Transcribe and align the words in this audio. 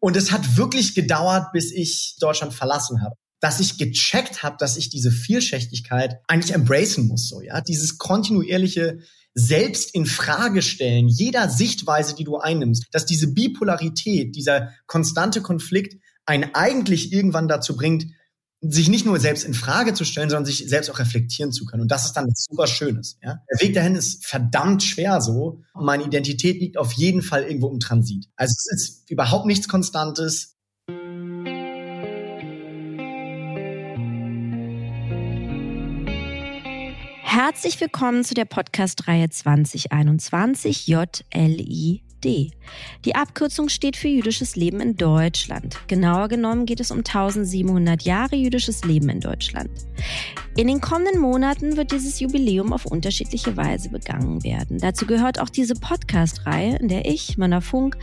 Und 0.00 0.16
es 0.16 0.32
hat 0.32 0.56
wirklich 0.56 0.94
gedauert, 0.94 1.52
bis 1.52 1.72
ich 1.72 2.16
Deutschland 2.20 2.54
verlassen 2.54 3.02
habe. 3.02 3.14
Dass 3.40 3.60
ich 3.60 3.78
gecheckt 3.78 4.42
habe, 4.42 4.56
dass 4.58 4.76
ich 4.76 4.90
diese 4.90 5.10
Vielschichtigkeit 5.10 6.16
eigentlich 6.26 6.52
embracen 6.52 7.06
muss, 7.06 7.28
so, 7.28 7.40
ja, 7.40 7.60
dieses 7.60 7.96
kontinuierliche 7.96 8.98
selbst 9.34 9.94
in 9.94 10.06
Frage 10.06 10.60
stellen, 10.60 11.08
jeder 11.08 11.48
Sichtweise, 11.48 12.14
die 12.14 12.24
du 12.24 12.36
einnimmst, 12.36 12.86
dass 12.92 13.06
diese 13.06 13.32
Bipolarität, 13.32 14.34
dieser 14.34 14.70
konstante 14.86 15.40
Konflikt 15.40 16.02
einen 16.26 16.54
eigentlich 16.54 17.12
irgendwann 17.12 17.48
dazu 17.48 17.76
bringt, 17.76 18.06
sich 18.62 18.88
nicht 18.88 19.06
nur 19.06 19.18
selbst 19.18 19.44
in 19.44 19.54
Frage 19.54 19.94
zu 19.94 20.04
stellen, 20.04 20.28
sondern 20.28 20.44
sich 20.44 20.68
selbst 20.68 20.90
auch 20.90 20.98
reflektieren 20.98 21.50
zu 21.52 21.64
können. 21.64 21.82
Und 21.82 21.90
das 21.90 22.04
ist 22.04 22.12
dann 22.12 22.30
super 22.34 22.66
Schönes. 22.66 23.16
Ja? 23.22 23.42
Der 23.50 23.60
Weg 23.66 23.74
dahin 23.74 23.94
ist 23.94 24.26
verdammt 24.26 24.82
schwer 24.82 25.20
so. 25.20 25.62
Meine 25.74 26.04
Identität 26.04 26.60
liegt 26.60 26.76
auf 26.76 26.92
jeden 26.92 27.22
Fall 27.22 27.44
irgendwo 27.44 27.70
im 27.70 27.80
Transit. 27.80 28.26
Also 28.36 28.52
es 28.52 28.70
ist 28.72 29.10
überhaupt 29.10 29.46
nichts 29.46 29.66
Konstantes. 29.66 30.56
Herzlich 37.22 37.80
willkommen 37.80 38.24
zu 38.24 38.34
der 38.34 38.44
Podcast-Reihe 38.44 39.30
2021 39.30 40.86
JLID. 42.24 42.52
Die 43.04 43.14
Abkürzung 43.14 43.68
steht 43.68 43.96
für 43.96 44.08
jüdisches 44.08 44.56
Leben 44.56 44.80
in 44.80 44.96
Deutschland. 44.96 45.76
Genauer 45.88 46.28
genommen 46.28 46.66
geht 46.66 46.80
es 46.80 46.90
um 46.90 46.98
1700 46.98 48.02
Jahre 48.02 48.36
jüdisches 48.36 48.84
Leben 48.84 49.08
in 49.08 49.20
Deutschland. 49.20 49.70
In 50.56 50.68
den 50.68 50.80
kommenden 50.80 51.20
Monaten 51.20 51.76
wird 51.76 51.92
dieses 51.92 52.20
Jubiläum 52.20 52.72
auf 52.72 52.86
unterschiedliche 52.86 53.56
Weise 53.56 53.90
begangen 53.90 54.42
werden. 54.42 54.78
Dazu 54.78 55.06
gehört 55.06 55.40
auch 55.40 55.48
diese 55.48 55.74
Podcast-Reihe, 55.74 56.76
in 56.76 56.88
der 56.88 57.06
ich, 57.06 57.38
Manna 57.38 57.60
Funk, 57.60 57.96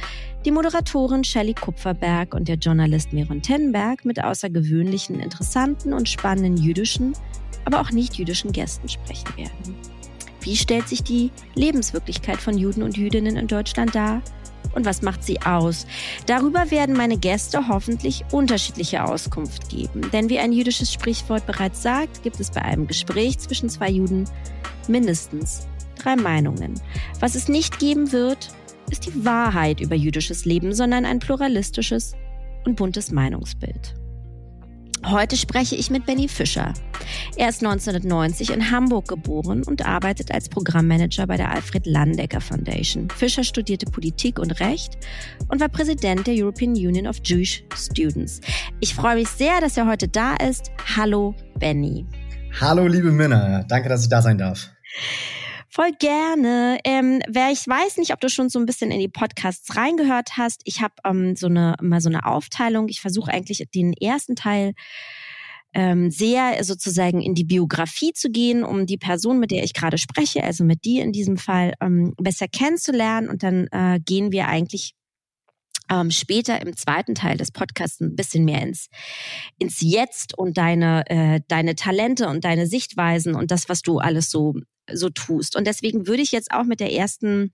die 0.46 0.52
Moderatorin 0.52 1.24
Shelley 1.24 1.54
Kupferberg 1.54 2.34
und 2.34 2.48
der 2.48 2.56
Journalist 2.56 3.12
Miron 3.14 3.42
Tenberg 3.42 4.06
mit 4.06 4.24
außergewöhnlichen, 4.24 5.20
interessanten 5.20 5.94
und 5.94 6.08
spannenden 6.08 6.58
jüdischen 6.58 7.14
aber 7.68 7.82
auch 7.82 7.92
nicht-jüdischen 7.92 8.54
Gästen 8.54 8.88
sprechen 8.88 9.28
werden. 9.36 9.76
Wie 10.48 10.56
stellt 10.56 10.88
sich 10.88 11.04
die 11.04 11.30
Lebenswirklichkeit 11.56 12.38
von 12.38 12.58
Juden 12.58 12.82
und 12.82 12.96
Jüdinnen 12.96 13.36
in 13.36 13.48
Deutschland 13.48 13.94
dar? 13.94 14.22
Und 14.74 14.86
was 14.86 15.02
macht 15.02 15.22
sie 15.22 15.42
aus? 15.42 15.86
Darüber 16.26 16.72
werden 16.72 16.96
meine 16.96 17.18
Gäste 17.18 17.68
hoffentlich 17.68 18.24
unterschiedliche 18.32 19.04
Auskunft 19.04 19.68
geben. 19.68 20.10
Denn 20.14 20.30
wie 20.30 20.40
ein 20.40 20.54
jüdisches 20.54 20.94
Sprichwort 20.94 21.46
bereits 21.46 21.84
sagt, 21.84 22.24
gibt 22.24 22.40
es 22.40 22.50
bei 22.50 22.62
einem 22.62 22.88
Gespräch 22.88 23.40
zwischen 23.40 23.68
zwei 23.68 23.90
Juden 23.90 24.24
mindestens 24.88 25.68
drei 26.02 26.16
Meinungen. 26.16 26.80
Was 27.20 27.36
es 27.36 27.50
nicht 27.50 27.78
geben 27.78 28.14
wird, 28.14 28.48
ist 28.90 29.06
die 29.06 29.26
Wahrheit 29.26 29.82
über 29.82 29.96
jüdisches 29.96 30.46
Leben, 30.46 30.74
sondern 30.74 31.04
ein 31.04 31.20
pluralistisches 31.20 32.14
und 32.66 32.78
buntes 32.78 33.12
Meinungsbild. 33.12 33.97
Heute 35.06 35.38
spreche 35.38 35.76
ich 35.76 35.90
mit 35.90 36.06
Benny 36.06 36.28
Fischer. 36.28 36.74
Er 37.38 37.50
ist 37.50 37.64
1990 37.64 38.52
in 38.52 38.72
Hamburg 38.72 39.08
geboren 39.08 39.64
und 39.64 39.86
arbeitet 39.86 40.32
als 40.32 40.50
Programmmanager 40.50 41.28
bei 41.28 41.38
der 41.38 41.52
Alfred 41.52 41.86
Landecker 41.86 42.42
Foundation. 42.42 43.10
Fischer 43.10 43.44
studierte 43.44 43.86
Politik 43.86 44.40
und 44.40 44.60
Recht 44.60 44.98
und 45.50 45.62
war 45.62 45.70
Präsident 45.70 46.28
der 46.28 46.34
European 46.34 46.72
Union 46.72 47.08
of 47.08 47.18
Jewish 47.24 47.64
Students. 47.76 48.42
Ich 48.80 48.96
freue 48.96 49.16
mich 49.16 49.30
sehr, 49.30 49.62
dass 49.62 49.78
er 49.78 49.88
heute 49.88 50.08
da 50.08 50.36
ist. 50.36 50.72
Hallo, 50.96 51.36
Benny. 51.60 52.06
Hallo, 52.60 52.88
liebe 52.88 53.12
Männer. 53.12 53.66
Danke, 53.68 53.90
dass 53.90 54.04
ich 54.04 54.10
da 54.10 54.22
sein 54.22 54.38
darf. 54.38 54.72
Voll 55.78 55.92
gerne. 56.00 56.80
Ähm, 56.84 57.22
wer 57.28 57.52
ich 57.52 57.68
weiß 57.68 57.98
nicht, 57.98 58.12
ob 58.12 58.20
du 58.20 58.30
schon 58.30 58.50
so 58.50 58.58
ein 58.58 58.66
bisschen 58.66 58.90
in 58.90 59.00
die 59.00 59.08
Podcasts 59.08 59.76
reingehört 59.76 60.36
hast. 60.36 60.62
Ich 60.64 60.82
habe 60.82 60.96
ähm, 61.06 61.36
so 61.36 61.46
eine 61.46 61.76
mal 61.84 62.02
so 62.02 62.10
eine 62.10 62.26
Aufteilung. 62.26 62.88
Ich 62.88 63.00
versuche 63.00 63.32
eigentlich 63.32 63.64
den 63.76 63.94
ersten 63.94 64.36
Teil 64.36 64.74
ähm, 65.76 66.10
sehr 66.10 66.64
sozusagen 66.64 67.22
in 67.22 67.36
die 67.36 67.44
Biografie 67.44 68.12
zu 68.12 68.32
gehen, 68.32 68.64
um 68.64 68.88
die 68.88 68.98
Person, 68.98 69.38
mit 69.38 69.52
der 69.52 69.64
ich 69.64 69.76
gerade 69.76 70.00
spreche, 70.00 70.44
also 70.44 70.64
mit 70.64 70.84
dir 70.84 71.04
in 71.04 71.12
diesem 71.12 71.38
Fall, 71.38 71.76
ähm, 71.80 72.16
besser 72.18 72.48
kennenzulernen. 72.48 73.30
Und 73.30 73.44
dann 73.44 73.68
äh, 73.68 74.00
gehen 74.04 74.32
wir 74.32 74.48
eigentlich 74.48 74.96
ähm, 75.92 76.10
später 76.10 76.60
im 76.60 76.76
zweiten 76.76 77.14
Teil 77.14 77.38
des 77.38 77.52
Podcasts 77.52 78.02
ein 78.02 78.16
bisschen 78.16 78.46
mehr 78.46 78.64
ins, 78.64 78.88
ins 79.60 79.82
Jetzt 79.82 80.36
und 80.36 80.58
deine, 80.58 81.08
äh, 81.08 81.42
deine 81.48 81.76
Talente 81.76 82.30
und 82.30 82.46
deine 82.46 82.66
Sichtweisen 82.66 83.36
und 83.36 83.52
das, 83.52 83.70
was 83.70 83.84
du 83.84 84.00
alles 84.00 84.32
so 84.32 84.56
so 84.92 85.10
tust. 85.10 85.56
Und 85.56 85.68
deswegen 85.68 86.08
würde 86.08 86.22
ich 86.22 86.32
jetzt 86.32 86.52
auch 86.52 86.64
mit 86.64 86.80
der 86.80 86.94
ersten 86.94 87.54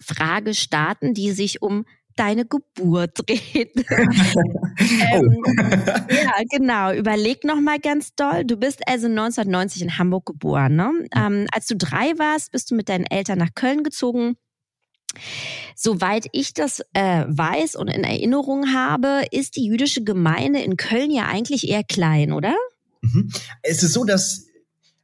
Frage 0.00 0.54
starten, 0.54 1.14
die 1.14 1.32
sich 1.32 1.62
um 1.62 1.84
deine 2.16 2.44
Geburt 2.44 3.12
dreht. 3.26 3.72
ähm, 3.76 5.36
oh. 5.36 6.12
ja, 6.12 6.32
genau. 6.50 6.92
Überleg 6.92 7.44
noch 7.44 7.60
mal 7.60 7.78
ganz 7.78 8.14
doll. 8.14 8.44
Du 8.44 8.56
bist 8.56 8.86
also 8.86 9.06
1990 9.06 9.82
in 9.82 9.98
Hamburg 9.98 10.26
geboren. 10.26 10.76
Ne? 10.76 10.92
Ähm, 11.16 11.46
als 11.52 11.66
du 11.66 11.76
drei 11.76 12.18
warst, 12.18 12.52
bist 12.52 12.70
du 12.70 12.74
mit 12.74 12.88
deinen 12.88 13.06
Eltern 13.06 13.38
nach 13.38 13.54
Köln 13.54 13.82
gezogen. 13.82 14.36
Soweit 15.76 16.26
ich 16.32 16.54
das 16.54 16.80
äh, 16.92 17.24
weiß 17.26 17.76
und 17.76 17.88
in 17.88 18.04
Erinnerung 18.04 18.72
habe, 18.72 19.24
ist 19.30 19.56
die 19.56 19.66
jüdische 19.66 20.02
Gemeinde 20.02 20.60
in 20.60 20.76
Köln 20.76 21.10
ja 21.10 21.26
eigentlich 21.26 21.68
eher 21.68 21.84
klein, 21.84 22.32
oder? 22.32 22.54
Mhm. 23.02 23.30
Es 23.62 23.82
ist 23.82 23.92
so, 23.92 24.04
dass 24.04 24.46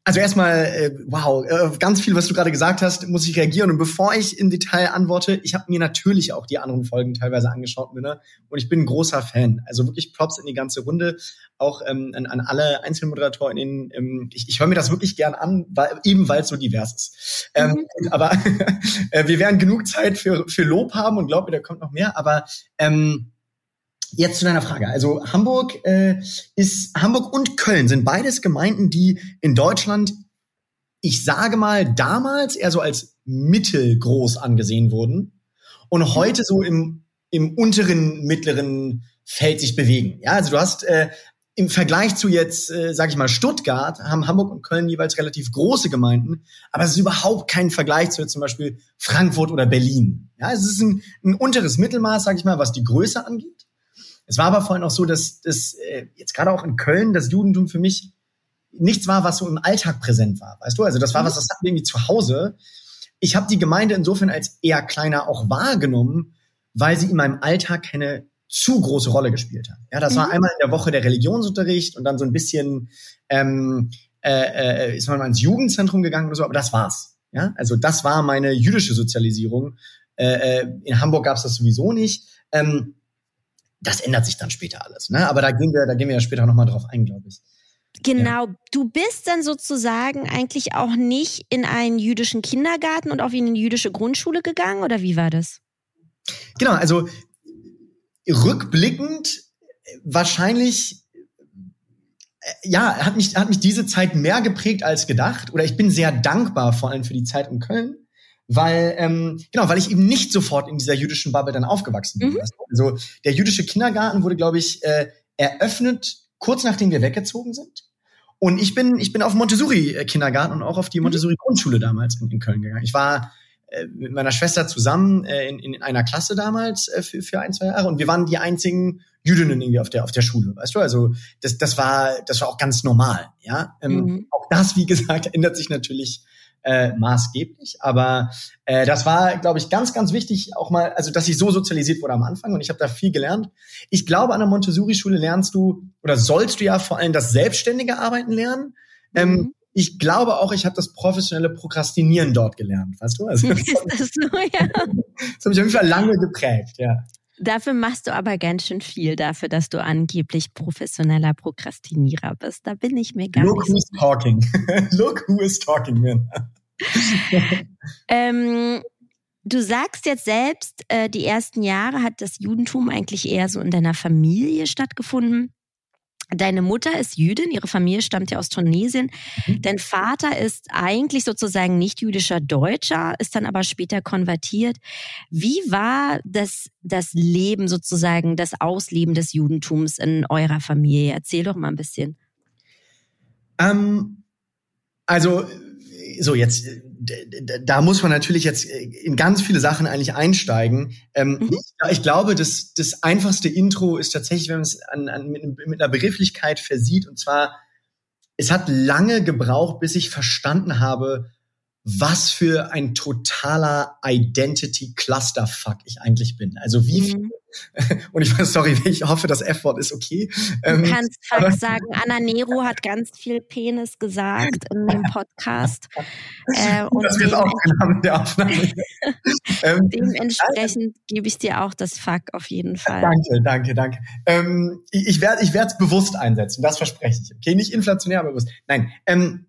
also 0.04 0.18
erstmal, 0.18 0.64
äh, 0.64 0.90
wow, 1.08 1.44
äh, 1.44 1.76
ganz 1.78 2.00
viel, 2.00 2.14
was 2.14 2.26
du 2.26 2.32
gerade 2.32 2.50
gesagt 2.50 2.80
hast, 2.80 3.06
muss 3.08 3.28
ich 3.28 3.36
reagieren. 3.36 3.70
Und 3.70 3.76
bevor 3.76 4.14
ich 4.14 4.38
im 4.38 4.48
Detail 4.48 4.88
antworte, 4.88 5.40
ich 5.44 5.54
habe 5.54 5.66
mir 5.68 5.78
natürlich 5.78 6.32
auch 6.32 6.46
die 6.46 6.58
anderen 6.58 6.84
Folgen 6.84 7.12
teilweise 7.12 7.50
angeschaut, 7.50 7.92
Minna, 7.94 8.20
und 8.48 8.58
ich 8.58 8.70
bin 8.70 8.80
ein 8.80 8.86
großer 8.86 9.20
Fan. 9.20 9.60
Also 9.66 9.86
wirklich 9.86 10.14
Props 10.14 10.38
in 10.38 10.46
die 10.46 10.54
ganze 10.54 10.80
Runde, 10.80 11.18
auch 11.58 11.82
ähm, 11.86 12.12
an, 12.16 12.24
an 12.24 12.40
alle 12.40 12.82
Einzelmoderatorinnen. 12.82 13.90
Ähm, 13.92 14.30
ich 14.32 14.48
ich 14.48 14.58
höre 14.58 14.68
mir 14.68 14.74
das 14.74 14.90
wirklich 14.90 15.16
gern 15.16 15.34
an, 15.34 15.66
weil, 15.68 16.00
eben 16.04 16.28
weil 16.28 16.40
es 16.40 16.48
so 16.48 16.56
divers 16.56 16.94
ist. 16.94 17.50
Ähm, 17.54 17.86
mhm. 18.00 18.08
Aber 18.10 18.32
äh, 19.10 19.28
wir 19.28 19.38
werden 19.38 19.58
genug 19.58 19.86
Zeit 19.86 20.16
für, 20.16 20.48
für 20.48 20.62
Lob 20.62 20.94
haben 20.94 21.18
und 21.18 21.26
glaub 21.26 21.44
mir, 21.44 21.52
da 21.52 21.60
kommt 21.60 21.80
noch 21.80 21.92
mehr. 21.92 22.16
Aber 22.16 22.46
ähm, 22.78 23.32
Jetzt 24.12 24.38
zu 24.38 24.44
deiner 24.44 24.62
Frage. 24.62 24.88
Also 24.88 25.24
Hamburg 25.32 25.84
äh, 25.84 26.20
ist 26.56 26.94
Hamburg 26.96 27.32
und 27.32 27.56
Köln 27.56 27.88
sind 27.88 28.04
beides 28.04 28.42
Gemeinden, 28.42 28.90
die 28.90 29.20
in 29.40 29.54
Deutschland, 29.54 30.12
ich 31.00 31.24
sage 31.24 31.56
mal, 31.56 31.94
damals 31.94 32.56
eher 32.56 32.70
so 32.70 32.80
als 32.80 33.16
mittelgroß 33.24 34.36
angesehen 34.36 34.90
wurden 34.90 35.40
und 35.88 36.14
heute 36.14 36.42
so 36.44 36.62
im, 36.62 37.04
im 37.30 37.56
unteren, 37.56 38.24
mittleren 38.24 39.04
Feld 39.24 39.60
sich 39.60 39.76
bewegen. 39.76 40.20
Ja, 40.22 40.32
also 40.32 40.50
du 40.50 40.58
hast 40.58 40.82
äh, 40.84 41.10
im 41.54 41.68
Vergleich 41.68 42.16
zu 42.16 42.28
jetzt, 42.28 42.70
äh, 42.70 42.94
sage 42.94 43.10
ich 43.10 43.16
mal, 43.16 43.28
Stuttgart, 43.28 44.00
haben 44.00 44.26
Hamburg 44.26 44.50
und 44.50 44.62
Köln 44.62 44.88
jeweils 44.88 45.18
relativ 45.18 45.52
große 45.52 45.90
Gemeinden, 45.90 46.44
aber 46.72 46.84
es 46.84 46.92
ist 46.92 46.96
überhaupt 46.96 47.50
kein 47.50 47.70
Vergleich 47.70 48.10
zu 48.10 48.22
jetzt 48.22 48.32
zum 48.32 48.40
Beispiel 48.40 48.78
Frankfurt 48.98 49.50
oder 49.50 49.66
Berlin. 49.66 50.30
Ja, 50.38 50.52
es 50.52 50.64
ist 50.64 50.80
ein, 50.80 51.02
ein 51.24 51.34
unteres 51.34 51.76
Mittelmaß, 51.76 52.24
sage 52.24 52.38
ich 52.38 52.44
mal, 52.44 52.58
was 52.58 52.72
die 52.72 52.84
Größe 52.84 53.26
angeht. 53.26 53.66
Es 54.30 54.38
war 54.38 54.46
aber 54.46 54.62
vorhin 54.62 54.84
auch 54.84 54.92
so, 54.92 55.06
dass 55.06 55.40
das 55.40 55.74
äh, 55.74 56.06
jetzt 56.14 56.34
gerade 56.34 56.52
auch 56.52 56.62
in 56.62 56.76
Köln 56.76 57.12
das 57.12 57.32
Judentum 57.32 57.66
für 57.66 57.80
mich 57.80 58.12
nichts 58.70 59.08
war, 59.08 59.24
was 59.24 59.38
so 59.38 59.48
im 59.48 59.58
Alltag 59.58 59.98
präsent 59.98 60.40
war. 60.40 60.56
Weißt 60.60 60.78
du, 60.78 60.84
also 60.84 61.00
das 61.00 61.14
war 61.14 61.24
was, 61.24 61.34
das 61.34 61.48
hatten 61.50 61.66
irgendwie 61.66 61.82
zu 61.82 62.06
Hause. 62.06 62.56
Ich 63.18 63.34
habe 63.34 63.48
die 63.50 63.58
Gemeinde 63.58 63.96
insofern 63.96 64.30
als 64.30 64.60
eher 64.62 64.82
kleiner 64.82 65.28
auch 65.28 65.50
wahrgenommen, 65.50 66.36
weil 66.74 66.96
sie 66.96 67.10
in 67.10 67.16
meinem 67.16 67.38
Alltag 67.40 67.82
keine 67.90 68.24
zu 68.48 68.80
große 68.80 69.10
Rolle 69.10 69.32
gespielt 69.32 69.68
hat. 69.68 69.78
Ja, 69.92 69.98
das 69.98 70.12
mhm. 70.12 70.18
war 70.18 70.30
einmal 70.30 70.50
in 70.52 70.64
der 70.64 70.70
Woche 70.70 70.92
der 70.92 71.02
Religionsunterricht 71.02 71.96
und 71.96 72.04
dann 72.04 72.16
so 72.16 72.24
ein 72.24 72.30
bisschen 72.30 72.88
ähm, 73.30 73.90
äh, 74.20 74.90
äh, 74.92 74.96
ist 74.96 75.08
man 75.08 75.18
mal 75.18 75.26
ins 75.26 75.40
Jugendzentrum 75.40 76.04
gegangen 76.04 76.28
oder 76.28 76.36
so, 76.36 76.44
aber 76.44 76.54
das 76.54 76.72
war's. 76.72 77.16
Ja, 77.32 77.52
also 77.56 77.74
das 77.74 78.04
war 78.04 78.22
meine 78.22 78.52
jüdische 78.52 78.94
Sozialisierung. 78.94 79.76
Äh, 80.14 80.60
äh 80.60 80.68
in 80.84 81.00
Hamburg 81.00 81.24
gab's 81.24 81.42
das 81.42 81.56
sowieso 81.56 81.92
nicht. 81.92 82.28
Ähm, 82.52 82.94
das 83.80 84.00
ändert 84.00 84.26
sich 84.26 84.36
dann 84.36 84.50
später 84.50 84.84
alles. 84.84 85.10
Ne? 85.10 85.28
Aber 85.28 85.42
da 85.42 85.50
gehen 85.50 85.72
wir, 85.72 85.86
da 85.86 85.94
gehen 85.94 86.08
wir 86.08 86.14
ja 86.14 86.20
später 86.20 86.46
nochmal 86.46 86.66
drauf 86.66 86.84
ein, 86.90 87.04
glaube 87.04 87.28
ich. 87.28 87.40
Genau, 88.02 88.46
ja. 88.46 88.54
du 88.70 88.88
bist 88.88 89.26
dann 89.26 89.42
sozusagen 89.42 90.28
eigentlich 90.28 90.74
auch 90.74 90.94
nicht 90.94 91.46
in 91.50 91.64
einen 91.64 91.98
jüdischen 91.98 92.40
Kindergarten 92.40 93.10
und 93.10 93.20
auch 93.20 93.32
in 93.32 93.46
eine 93.46 93.58
jüdische 93.58 93.90
Grundschule 93.90 94.42
gegangen 94.42 94.82
oder 94.82 95.02
wie 95.02 95.16
war 95.16 95.30
das? 95.30 95.58
Genau, 96.58 96.72
also 96.72 97.08
rückblickend 98.28 99.42
wahrscheinlich 100.04 101.02
äh, 102.40 102.52
ja, 102.62 102.96
hat 102.98 103.16
mich, 103.16 103.36
hat 103.36 103.48
mich 103.48 103.60
diese 103.60 103.86
Zeit 103.86 104.14
mehr 104.14 104.40
geprägt 104.40 104.82
als 104.82 105.06
gedacht. 105.06 105.52
Oder 105.52 105.64
ich 105.64 105.76
bin 105.76 105.90
sehr 105.90 106.12
dankbar 106.12 106.72
vor 106.72 106.90
allem 106.90 107.04
für 107.04 107.14
die 107.14 107.24
Zeit 107.24 107.50
in 107.50 107.58
Köln, 107.58 107.96
weil 108.52 108.94
ähm, 108.98 109.40
genau, 109.52 109.68
weil 109.68 109.78
ich 109.78 109.90
eben 109.90 110.06
nicht 110.06 110.32
sofort 110.32 110.68
in 110.68 110.76
dieser 110.76 110.94
jüdischen 110.94 111.30
Bubble 111.30 111.52
dann 111.52 111.64
aufgewachsen 111.64 112.18
bin. 112.18 112.30
Mhm. 112.30 112.40
Also 112.68 112.98
der 113.24 113.32
jüdische 113.32 113.64
Kindergarten 113.64 114.22
wurde, 114.24 114.36
glaube 114.36 114.58
ich, 114.58 114.82
äh, 114.82 115.08
eröffnet 115.36 116.18
kurz 116.38 116.64
nachdem 116.64 116.90
wir 116.90 117.00
weggezogen 117.00 117.54
sind. 117.54 117.84
Und 118.40 118.60
ich 118.60 118.74
bin 118.74 118.98
ich 118.98 119.12
bin 119.12 119.22
auf 119.22 119.34
Montessori 119.34 120.04
Kindergarten 120.06 120.54
und 120.54 120.62
auch 120.62 120.78
auf 120.78 120.88
die 120.88 120.98
mhm. 120.98 121.04
Montessori 121.04 121.36
Grundschule 121.38 121.78
damals 121.78 122.20
in, 122.20 122.28
in 122.28 122.40
Köln 122.40 122.60
gegangen. 122.60 122.82
Ich 122.82 122.94
war 122.94 123.32
äh, 123.68 123.86
mit 123.86 124.12
meiner 124.12 124.32
Schwester 124.32 124.66
zusammen 124.66 125.24
äh, 125.24 125.48
in, 125.48 125.60
in 125.60 125.82
einer 125.82 126.02
Klasse 126.02 126.34
damals 126.34 126.88
äh, 126.88 127.02
für, 127.02 127.22
für 127.22 127.40
ein, 127.40 127.52
zwei 127.52 127.66
Jahre 127.66 127.86
und 127.86 128.00
wir 128.00 128.08
waren 128.08 128.26
die 128.26 128.38
einzigen 128.38 129.02
Jüdinnen 129.22 129.60
irgendwie 129.60 129.78
auf 129.78 129.90
der, 129.90 130.02
auf 130.02 130.10
der 130.10 130.22
Schule, 130.22 130.56
weißt 130.56 130.74
du? 130.74 130.80
Also 130.80 131.14
das, 131.40 131.56
das 131.58 131.78
war, 131.78 132.14
das 132.26 132.40
war 132.40 132.48
auch 132.48 132.58
ganz 132.58 132.82
normal, 132.82 133.28
ja. 133.42 133.76
Ähm, 133.80 133.92
mhm. 133.92 134.26
Auch 134.30 134.46
das, 134.50 134.76
wie 134.76 134.86
gesagt, 134.86 135.28
ändert 135.34 135.56
sich 135.56 135.68
natürlich 135.68 136.24
äh, 136.62 136.92
maßgeblich. 136.96 137.76
Aber 137.80 138.30
äh, 138.64 138.86
das 138.86 139.06
war, 139.06 139.38
glaube 139.38 139.58
ich, 139.58 139.70
ganz, 139.70 139.92
ganz 139.92 140.12
wichtig, 140.12 140.52
auch 140.56 140.70
mal, 140.70 140.92
also 140.92 141.10
dass 141.10 141.28
ich 141.28 141.38
so 141.38 141.50
sozialisiert 141.50 142.02
wurde 142.02 142.14
am 142.14 142.22
Anfang 142.22 142.52
und 142.52 142.60
ich 142.60 142.68
habe 142.68 142.78
da 142.78 142.88
viel 142.88 143.12
gelernt. 143.12 143.48
Ich 143.90 144.06
glaube, 144.06 144.34
an 144.34 144.40
der 144.40 144.48
Montessori-Schule 144.48 145.18
lernst 145.18 145.54
du 145.54 145.84
oder 146.02 146.16
sollst 146.16 146.60
du 146.60 146.64
ja 146.64 146.78
vor 146.78 146.98
allem 146.98 147.12
das 147.12 147.32
selbstständige 147.32 147.98
Arbeiten 147.98 148.32
lernen. 148.32 148.74
Ähm, 149.14 149.30
mhm. 149.30 149.54
ich 149.72 149.98
glaube 149.98 150.38
auch, 150.38 150.52
ich 150.52 150.66
habe 150.66 150.76
das 150.76 150.92
professionelle 150.92 151.50
Prokrastinieren 151.50 152.32
dort 152.32 152.56
gelernt, 152.56 153.00
weißt 153.00 153.18
du? 153.18 153.26
Also, 153.26 153.48
das, 153.54 153.64
das, 153.98 154.10
so, 154.12 154.38
ja. 154.38 154.66
das 154.72 154.84
hat 154.84 154.94
mich 154.94 155.46
auf 155.46 155.54
jeden 155.56 155.70
Fall 155.70 155.86
lange 155.86 156.16
geprägt, 156.16 156.76
ja. 156.78 157.04
Dafür 157.42 157.72
machst 157.72 158.06
du 158.06 158.14
aber 158.14 158.36
ganz 158.36 158.66
schön 158.66 158.82
viel 158.82 159.16
dafür, 159.16 159.48
dass 159.48 159.70
du 159.70 159.82
angeblich 159.82 160.52
professioneller 160.52 161.32
Prokrastinierer 161.32 162.36
bist. 162.36 162.66
Da 162.66 162.74
bin 162.74 162.98
ich 162.98 163.14
mir 163.14 163.30
gar 163.30 163.44
Look 163.44 163.60
nicht 163.60 163.70
who's 163.70 163.88
so 163.90 163.98
talking. 163.98 164.44
Look 164.92 165.24
who 165.26 165.40
is 165.40 165.58
talking, 165.58 166.00
man. 166.00 166.28
ähm, 168.08 168.82
du 169.44 169.62
sagst 169.62 170.04
jetzt 170.04 170.26
selbst, 170.26 170.84
äh, 170.88 171.08
die 171.08 171.24
ersten 171.24 171.62
Jahre 171.62 172.02
hat 172.02 172.20
das 172.20 172.38
Judentum 172.38 172.90
eigentlich 172.90 173.26
eher 173.26 173.48
so 173.48 173.60
in 173.60 173.70
deiner 173.70 173.94
Familie 173.94 174.66
stattgefunden. 174.66 175.54
Deine 176.34 176.62
Mutter 176.62 176.98
ist 176.98 177.18
Jüdin, 177.18 177.50
ihre 177.50 177.66
Familie 177.66 178.02
stammt 178.02 178.30
ja 178.30 178.38
aus 178.38 178.48
Tunesien. 178.48 179.10
Mhm. 179.46 179.62
Dein 179.62 179.78
Vater 179.78 180.38
ist 180.38 180.66
eigentlich 180.70 181.24
sozusagen 181.24 181.78
nicht 181.78 182.00
jüdischer 182.00 182.40
Deutscher, 182.40 183.14
ist 183.18 183.34
dann 183.34 183.46
aber 183.46 183.64
später 183.64 184.00
konvertiert. 184.00 184.76
Wie 185.30 185.60
war 185.68 186.20
das, 186.24 186.70
das 186.82 187.12
Leben 187.12 187.68
sozusagen, 187.68 188.36
das 188.36 188.52
Ausleben 188.60 189.14
des 189.14 189.32
Judentums 189.32 189.98
in 189.98 190.24
eurer 190.28 190.60
Familie? 190.60 191.12
Erzähl 191.12 191.44
doch 191.44 191.56
mal 191.56 191.68
ein 191.68 191.76
bisschen. 191.76 192.16
Ähm, 193.58 194.22
also 195.06 195.44
so 196.20 196.34
jetzt, 196.34 196.66
da 197.00 197.80
muss 197.80 198.02
man 198.02 198.12
natürlich 198.12 198.44
jetzt 198.44 198.64
in 198.64 199.16
ganz 199.16 199.40
viele 199.40 199.58
Sachen 199.58 199.86
eigentlich 199.86 200.14
einsteigen. 200.14 200.94
Ähm, 201.14 201.38
mhm. 201.40 201.50
ich, 201.52 201.92
ich, 201.92 202.02
glaube, 202.02 202.34
das, 202.34 202.74
das 202.74 203.02
einfachste 203.02 203.48
Intro 203.48 203.96
ist 203.96 204.10
tatsächlich, 204.10 204.48
wenn 204.48 204.56
man 204.56 204.62
es 204.62 204.82
an, 204.82 205.08
an, 205.08 205.28
mit, 205.28 205.42
mit 205.66 205.80
einer 205.80 205.90
Begrifflichkeit 205.90 206.60
versieht. 206.60 207.08
Und 207.08 207.18
zwar, 207.18 207.56
es 208.36 208.50
hat 208.50 208.68
lange 208.68 209.24
gebraucht, 209.24 209.80
bis 209.80 209.96
ich 209.96 210.10
verstanden 210.10 210.78
habe, 210.78 211.30
was 211.84 212.30
für 212.30 212.72
ein 212.72 212.94
totaler 212.94 213.98
Identity 214.04 214.92
Clusterfuck 214.96 215.78
ich 215.84 216.00
eigentlich 216.00 216.36
bin. 216.36 216.56
Also 216.58 216.86
wie 216.86 217.00
viel, 217.00 217.18
mhm. 217.18 217.32
und 218.12 218.22
ich 218.22 218.38
weiß, 218.38 218.52
sorry, 218.52 218.76
ich 218.84 219.02
hoffe, 219.02 219.26
das 219.26 219.40
F-Wort 219.40 219.78
ist 219.78 219.92
okay. 219.92 220.30
Du 220.62 220.70
ähm, 220.70 220.84
kannst 220.84 221.18
Fuck 221.22 221.52
sagen. 221.52 221.86
Anna 221.92 222.20
Nero 222.20 222.62
hat 222.62 222.82
ganz 222.82 223.16
viel 223.16 223.40
Penis 223.40 223.98
gesagt 223.98 224.66
in 224.72 224.86
dem 224.86 225.02
Podcast. 225.04 225.88
Äh, 226.52 226.84
und 226.90 227.04
das 227.04 227.18
wird 227.20 227.32
auch 227.32 227.46
in 227.84 228.02
der 228.02 228.20
Aufnahme. 228.20 228.52
ähm, 229.62 229.88
Dementsprechend 229.88 230.96
gebe 231.06 231.28
ich 231.28 231.38
dir 231.38 231.62
auch 231.62 231.74
das 231.74 231.96
Fuck 231.96 232.22
auf 232.32 232.50
jeden 232.50 232.76
Fall. 232.76 233.00
Danke, 233.00 233.42
danke, 233.44 233.74
danke. 233.74 233.98
Ähm, 234.26 234.82
ich 234.90 235.06
ich 235.06 235.20
werde 235.20 235.44
ich 235.44 235.54
es 235.54 235.78
bewusst 235.78 236.16
einsetzen, 236.16 236.62
das 236.62 236.78
verspreche 236.78 237.20
ich. 237.22 237.36
Okay, 237.36 237.54
nicht 237.54 237.72
inflationär, 237.72 238.18
aber 238.18 238.30
bewusst. 238.30 238.48
Nein, 238.66 238.90
ähm, 239.06 239.46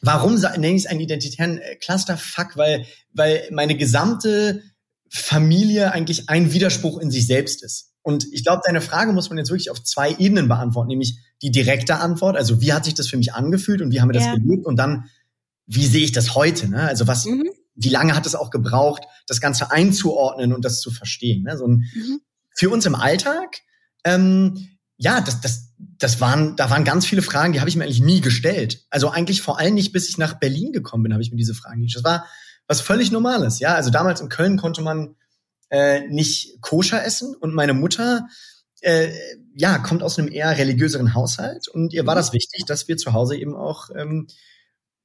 Warum 0.00 0.34
nenne 0.36 0.70
ich 0.70 0.84
es 0.84 0.86
einen 0.86 1.00
identitären 1.00 1.58
äh, 1.58 1.76
Clusterfuck? 1.76 2.56
Weil, 2.56 2.86
weil 3.12 3.48
meine 3.50 3.76
gesamte 3.76 4.62
Familie 5.10 5.92
eigentlich 5.92 6.28
ein 6.28 6.52
Widerspruch 6.52 6.98
in 6.98 7.10
sich 7.10 7.26
selbst 7.26 7.62
ist. 7.62 7.92
Und 8.02 8.26
ich 8.32 8.44
glaube, 8.44 8.62
deine 8.64 8.80
Frage 8.80 9.12
muss 9.12 9.28
man 9.28 9.38
jetzt 9.38 9.50
wirklich 9.50 9.70
auf 9.70 9.82
zwei 9.82 10.14
Ebenen 10.14 10.48
beantworten, 10.48 10.88
nämlich 10.88 11.18
die 11.42 11.50
direkte 11.50 11.96
Antwort, 11.96 12.36
also 12.36 12.60
wie 12.60 12.72
hat 12.72 12.84
sich 12.84 12.94
das 12.94 13.08
für 13.08 13.16
mich 13.16 13.34
angefühlt 13.34 13.82
und 13.82 13.90
wie 13.92 14.00
haben 14.00 14.08
wir 14.08 14.14
das 14.14 14.24
ja. 14.24 14.34
gelebt 14.34 14.66
und 14.66 14.76
dann, 14.76 15.10
wie 15.66 15.86
sehe 15.86 16.04
ich 16.04 16.12
das 16.12 16.34
heute? 16.34 16.68
Ne? 16.68 16.80
Also 16.82 17.06
was, 17.06 17.26
mhm. 17.26 17.48
wie 17.74 17.90
lange 17.90 18.16
hat 18.16 18.26
es 18.26 18.34
auch 18.34 18.50
gebraucht, 18.50 19.02
das 19.26 19.40
Ganze 19.40 19.70
einzuordnen 19.70 20.52
und 20.52 20.64
das 20.64 20.80
zu 20.80 20.90
verstehen? 20.90 21.42
Ne? 21.42 21.56
So 21.56 21.66
ein, 21.66 21.84
mhm. 21.94 22.20
Für 22.54 22.70
uns 22.70 22.86
im 22.86 22.94
Alltag, 22.94 23.58
ähm, 24.04 24.68
ja, 24.96 25.20
das, 25.20 25.40
das, 25.40 25.67
das 25.98 26.20
waren, 26.20 26.56
da 26.56 26.70
waren 26.70 26.84
ganz 26.84 27.06
viele 27.06 27.22
Fragen, 27.22 27.52
die 27.52 27.60
habe 27.60 27.68
ich 27.68 27.76
mir 27.76 27.84
eigentlich 27.84 28.00
nie 28.00 28.20
gestellt. 28.20 28.86
Also 28.90 29.10
eigentlich 29.10 29.42
vor 29.42 29.58
allem 29.58 29.74
nicht, 29.74 29.92
bis 29.92 30.08
ich 30.08 30.18
nach 30.18 30.34
Berlin 30.34 30.72
gekommen 30.72 31.02
bin, 31.02 31.12
habe 31.12 31.22
ich 31.22 31.30
mir 31.30 31.36
diese 31.36 31.54
Fragen 31.54 31.80
nicht. 31.80 31.96
Das 31.96 32.04
war 32.04 32.26
was 32.66 32.80
völlig 32.80 33.10
Normales, 33.10 33.58
ja. 33.58 33.74
Also 33.74 33.90
damals 33.90 34.20
in 34.20 34.28
Köln 34.28 34.58
konnte 34.58 34.82
man 34.82 35.16
äh, 35.70 36.06
nicht 36.08 36.60
koscher 36.60 37.04
essen 37.04 37.34
und 37.34 37.54
meine 37.54 37.74
Mutter 37.74 38.28
äh, 38.80 39.10
ja 39.54 39.78
kommt 39.78 40.02
aus 40.02 40.18
einem 40.18 40.28
eher 40.28 40.56
religiöseren 40.56 41.14
Haushalt 41.14 41.68
und 41.68 41.92
ihr 41.92 42.06
war 42.06 42.14
das 42.14 42.32
wichtig, 42.32 42.64
dass 42.66 42.86
wir 42.86 42.96
zu 42.96 43.12
Hause 43.12 43.36
eben 43.36 43.56
auch 43.56 43.90
ähm, 43.94 44.28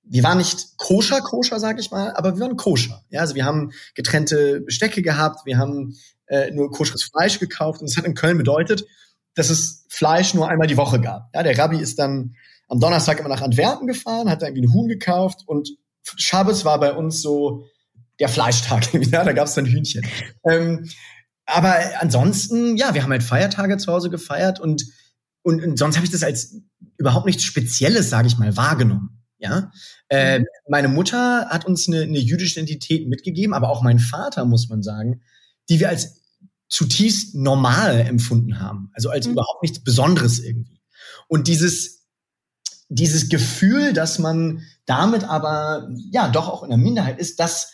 wir 0.04 0.24
waren 0.24 0.38
nicht 0.38 0.78
koscher, 0.78 1.22
koscher, 1.22 1.60
sag 1.60 1.80
ich 1.80 1.90
mal, 1.90 2.14
aber 2.16 2.36
wir 2.36 2.42
waren 2.42 2.58
koscher. 2.58 3.04
Ja, 3.10 3.22
also 3.22 3.36
wir 3.36 3.46
haben 3.46 3.72
getrennte 3.96 4.60
Bestecke 4.60 5.02
gehabt, 5.02 5.46
wir 5.46 5.58
haben 5.58 5.96
äh, 6.28 6.52
nur 6.52 6.72
koscheres 6.72 7.04
Fleisch 7.04 7.40
gekauft 7.40 7.80
und 7.82 7.90
das 7.90 7.98
hat 7.98 8.06
in 8.06 8.14
Köln 8.14 8.38
bedeutet, 8.38 8.86
dass 9.36 9.50
es 9.50 9.86
Fleisch 9.90 10.34
nur 10.34 10.50
einmal 10.50 10.68
die 10.68 10.78
Woche 10.78 11.00
gab. 11.00 11.30
Ja, 11.34 11.44
der 11.44 11.58
Rabbi 11.58 11.78
ist 11.78 12.00
dann 12.00 12.36
am 12.68 12.80
Donnerstag 12.80 13.20
immer 13.20 13.30
nach 13.30 13.42
Antwerpen 13.42 13.88
gefahren, 13.88 14.30
hat 14.30 14.42
da 14.42 14.48
irgendwie 14.48 14.66
ein 14.66 14.74
Huhn 14.74 14.88
gekauft 14.88 15.44
und 15.46 15.70
Schabes 16.04 16.66
war 16.66 16.80
bei 16.80 16.94
uns 16.94 17.22
so 17.22 17.66
der 18.20 18.30
Fleischtag. 18.30 18.94
ja, 19.12 19.24
da 19.24 19.34
gab 19.34 19.48
es 19.48 19.54
dann 19.54 19.66
Hühnchen. 19.66 20.06
Ähm, 20.48 20.90
aber 21.46 21.76
ansonsten, 22.00 22.78
ja, 22.78 22.94
wir 22.94 23.04
haben 23.04 23.12
halt 23.12 23.24
Feiertage 23.24 23.78
zu 23.78 23.92
Hause 23.92 24.10
gefeiert 24.10 24.60
und, 24.60 24.86
und, 25.42 25.64
und 25.64 25.78
sonst 25.78 25.96
habe 25.96 26.06
ich 26.06 26.12
das 26.12 26.24
als 26.24 26.56
überhaupt 26.98 27.26
nichts 27.26 27.44
Spezielles, 27.44 28.10
sage 28.10 28.28
ich 28.28 28.38
mal, 28.38 28.56
wahrgenommen. 28.56 29.20
Ja, 29.40 29.72
äh, 30.08 30.42
meine 30.70 30.88
Mutter 30.88 31.50
hat 31.50 31.66
uns 31.66 31.90
eine, 31.90 32.04
eine 32.04 32.20
jüdische 32.20 32.62
Identität 32.62 33.10
mitgegeben, 33.10 33.54
aber 33.54 33.70
auch 33.70 33.82
mein 33.82 34.00
Vater, 34.00 34.46
muss 34.46 34.70
man 34.70 34.82
sagen, 34.84 35.22
die 35.68 35.82
wir 35.82 35.90
als 35.90 36.23
zutiefst 36.74 37.36
normal 37.36 38.00
empfunden 38.00 38.60
haben. 38.60 38.90
Also 38.94 39.12
als 39.12 39.28
mhm. 39.28 39.34
überhaupt 39.34 39.62
nichts 39.62 39.84
Besonderes 39.84 40.40
irgendwie. 40.40 40.82
Und 41.28 41.48
dieses, 41.48 42.08
dieses 42.90 43.30
Gefühl, 43.30 43.94
dass 43.94 44.18
man 44.18 44.64
damit 44.88 45.24
aber 45.24 45.88
ja 46.12 46.30
doch 46.30 46.48
auch 46.48 46.64
in 46.64 46.70
der 46.70 46.80
Minderheit 46.80 47.20
ist, 47.20 47.40
das, 47.40 47.72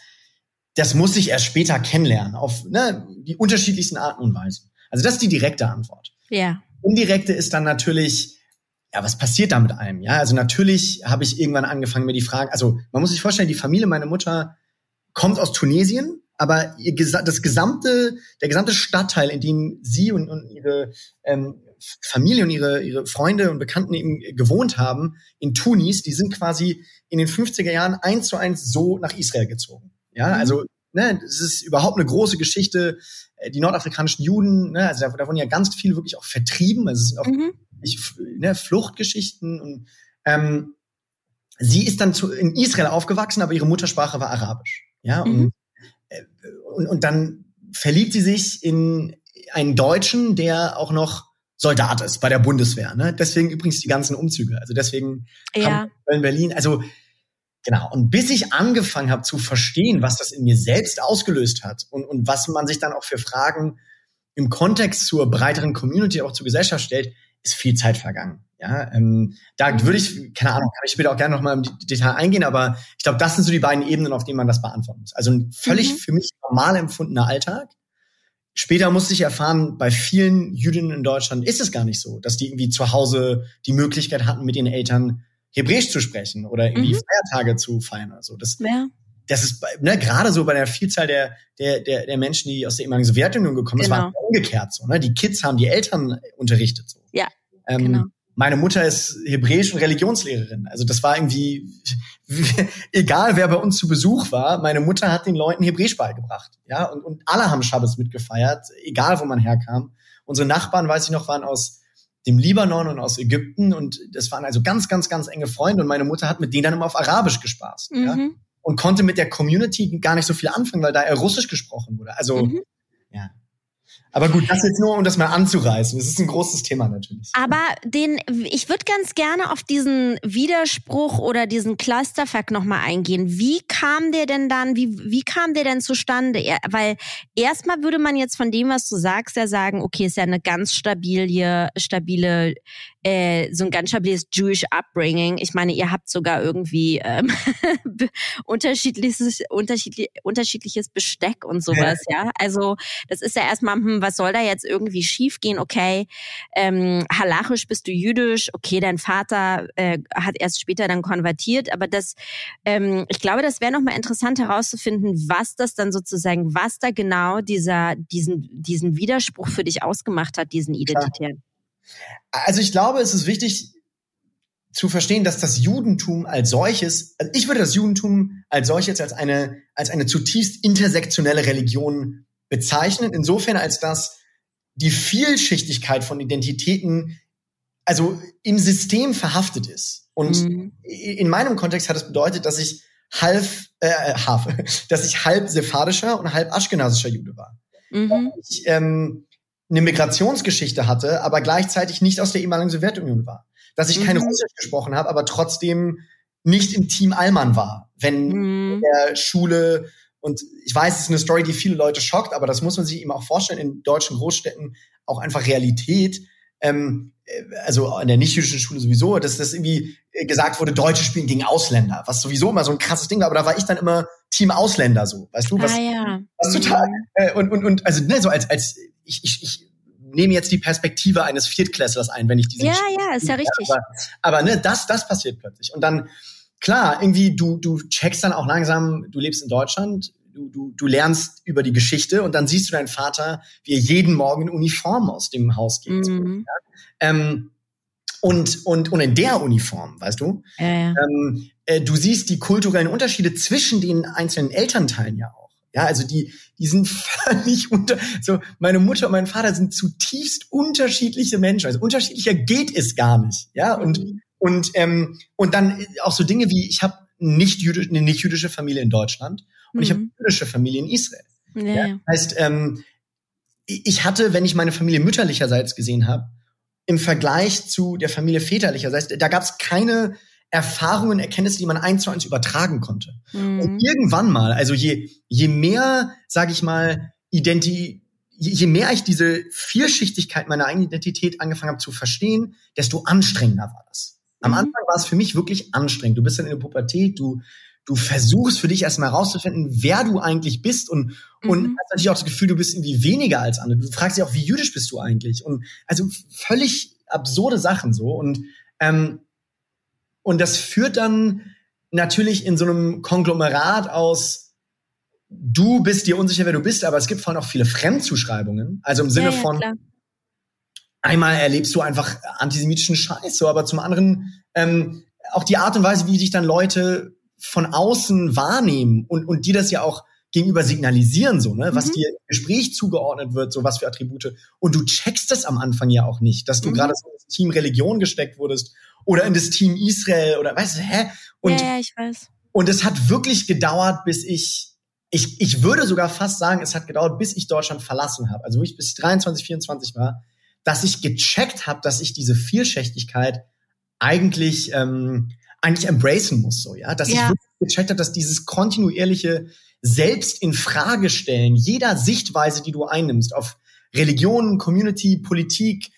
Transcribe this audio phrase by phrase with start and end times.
[0.75, 4.69] das muss ich erst später kennenlernen auf ne, die unterschiedlichsten Arten und Weisen.
[4.89, 6.11] Also das ist die direkte Antwort.
[6.29, 6.61] Ja.
[6.83, 8.37] Indirekte ist dann natürlich,
[8.93, 10.01] ja, was passiert da mit einem?
[10.01, 13.47] Ja, also natürlich habe ich irgendwann angefangen, mir die Frage, also man muss sich vorstellen,
[13.47, 14.57] die Familie meiner Mutter
[15.13, 20.49] kommt aus Tunesien, aber ihr, das gesamte, der gesamte Stadtteil, in dem sie und, und
[20.49, 20.93] ihre
[21.25, 21.61] ähm,
[22.01, 26.85] Familie und ihre, ihre Freunde und Bekannten eben gewohnt haben, in Tunis, die sind quasi
[27.09, 29.91] in den 50er Jahren eins zu eins so nach Israel gezogen.
[30.11, 30.33] Ja, mhm.
[30.35, 32.99] also ne, es ist überhaupt eine große Geschichte.
[33.35, 36.87] Äh, die nordafrikanischen Juden, ne, also da, da wurden ja ganz viel wirklich auch vertrieben.
[36.87, 38.39] Also es sind auch mhm.
[38.39, 39.89] ne, Fluchtgeschichten und
[40.23, 40.75] ähm,
[41.57, 44.85] sie ist dann zu, in Israel aufgewachsen, aber ihre Muttersprache war Arabisch.
[45.01, 45.51] Ja, mhm.
[46.79, 49.15] Und und, dann verliebt sie sich in
[49.53, 52.95] einen Deutschen, der auch noch Soldat ist bei der Bundeswehr.
[52.95, 53.13] Ne?
[53.13, 54.57] Deswegen übrigens die ganzen Umzüge.
[54.61, 55.89] Also deswegen ja.
[56.09, 56.53] in Berlin.
[56.53, 56.81] Also
[57.65, 57.89] genau.
[57.91, 62.05] Und bis ich angefangen habe zu verstehen, was das in mir selbst ausgelöst hat und,
[62.05, 63.77] und was man sich dann auch für Fragen
[64.35, 68.45] im Kontext zur breiteren Community, auch zur Gesellschaft stellt, ist viel Zeit vergangen.
[68.59, 72.15] Ja, ähm, da würde ich, keine Ahnung, kann ich später auch gerne nochmal im Detail
[72.15, 74.99] eingehen, aber ich glaube, das sind so die beiden Ebenen, auf denen man das beantworten
[74.99, 75.13] muss.
[75.13, 75.97] Also ein völlig mhm.
[75.97, 77.69] für mich normal empfundener Alltag.
[78.53, 82.35] Später musste ich erfahren, bei vielen Jüdinnen in Deutschland ist es gar nicht so, dass
[82.35, 86.93] die irgendwie zu Hause die Möglichkeit hatten, mit ihren Eltern Hebräisch zu sprechen oder irgendwie
[86.93, 86.99] mhm.
[86.99, 88.35] Feiertage zu feiern oder so.
[88.35, 88.87] Das, ja.
[89.27, 92.75] das ist ne, gerade so bei der Vielzahl der, der, der, der Menschen, die aus
[92.75, 94.07] der ehemaligen Sowjetunion gekommen sind, genau.
[94.07, 94.85] war umgekehrt so.
[94.87, 94.99] Ne?
[94.99, 96.89] Die Kids haben die Eltern unterrichtet.
[96.89, 96.99] So.
[97.13, 97.29] Ja,
[97.67, 98.03] ähm, genau.
[98.39, 100.65] Meine Mutter ist Hebräisch- und Religionslehrerin.
[100.71, 101.69] Also das war irgendwie,
[102.93, 106.57] egal wer bei uns zu Besuch war, meine Mutter hat den Leuten Hebräisch beigebracht.
[106.65, 109.91] Ja, und, und alle haben Schabbos mitgefeiert, egal wo man herkam.
[110.23, 111.81] Unsere Nachbarn, weiß ich noch, waren aus
[112.27, 115.89] dem Libanon und aus Ägypten und das waren also ganz, ganz, ganz enge Freunde und
[115.89, 117.91] meine Mutter hat mit denen dann immer auf Arabisch gespaßt.
[117.91, 118.05] Mhm.
[118.05, 118.17] Ja?
[118.61, 121.99] Und konnte mit der Community gar nicht so viel anfangen, weil da eher Russisch gesprochen
[121.99, 122.17] wurde.
[122.17, 122.61] Also, mhm.
[123.11, 123.31] ja.
[124.11, 125.97] Aber gut, das jetzt nur, um das mal anzureißen.
[125.99, 127.29] Das ist ein großes Thema natürlich.
[127.33, 133.29] Aber den, ich würde ganz gerne auf diesen Widerspruch oder diesen Clusterfuck nochmal eingehen.
[133.29, 136.39] Wie kam der denn dann, wie, wie kam der denn zustande?
[136.69, 136.97] Weil
[137.35, 140.39] erstmal würde man jetzt von dem, was du sagst, ja sagen, okay, ist ja eine
[140.39, 142.55] ganz stabile, stabile
[143.03, 145.37] äh, so ein ganz stabiles Jewish Upbringing.
[145.37, 147.31] Ich meine, ihr habt sogar irgendwie ähm,
[148.45, 152.25] unterschiedliches, unterschiedlich, unterschiedliches Besteck und sowas, ja.
[152.25, 152.31] ja.
[152.37, 152.75] Also
[153.07, 155.59] das ist ja erstmal, hm, was soll da jetzt irgendwie schiefgehen?
[155.59, 156.07] Okay,
[156.55, 161.87] ähm, halachisch bist du jüdisch, okay, dein Vater äh, hat erst später dann konvertiert, aber
[161.87, 162.15] das,
[162.65, 167.39] ähm, ich glaube, das wäre nochmal interessant herauszufinden, was das dann sozusagen, was da genau
[167.39, 171.43] dieser, diesen, diesen Widerspruch für dich ausgemacht hat, diesen identitären.
[172.31, 173.73] Also ich glaube, es ist wichtig
[174.71, 179.13] zu verstehen, dass das Judentum als solches, also ich würde das Judentum als solches als
[179.13, 184.19] eine, als eine zutiefst intersektionelle Religion bezeichnen, insofern als dass
[184.75, 187.19] die Vielschichtigkeit von Identitäten
[187.85, 190.09] also im System verhaftet ist.
[190.13, 190.73] Und mhm.
[190.83, 193.45] in meinem Kontext hat es das bedeutet, dass ich halb,
[193.79, 197.57] äh, halb, dass ich halb sephardischer und halb aschkenasischer Jude war.
[197.89, 198.31] Mhm.
[198.47, 199.25] Ich, ähm,
[199.69, 203.47] eine Migrationsgeschichte hatte, aber gleichzeitig nicht aus der ehemaligen Sowjetunion war.
[203.75, 204.05] Dass ich mhm.
[204.05, 205.99] kein Russisch gesprochen habe, aber trotzdem
[206.43, 208.73] nicht im Team Allmann war, wenn mhm.
[208.73, 209.89] in der Schule
[210.21, 212.85] und ich weiß, es ist eine Story, die viele Leute schockt, aber das muss man
[212.85, 216.21] sich eben auch vorstellen, in deutschen Großstädten auch einfach Realität.
[216.61, 221.03] Ähm, äh, also an der nicht-jüdischen Schule sowieso, dass das irgendwie äh, gesagt wurde, Deutsche
[221.03, 223.63] spielen gegen Ausländer, was sowieso immer so ein krasses Ding war, aber da war ich
[223.63, 225.59] dann immer Team Ausländer so, weißt du?
[225.59, 226.21] Was, ah, ja.
[226.37, 226.93] was total mhm.
[227.15, 229.69] äh, und, und, und also ne, so als, als ich, ich, ich
[230.13, 233.69] nehme jetzt die Perspektive eines Viertklässlers ein, wenn ich diese Ja, ja, ist ja richtig.
[233.69, 233.81] Aber,
[234.21, 235.73] aber ne, das, das passiert plötzlich.
[235.73, 236.09] Und dann,
[236.59, 240.87] klar, irgendwie, du, du checkst dann auch langsam, du lebst in Deutschland, du, du, du
[240.87, 244.49] lernst über die Geschichte und dann siehst du deinen Vater, wie er jeden Morgen in
[244.49, 246.07] Uniform aus dem Haus geht.
[246.07, 246.45] Mhm.
[246.47, 247.09] Ja?
[247.09, 247.51] Ähm,
[248.21, 250.43] und, und, und in der Uniform, weißt du?
[250.57, 250.89] Ja, ja.
[250.89, 255.51] Ähm, äh, du siehst die kulturellen Unterschiede zwischen den einzelnen Elternteilen ja auch.
[255.71, 260.47] Ja, also die, die sind völlig unter, so, meine Mutter und mein Vater sind zutiefst
[260.49, 261.67] unterschiedliche Menschen.
[261.67, 263.49] Also unterschiedlicher geht es gar nicht.
[263.53, 264.21] Ja, und, mhm.
[264.39, 268.49] und, ähm, und dann auch so Dinge wie, ich habe nicht jüdisch, eine nicht jüdische
[268.49, 269.83] Familie in Deutschland und mhm.
[269.83, 271.23] ich habe jüdische Familie in Israel.
[271.53, 271.87] Ja.
[271.87, 271.99] ja.
[272.09, 272.83] Heißt, ähm,
[273.67, 276.29] ich hatte, wenn ich meine Familie mütterlicherseits gesehen habe,
[276.87, 280.15] im Vergleich zu der Familie väterlicherseits, da gab es keine
[280.51, 283.13] Erfahrungen, Erkenntnisse, die man eins zu eins übertragen konnte.
[283.33, 283.59] Mhm.
[283.59, 288.01] Und irgendwann mal, also je, je mehr, sage ich mal, Identi
[288.39, 293.63] je, je mehr ich diese Vielschichtigkeit meiner eigenen Identität angefangen habe zu verstehen, desto anstrengender
[293.63, 294.19] war das.
[294.41, 294.57] Am mhm.
[294.57, 296.17] Anfang war es für mich wirklich anstrengend.
[296.17, 297.41] Du bist dann in der Pubertät, du,
[297.85, 301.49] du versuchst für dich erstmal herauszufinden, wer du eigentlich bist und, mhm.
[301.49, 303.79] und hast natürlich auch das Gefühl, du bist irgendwie weniger als andere.
[303.79, 305.45] Du fragst dich auch, wie jüdisch bist du eigentlich?
[305.45, 308.11] Und also völlig absurde Sachen so.
[308.11, 308.39] Und
[308.79, 309.19] ähm,
[310.23, 311.55] und das führt dann
[311.91, 314.53] natürlich in so einem Konglomerat aus,
[315.29, 318.81] du bist dir unsicher, wer du bist, aber es gibt vor allem auch viele Fremdzuschreibungen.
[318.83, 319.73] Also im Sinne ja, ja, von, klar.
[321.01, 325.83] einmal erlebst du einfach antisemitischen Scheiß, so, aber zum anderen ähm, auch die Art und
[325.83, 330.63] Weise, wie sich dann Leute von außen wahrnehmen und, und die das ja auch gegenüber
[330.63, 331.93] signalisieren, so, ne, was mhm.
[331.93, 334.33] dir im Gespräch zugeordnet wird, so was für Attribute.
[334.59, 336.73] Und du checkst das am Anfang ja auch nicht, dass du mhm.
[336.75, 338.73] gerade so ins Team Religion gesteckt wurdest
[339.05, 341.09] oder in das Team Israel oder weißt du, hä?
[341.41, 342.27] Und, ja, ich weiß.
[342.51, 344.73] Und es hat wirklich gedauert, bis ich,
[345.09, 348.43] ich, ich würde sogar fast sagen, es hat gedauert, bis ich Deutschland verlassen habe.
[348.43, 350.23] Also wo ich bis 23, 24 war,
[350.63, 353.45] dass ich gecheckt habe, dass ich diese Vielschichtigkeit
[353.97, 355.31] eigentlich ähm,
[355.61, 357.15] eigentlich embracen muss, so ja, dass ja.
[357.15, 359.47] ich wirklich gecheckt habe, dass dieses kontinuierliche
[359.81, 363.57] selbst in Frage stellen jeder Sichtweise, die du einnimmst auf
[363.95, 365.91] Religion, Community, Politik,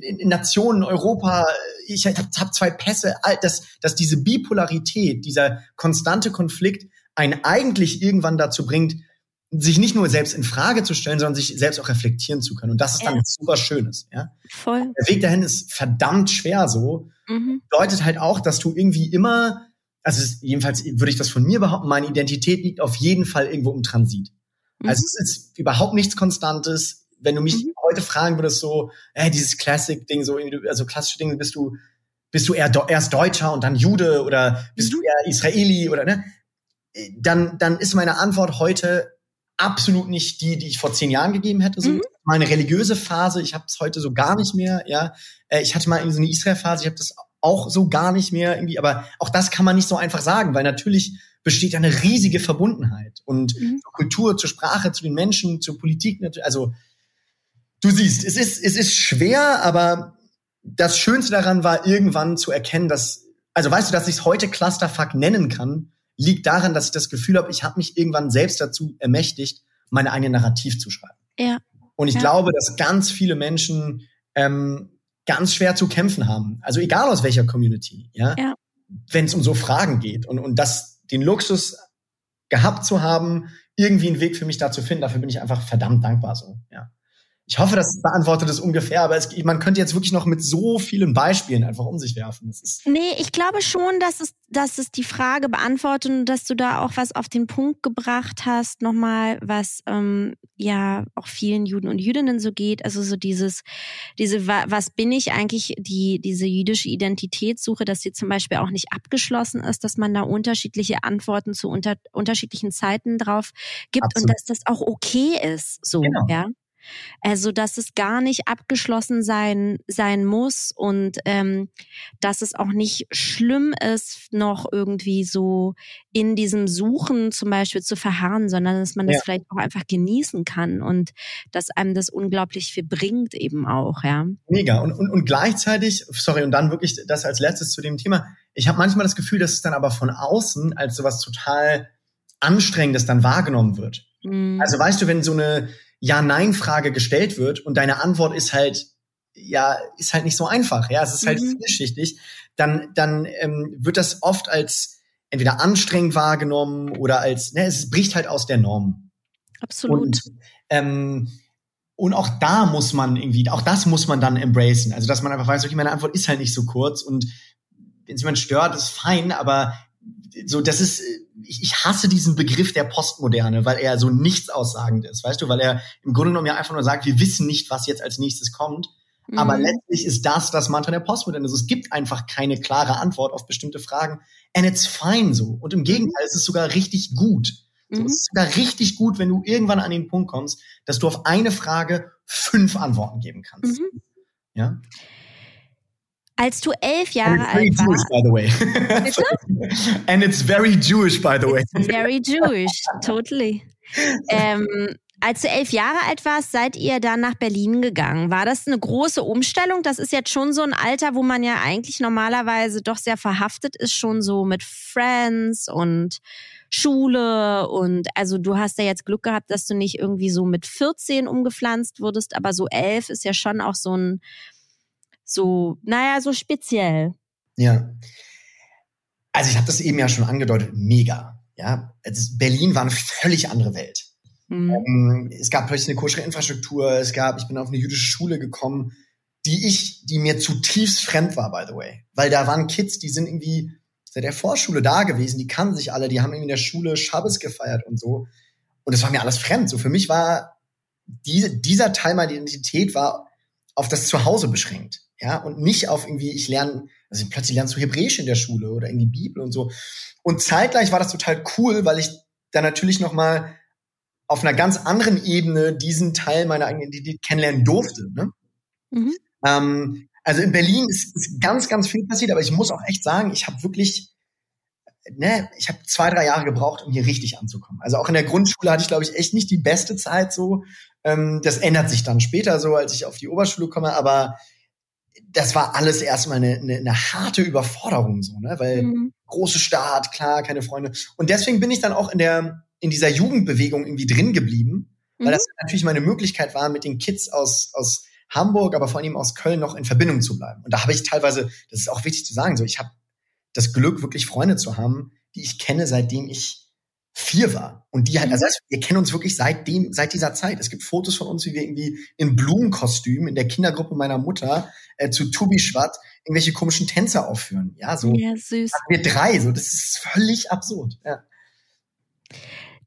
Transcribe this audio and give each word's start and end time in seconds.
in 0.00 0.28
Nationen, 0.28 0.84
Europa, 0.84 1.44
ich 1.88 2.06
habe 2.06 2.16
hab 2.36 2.54
zwei 2.54 2.70
Pässe, 2.70 3.16
dass, 3.42 3.62
dass 3.80 3.94
diese 3.94 4.22
Bipolarität, 4.22 5.24
dieser 5.24 5.62
konstante 5.76 6.30
Konflikt 6.30 6.90
einen 7.14 7.42
eigentlich 7.42 8.02
irgendwann 8.02 8.38
dazu 8.38 8.64
bringt, 8.64 8.94
sich 9.50 9.78
nicht 9.78 9.94
nur 9.94 10.08
selbst 10.08 10.34
in 10.34 10.44
Frage 10.44 10.82
zu 10.82 10.94
stellen, 10.94 11.18
sondern 11.18 11.34
sich 11.34 11.58
selbst 11.58 11.80
auch 11.80 11.88
reflektieren 11.88 12.42
zu 12.42 12.54
können. 12.54 12.72
Und 12.72 12.80
das 12.80 12.94
ist 12.94 13.04
dann 13.04 13.16
ja. 13.16 13.22
super 13.24 13.56
Schönes. 13.56 14.08
Ja? 14.12 14.32
Voll. 14.50 14.92
Der 14.98 15.08
Weg 15.08 15.22
dahin 15.22 15.42
ist 15.42 15.72
verdammt 15.72 16.30
schwer 16.30 16.68
so. 16.68 17.08
Mhm. 17.28 17.62
Bedeutet 17.70 18.04
halt 18.04 18.18
auch, 18.18 18.40
dass 18.40 18.58
du 18.58 18.74
irgendwie 18.74 19.10
immer, 19.12 19.65
also 20.06 20.22
jedenfalls 20.40 20.84
würde 20.84 21.10
ich 21.10 21.16
das 21.16 21.30
von 21.30 21.42
mir 21.42 21.58
behaupten, 21.58 21.88
meine 21.88 22.06
Identität 22.06 22.62
liegt 22.62 22.80
auf 22.80 22.94
jeden 22.94 23.24
Fall 23.24 23.46
irgendwo 23.46 23.72
im 23.72 23.82
Transit. 23.82 24.30
Mhm. 24.78 24.88
Also 24.88 25.02
es 25.04 25.18
ist 25.18 25.58
überhaupt 25.58 25.94
nichts 25.94 26.14
Konstantes. 26.14 27.08
Wenn 27.18 27.34
du 27.34 27.40
mich 27.40 27.56
mhm. 27.56 27.72
heute 27.82 28.02
fragen 28.02 28.38
würdest, 28.38 28.60
so, 28.60 28.92
äh, 29.14 29.32
dieses 29.32 29.58
Classic-Ding, 29.58 30.22
so, 30.22 30.38
also 30.68 30.86
klassische 30.86 31.18
Dinge, 31.18 31.36
bist 31.36 31.56
du, 31.56 31.74
bist 32.30 32.48
du 32.48 32.54
eher 32.54 32.70
erst 32.86 33.12
Deutscher 33.12 33.52
und 33.52 33.64
dann 33.64 33.74
Jude 33.74 34.22
oder 34.22 34.64
bist 34.76 34.92
mhm. 34.92 34.98
du 34.98 35.02
eher 35.02 35.28
Israeli 35.28 35.90
oder 35.90 36.04
ne? 36.04 36.24
Dann, 37.18 37.58
dann 37.58 37.78
ist 37.78 37.94
meine 37.94 38.18
Antwort 38.18 38.60
heute 38.60 39.10
absolut 39.56 40.08
nicht 40.08 40.40
die, 40.40 40.56
die 40.56 40.68
ich 40.68 40.78
vor 40.78 40.92
zehn 40.92 41.10
Jahren 41.10 41.32
gegeben 41.32 41.60
hätte. 41.60 41.80
So. 41.80 41.90
Mhm. 41.90 42.02
Meine 42.22 42.48
religiöse 42.48 42.94
Phase, 42.94 43.42
ich 43.42 43.54
habe 43.54 43.64
es 43.66 43.80
heute 43.80 44.00
so 44.00 44.12
gar 44.12 44.36
nicht 44.36 44.54
mehr. 44.54 44.84
Ja, 44.86 45.14
äh, 45.48 45.62
ich 45.62 45.74
hatte 45.74 45.88
mal 45.88 45.96
irgendwie 45.96 46.14
so 46.14 46.20
eine 46.20 46.30
Israel-Phase, 46.30 46.84
ich 46.84 46.86
habe 46.86 46.96
das 46.96 47.12
auch 47.46 47.70
so 47.70 47.88
gar 47.88 48.10
nicht 48.10 48.32
mehr 48.32 48.56
irgendwie, 48.56 48.78
aber 48.78 49.04
auch 49.20 49.30
das 49.30 49.50
kann 49.50 49.64
man 49.64 49.76
nicht 49.76 49.86
so 49.86 49.96
einfach 49.96 50.20
sagen, 50.20 50.52
weil 50.52 50.64
natürlich 50.64 51.18
besteht 51.44 51.76
eine 51.76 52.02
riesige 52.02 52.40
Verbundenheit 52.40 53.22
und 53.24 53.54
mhm. 53.58 53.78
zur 53.80 53.92
Kultur, 53.92 54.36
zur 54.36 54.50
Sprache, 54.50 54.90
zu 54.90 55.04
den 55.04 55.14
Menschen, 55.14 55.60
zur 55.60 55.78
Politik, 55.78 56.20
also 56.42 56.74
du 57.82 57.90
siehst, 57.90 58.24
es 58.24 58.36
ist, 58.36 58.62
es 58.62 58.74
ist 58.74 58.94
schwer, 58.94 59.62
aber 59.62 60.16
das 60.64 60.98
Schönste 60.98 61.30
daran 61.30 61.62
war 61.62 61.86
irgendwann 61.86 62.36
zu 62.36 62.50
erkennen, 62.50 62.88
dass, 62.88 63.26
also 63.54 63.70
weißt 63.70 63.88
du, 63.88 63.92
dass 63.92 64.08
ich 64.08 64.16
es 64.16 64.24
heute 64.24 64.48
Clusterfuck 64.48 65.14
nennen 65.14 65.48
kann, 65.48 65.92
liegt 66.16 66.46
daran, 66.46 66.74
dass 66.74 66.86
ich 66.86 66.90
das 66.90 67.08
Gefühl 67.08 67.36
habe, 67.36 67.50
ich 67.52 67.62
habe 67.62 67.74
mich 67.76 67.96
irgendwann 67.96 68.30
selbst 68.30 68.60
dazu 68.60 68.96
ermächtigt, 68.98 69.62
meine 69.90 70.12
eigene 70.12 70.30
Narrativ 70.30 70.80
zu 70.80 70.90
schreiben. 70.90 71.18
Ja. 71.38 71.58
Und 71.94 72.08
ich 72.08 72.14
ja. 72.14 72.20
glaube, 72.20 72.50
dass 72.52 72.76
ganz 72.76 73.10
viele 73.10 73.36
Menschen 73.36 74.08
ähm, 74.34 74.95
ganz 75.26 75.54
schwer 75.54 75.74
zu 75.74 75.88
kämpfen 75.88 76.28
haben. 76.28 76.58
Also 76.62 76.80
egal 76.80 77.08
aus 77.08 77.22
welcher 77.22 77.44
Community, 77.44 78.10
ja. 78.12 78.34
ja. 78.38 78.54
Wenn 79.10 79.24
es 79.24 79.34
um 79.34 79.42
so 79.42 79.54
Fragen 79.54 80.00
geht 80.00 80.26
und, 80.26 80.38
und 80.38 80.56
das, 80.56 81.02
den 81.10 81.22
Luxus 81.22 81.76
gehabt 82.48 82.84
zu 82.84 83.02
haben, 83.02 83.48
irgendwie 83.74 84.08
einen 84.08 84.20
Weg 84.20 84.36
für 84.36 84.46
mich 84.46 84.58
da 84.58 84.70
zu 84.70 84.82
finden, 84.82 85.02
dafür 85.02 85.20
bin 85.20 85.28
ich 85.28 85.40
einfach 85.40 85.60
verdammt 85.60 86.04
dankbar 86.04 86.36
so, 86.36 86.58
ja. 86.70 86.90
Ich 87.48 87.60
hoffe, 87.60 87.76
das 87.76 88.02
beantwortet 88.02 88.50
es 88.50 88.58
ungefähr, 88.58 89.02
aber 89.02 89.16
es, 89.16 89.28
man 89.44 89.60
könnte 89.60 89.80
jetzt 89.80 89.94
wirklich 89.94 90.12
noch 90.12 90.26
mit 90.26 90.42
so 90.42 90.80
vielen 90.80 91.14
Beispielen 91.14 91.62
einfach 91.62 91.84
um 91.84 91.96
sich 91.96 92.16
werfen. 92.16 92.48
Das 92.48 92.60
ist 92.60 92.82
nee, 92.86 93.12
ich 93.18 93.30
glaube 93.30 93.62
schon, 93.62 94.00
dass 94.00 94.20
es, 94.20 94.34
dass 94.48 94.78
es 94.78 94.90
die 94.90 95.04
Frage 95.04 95.48
beantwortet 95.48 96.10
und 96.10 96.24
dass 96.24 96.42
du 96.42 96.56
da 96.56 96.80
auch 96.84 96.92
was 96.96 97.12
auf 97.12 97.28
den 97.28 97.46
Punkt 97.46 97.84
gebracht 97.84 98.46
hast, 98.46 98.82
nochmal, 98.82 99.38
was 99.42 99.78
ähm, 99.86 100.34
ja 100.56 101.04
auch 101.14 101.28
vielen 101.28 101.66
Juden 101.66 101.86
und 101.86 102.00
Jüdinnen 102.00 102.40
so 102.40 102.50
geht. 102.50 102.84
Also 102.84 103.00
so 103.04 103.14
dieses, 103.14 103.62
diese, 104.18 104.48
was 104.48 104.90
bin 104.90 105.12
ich 105.12 105.30
eigentlich, 105.30 105.76
die, 105.78 106.20
diese 106.20 106.46
jüdische 106.46 106.88
Identitätssuche, 106.88 107.84
dass 107.84 108.00
sie 108.00 108.10
zum 108.10 108.28
Beispiel 108.28 108.58
auch 108.58 108.70
nicht 108.70 108.86
abgeschlossen 108.90 109.62
ist, 109.62 109.84
dass 109.84 109.96
man 109.96 110.12
da 110.12 110.22
unterschiedliche 110.22 111.04
Antworten 111.04 111.54
zu 111.54 111.68
unter, 111.68 111.94
unterschiedlichen 112.10 112.72
Zeiten 112.72 113.18
drauf 113.18 113.52
gibt 113.92 114.06
Absolut. 114.06 114.30
und 114.30 114.34
dass 114.34 114.44
das 114.44 114.58
auch 114.64 114.80
okay 114.80 115.38
ist, 115.54 115.78
so, 115.86 116.00
genau. 116.00 116.26
ja. 116.28 116.46
Also, 117.20 117.52
dass 117.52 117.78
es 117.78 117.94
gar 117.94 118.20
nicht 118.20 118.48
abgeschlossen 118.48 119.22
sein, 119.22 119.78
sein 119.86 120.24
muss 120.24 120.72
und 120.74 121.18
ähm, 121.24 121.68
dass 122.20 122.42
es 122.42 122.54
auch 122.54 122.72
nicht 122.72 123.06
schlimm 123.10 123.74
ist, 123.82 124.32
noch 124.32 124.66
irgendwie 124.70 125.24
so 125.24 125.74
in 126.12 126.36
diesem 126.36 126.68
Suchen 126.68 127.32
zum 127.32 127.50
Beispiel 127.50 127.82
zu 127.82 127.96
verharren, 127.96 128.48
sondern 128.48 128.80
dass 128.80 128.96
man 128.96 129.06
das 129.06 129.16
ja. 129.16 129.22
vielleicht 129.24 129.44
auch 129.50 129.58
einfach 129.58 129.86
genießen 129.86 130.44
kann 130.44 130.82
und 130.82 131.10
dass 131.52 131.70
einem 131.70 131.94
das 131.94 132.08
unglaublich 132.08 132.72
viel 132.72 132.84
bringt 132.84 133.34
eben 133.34 133.66
auch, 133.66 134.02
ja. 134.02 134.26
Mega. 134.48 134.80
Und, 134.80 134.92
und, 134.92 135.10
und 135.10 135.24
gleichzeitig, 135.24 136.06
sorry, 136.10 136.42
und 136.42 136.50
dann 136.52 136.70
wirklich 136.70 136.98
das 137.06 137.24
als 137.24 137.40
letztes 137.40 137.72
zu 137.72 137.82
dem 137.82 137.96
Thema. 137.96 138.26
Ich 138.54 138.68
habe 138.68 138.78
manchmal 138.78 139.04
das 139.04 139.16
Gefühl, 139.16 139.38
dass 139.38 139.52
es 139.52 139.62
dann 139.62 139.74
aber 139.74 139.90
von 139.90 140.10
außen 140.10 140.76
als 140.76 140.96
sowas 140.96 141.20
total 141.20 141.88
Anstrengendes 142.40 143.06
dann 143.06 143.22
wahrgenommen 143.22 143.76
wird. 143.76 144.06
Mhm. 144.22 144.60
Also 144.60 144.78
weißt 144.78 145.02
du, 145.02 145.06
wenn 145.06 145.22
so 145.22 145.32
eine 145.32 145.68
ja-Nein-Frage 146.00 146.92
gestellt 146.92 147.38
wird 147.38 147.60
und 147.60 147.76
deine 147.76 148.02
Antwort 148.02 148.34
ist 148.34 148.52
halt, 148.52 148.86
ja, 149.34 149.76
ist 149.98 150.14
halt 150.14 150.24
nicht 150.24 150.36
so 150.36 150.46
einfach, 150.46 150.90
ja, 150.90 151.02
es 151.02 151.14
ist 151.14 151.26
halt 151.26 151.40
mhm. 151.40 151.56
vielschichtig, 151.58 152.20
dann, 152.56 152.88
dann 152.94 153.26
ähm, 153.40 153.76
wird 153.78 153.96
das 153.96 154.22
oft 154.22 154.48
als 154.48 155.00
entweder 155.30 155.60
anstrengend 155.60 156.14
wahrgenommen 156.14 156.96
oder 156.96 157.20
als, 157.20 157.52
ne, 157.52 157.66
es 157.66 157.90
bricht 157.90 158.14
halt 158.14 158.26
aus 158.26 158.46
der 158.46 158.58
Norm. 158.58 159.10
Absolut. 159.60 160.00
Und, 160.00 160.22
ähm, 160.70 161.28
und 161.96 162.12
auch 162.12 162.28
da 162.40 162.66
muss 162.66 162.92
man 162.92 163.16
irgendwie, 163.16 163.48
auch 163.48 163.62
das 163.62 163.86
muss 163.86 164.06
man 164.06 164.20
dann 164.20 164.36
embracen. 164.36 164.92
Also, 164.92 165.08
dass 165.08 165.22
man 165.22 165.32
einfach 165.32 165.46
weiß, 165.46 165.64
okay, 165.64 165.74
meine 165.74 165.92
Antwort 165.92 166.14
ist 166.14 166.28
halt 166.28 166.40
nicht 166.40 166.54
so 166.54 166.66
kurz 166.66 167.02
und 167.02 167.26
wenn 168.04 168.14
es 168.14 168.22
jemand 168.22 168.38
stört, 168.38 168.74
ist 168.74 168.90
fein, 168.90 169.32
aber 169.32 169.74
so, 170.44 170.60
das 170.60 170.80
ist, 170.80 171.00
ich, 171.42 171.62
ich 171.62 171.84
hasse 171.84 172.08
diesen 172.08 172.36
Begriff 172.36 172.72
der 172.72 172.84
Postmoderne, 172.84 173.64
weil 173.64 173.78
er 173.78 173.98
so 173.98 174.10
nichts 174.10 174.50
aussagend 174.50 175.06
ist, 175.06 175.24
weißt 175.24 175.40
du, 175.40 175.48
weil 175.48 175.60
er 175.60 175.80
im 176.02 176.12
Grunde 176.12 176.30
genommen 176.30 176.46
ja 176.46 176.56
einfach 176.56 176.74
nur 176.74 176.82
sagt, 176.82 177.06
wir 177.06 177.18
wissen 177.20 177.46
nicht, 177.46 177.70
was 177.70 177.86
jetzt 177.86 178.02
als 178.02 178.18
nächstes 178.18 178.52
kommt. 178.52 178.88
Mhm. 179.28 179.38
Aber 179.38 179.58
letztlich 179.58 180.04
ist 180.04 180.24
das 180.26 180.50
das 180.50 180.68
Mantra 180.68 180.92
der 180.92 181.00
Postmoderne. 181.00 181.44
Also 181.44 181.56
es 181.56 181.66
gibt 181.66 181.92
einfach 181.92 182.26
keine 182.26 182.60
klare 182.60 182.98
Antwort 182.98 183.32
auf 183.32 183.46
bestimmte 183.46 183.78
Fragen. 183.78 184.20
And 184.54 184.66
it's 184.66 184.86
fine 184.86 185.34
so. 185.34 185.58
Und 185.60 185.72
im 185.72 185.84
Gegenteil, 185.84 186.24
es 186.26 186.34
ist 186.34 186.44
sogar 186.44 186.74
richtig 186.74 187.14
gut. 187.14 187.52
So, 187.90 188.00
mhm. 188.00 188.06
Es 188.06 188.12
ist 188.12 188.28
sogar 188.32 188.56
richtig 188.56 188.96
gut, 188.96 189.18
wenn 189.18 189.28
du 189.28 189.42
irgendwann 189.44 189.80
an 189.80 189.90
den 189.90 190.08
Punkt 190.08 190.30
kommst, 190.30 190.60
dass 190.84 190.98
du 190.98 191.06
auf 191.06 191.26
eine 191.26 191.50
Frage 191.50 192.12
fünf 192.24 192.76
Antworten 192.76 193.20
geben 193.20 193.42
kannst. 193.42 193.80
Mhm. 193.80 194.02
Ja. 194.54 194.80
Als 196.36 196.60
du 196.60 196.70
elf 196.80 197.12
Jahre 197.12 197.48
alt 197.48 197.78
warst. 197.78 198.08
by 198.10 198.20
the 198.22 198.30
way. 198.30 198.50
And 200.06 200.22
it's 200.22 200.42
very 200.42 200.76
Jewish, 200.76 201.20
by 201.20 201.38
the 201.38 201.46
way. 201.46 201.64
It's 201.74 201.86
very 201.86 202.20
Jewish, 202.20 202.82
totally. 203.02 203.62
Ähm, 204.28 204.96
als 205.20 205.40
du 205.40 205.48
elf 205.48 205.72
Jahre 205.72 205.96
alt 206.08 206.24
warst, 206.26 206.52
seid 206.52 206.76
ihr 206.76 207.00
dann 207.00 207.20
nach 207.20 207.34
Berlin 207.34 207.80
gegangen. 207.80 208.30
War 208.30 208.44
das 208.44 208.66
eine 208.66 208.78
große 208.78 209.22
Umstellung? 209.22 209.82
Das 209.82 209.98
ist 209.98 210.12
jetzt 210.12 210.28
schon 210.30 210.52
so 210.52 210.62
ein 210.62 210.74
Alter, 210.74 211.14
wo 211.14 211.22
man 211.22 211.42
ja 211.42 211.60
eigentlich 211.64 212.00
normalerweise 212.00 212.82
doch 212.82 212.98
sehr 212.98 213.16
verhaftet 213.16 213.76
ist, 213.76 213.94
schon 213.94 214.20
so 214.20 214.44
mit 214.44 214.62
Friends 214.62 215.68
und 215.72 216.18
Schule 216.68 217.68
und 217.68 218.08
also 218.14 218.38
du 218.38 218.58
hast 218.58 218.78
ja 218.78 218.84
jetzt 218.84 219.06
Glück 219.06 219.22
gehabt, 219.22 219.50
dass 219.50 219.66
du 219.66 219.74
nicht 219.74 219.98
irgendwie 219.98 220.30
so 220.30 220.44
mit 220.44 220.66
14 220.66 221.28
umgepflanzt 221.28 222.00
wurdest, 222.00 222.36
aber 222.36 222.52
so 222.52 222.66
elf 222.70 223.08
ist 223.08 223.24
ja 223.24 223.32
schon 223.32 223.60
auch 223.60 223.76
so 223.76 223.96
ein 223.96 224.20
so, 225.26 225.78
naja, 225.82 226.20
so 226.20 226.32
speziell. 226.32 227.12
Ja. 227.56 227.90
Also 229.32 229.50
ich 229.50 229.56
habe 229.56 229.66
das 229.66 229.80
eben 229.80 229.98
ja 229.98 230.08
schon 230.08 230.24
angedeutet, 230.24 230.70
mega. 230.72 231.42
Ja, 231.56 231.94
Berlin 232.38 232.74
war 232.74 232.82
eine 232.82 232.90
völlig 232.90 233.50
andere 233.50 233.74
Welt. 233.74 234.06
Mhm. 234.48 234.70
Ähm, 234.70 235.30
es 235.38 235.50
gab 235.50 235.66
plötzlich 235.66 235.88
eine 235.88 236.00
koschere 236.00 236.22
Infrastruktur, 236.22 236.92
es 236.92 237.12
gab, 237.12 237.38
ich 237.38 237.48
bin 237.48 237.58
auf 237.58 237.68
eine 237.68 237.78
jüdische 237.78 238.10
Schule 238.10 238.38
gekommen, 238.38 238.92
die 239.44 239.66
ich, 239.66 240.06
die 240.06 240.18
mir 240.18 240.38
zutiefst 240.38 241.04
fremd 241.04 241.36
war, 241.36 241.50
by 241.50 241.64
the 241.68 241.74
way. 241.74 242.04
Weil 242.14 242.30
da 242.30 242.46
waren 242.46 242.66
Kids, 242.66 242.98
die 242.98 243.08
sind 243.08 243.26
irgendwie 243.26 243.72
seit 244.04 244.24
der 244.24 244.32
Vorschule 244.32 244.80
da 244.80 245.02
gewesen, 245.02 245.38
die 245.38 245.46
kannten 245.46 245.76
sich 245.76 245.92
alle, 245.92 246.08
die 246.08 246.20
haben 246.20 246.30
irgendwie 246.30 246.44
in 246.44 246.48
der 246.48 246.56
Schule 246.56 246.96
Schabbes 246.96 247.40
gefeiert 247.40 247.84
und 247.86 247.98
so. 247.98 248.26
Und 248.84 248.92
das 248.92 249.02
war 249.02 249.10
mir 249.10 249.20
alles 249.20 249.38
fremd. 249.38 249.68
So 249.68 249.78
für 249.78 249.88
mich 249.88 250.08
war 250.08 250.56
diese, 251.06 251.56
dieser 251.56 251.92
Teil 251.92 252.14
meiner 252.14 252.32
Identität 252.32 252.94
war 252.94 253.26
auf 253.74 253.88
das 253.88 254.06
Zuhause 254.06 254.48
beschränkt 254.48 255.05
ja, 255.18 255.38
und 255.38 255.58
nicht 255.58 255.88
auf 255.88 256.06
irgendwie, 256.06 256.30
ich 256.30 256.48
lerne, 256.48 256.86
also 257.10 257.24
plötzlich 257.30 257.56
lernst 257.56 257.74
du 257.74 257.80
Hebräisch 257.80 258.18
in 258.18 258.26
der 258.26 258.34
Schule 258.34 258.70
oder 258.70 258.88
in 258.88 258.98
die 258.98 259.06
Bibel 259.06 259.42
und 259.42 259.52
so. 259.52 259.70
Und 260.22 260.42
zeitgleich 260.42 260.92
war 260.92 260.98
das 260.98 261.12
total 261.12 261.42
cool, 261.56 261.84
weil 261.84 261.98
ich 261.98 262.10
da 262.52 262.60
natürlich 262.60 263.00
noch 263.00 263.12
mal 263.12 263.54
auf 264.26 264.42
einer 264.42 264.54
ganz 264.54 264.76
anderen 264.78 265.24
Ebene 265.24 265.76
diesen 265.76 266.12
Teil 266.12 266.46
meiner 266.46 266.66
eigenen 266.66 266.88
Identität 266.88 267.22
kennenlernen 267.22 267.64
durfte. 267.64 268.08
Ne? 268.12 268.30
Mhm. 268.90 269.14
Ähm, 269.44 270.08
also 270.24 270.42
in 270.42 270.52
Berlin 270.52 270.86
ist, 270.88 271.14
ist 271.14 271.40
ganz, 271.40 271.68
ganz 271.68 271.88
viel 271.88 272.06
passiert, 272.06 272.32
aber 272.32 272.40
ich 272.40 272.50
muss 272.50 272.70
auch 272.70 272.80
echt 272.86 273.04
sagen, 273.04 273.30
ich 273.32 273.46
habe 273.46 273.62
wirklich, 273.62 274.10
ne, 275.14 275.48
ich 275.56 275.68
habe 275.68 275.78
zwei, 275.86 276.10
drei 276.10 276.26
Jahre 276.26 276.44
gebraucht, 276.44 276.82
um 276.84 276.92
hier 276.92 277.06
richtig 277.06 277.38
anzukommen. 277.38 277.80
Also 277.82 277.96
auch 277.96 278.08
in 278.08 278.14
der 278.14 278.24
Grundschule 278.24 278.70
hatte 278.70 278.82
ich, 278.82 278.88
glaube 278.88 279.04
ich, 279.04 279.14
echt 279.14 279.34
nicht 279.34 279.50
die 279.50 279.58
beste 279.58 279.94
Zeit 279.96 280.32
so. 280.32 280.64
Ähm, 281.04 281.40
das 281.44 281.58
ändert 281.58 281.88
sich 281.88 282.02
dann 282.02 282.20
später 282.20 282.58
so, 282.58 282.74
als 282.74 282.92
ich 282.92 283.04
auf 283.04 283.16
die 283.18 283.28
Oberschule 283.28 283.68
komme, 283.68 283.94
aber 283.94 284.36
das 285.36 285.54
war 285.54 285.74
alles 285.74 286.00
erstmal 286.00 286.38
eine, 286.38 286.54
eine, 286.54 286.76
eine 286.76 286.94
harte 286.94 287.42
Überforderung, 287.42 288.22
so, 288.22 288.40
ne? 288.40 288.56
Weil 288.58 288.82
mhm. 288.84 289.12
große 289.26 289.58
Stadt, 289.58 290.10
klar, 290.10 290.42
keine 290.42 290.62
Freunde. 290.62 290.92
Und 291.18 291.28
deswegen 291.28 291.60
bin 291.60 291.70
ich 291.70 291.80
dann 291.80 291.92
auch 291.92 292.08
in 292.08 292.18
der, 292.18 292.64
in 292.80 292.88
dieser 292.88 293.10
Jugendbewegung 293.10 293.84
irgendwie 293.84 294.06
drin 294.06 294.32
geblieben, 294.32 294.96
weil 295.18 295.28
mhm. 295.28 295.32
das 295.32 295.44
natürlich 295.60 295.84
meine 295.84 296.00
Möglichkeit 296.00 296.54
war, 296.54 296.70
mit 296.70 296.84
den 296.84 296.96
Kids 296.96 297.28
aus, 297.28 297.70
aus 297.74 298.06
Hamburg, 298.30 298.74
aber 298.74 298.88
vor 298.88 299.02
allem 299.02 299.14
aus 299.14 299.34
Köln 299.34 299.60
noch 299.60 299.74
in 299.74 299.84
Verbindung 299.84 300.22
zu 300.22 300.38
bleiben. 300.38 300.62
Und 300.64 300.72
da 300.72 300.82
habe 300.82 300.92
ich 300.92 301.02
teilweise, 301.02 301.50
das 301.70 301.80
ist 301.80 301.90
auch 301.90 302.06
wichtig 302.06 302.24
zu 302.24 302.32
sagen, 302.32 302.56
so 302.56 302.64
ich 302.64 302.78
habe 302.78 302.90
das 303.52 303.74
Glück, 303.74 304.00
wirklich 304.00 304.24
Freunde 304.24 304.56
zu 304.56 304.78
haben, 304.78 305.12
die 305.34 305.42
ich 305.42 305.58
kenne, 305.58 305.86
seitdem 305.86 306.30
ich 306.30 306.65
vier 307.36 307.54
war. 307.54 307.86
Und 307.90 308.08
die 308.08 308.18
halt, 308.18 308.32
also 308.32 308.46
wir 308.68 308.80
kennen 308.80 308.98
uns 308.98 309.12
wirklich 309.12 309.36
seitdem, 309.36 309.92
seit 309.92 310.12
dieser 310.12 310.34
Zeit. 310.34 310.58
Es 310.58 310.70
gibt 310.70 310.82
Fotos 310.82 311.16
von 311.16 311.28
uns, 311.28 311.44
wie 311.46 311.52
wir 311.52 311.62
irgendwie 311.62 311.98
in 312.16 312.36
Blumenkostümen 312.36 313.28
in 313.28 313.34
der 313.34 313.46
Kindergruppe 313.46 313.94
meiner 313.94 314.18
Mutter 314.18 314.70
äh, 314.96 315.10
zu 315.10 315.30
Tubi 315.30 315.58
Schwatt 315.58 315.96
irgendwelche 316.24 316.52
komischen 316.52 316.86
Tänze 316.86 317.26
aufführen. 317.26 317.76
Ja, 317.78 317.96
so. 317.96 318.12
Ja, 318.14 318.34
süß. 318.36 318.70
Wir 318.88 319.02
drei, 319.02 319.38
so. 319.38 319.52
Das 319.52 319.66
ist 319.66 319.98
völlig 319.98 320.50
absurd. 320.50 320.98
Ja. 321.04 321.22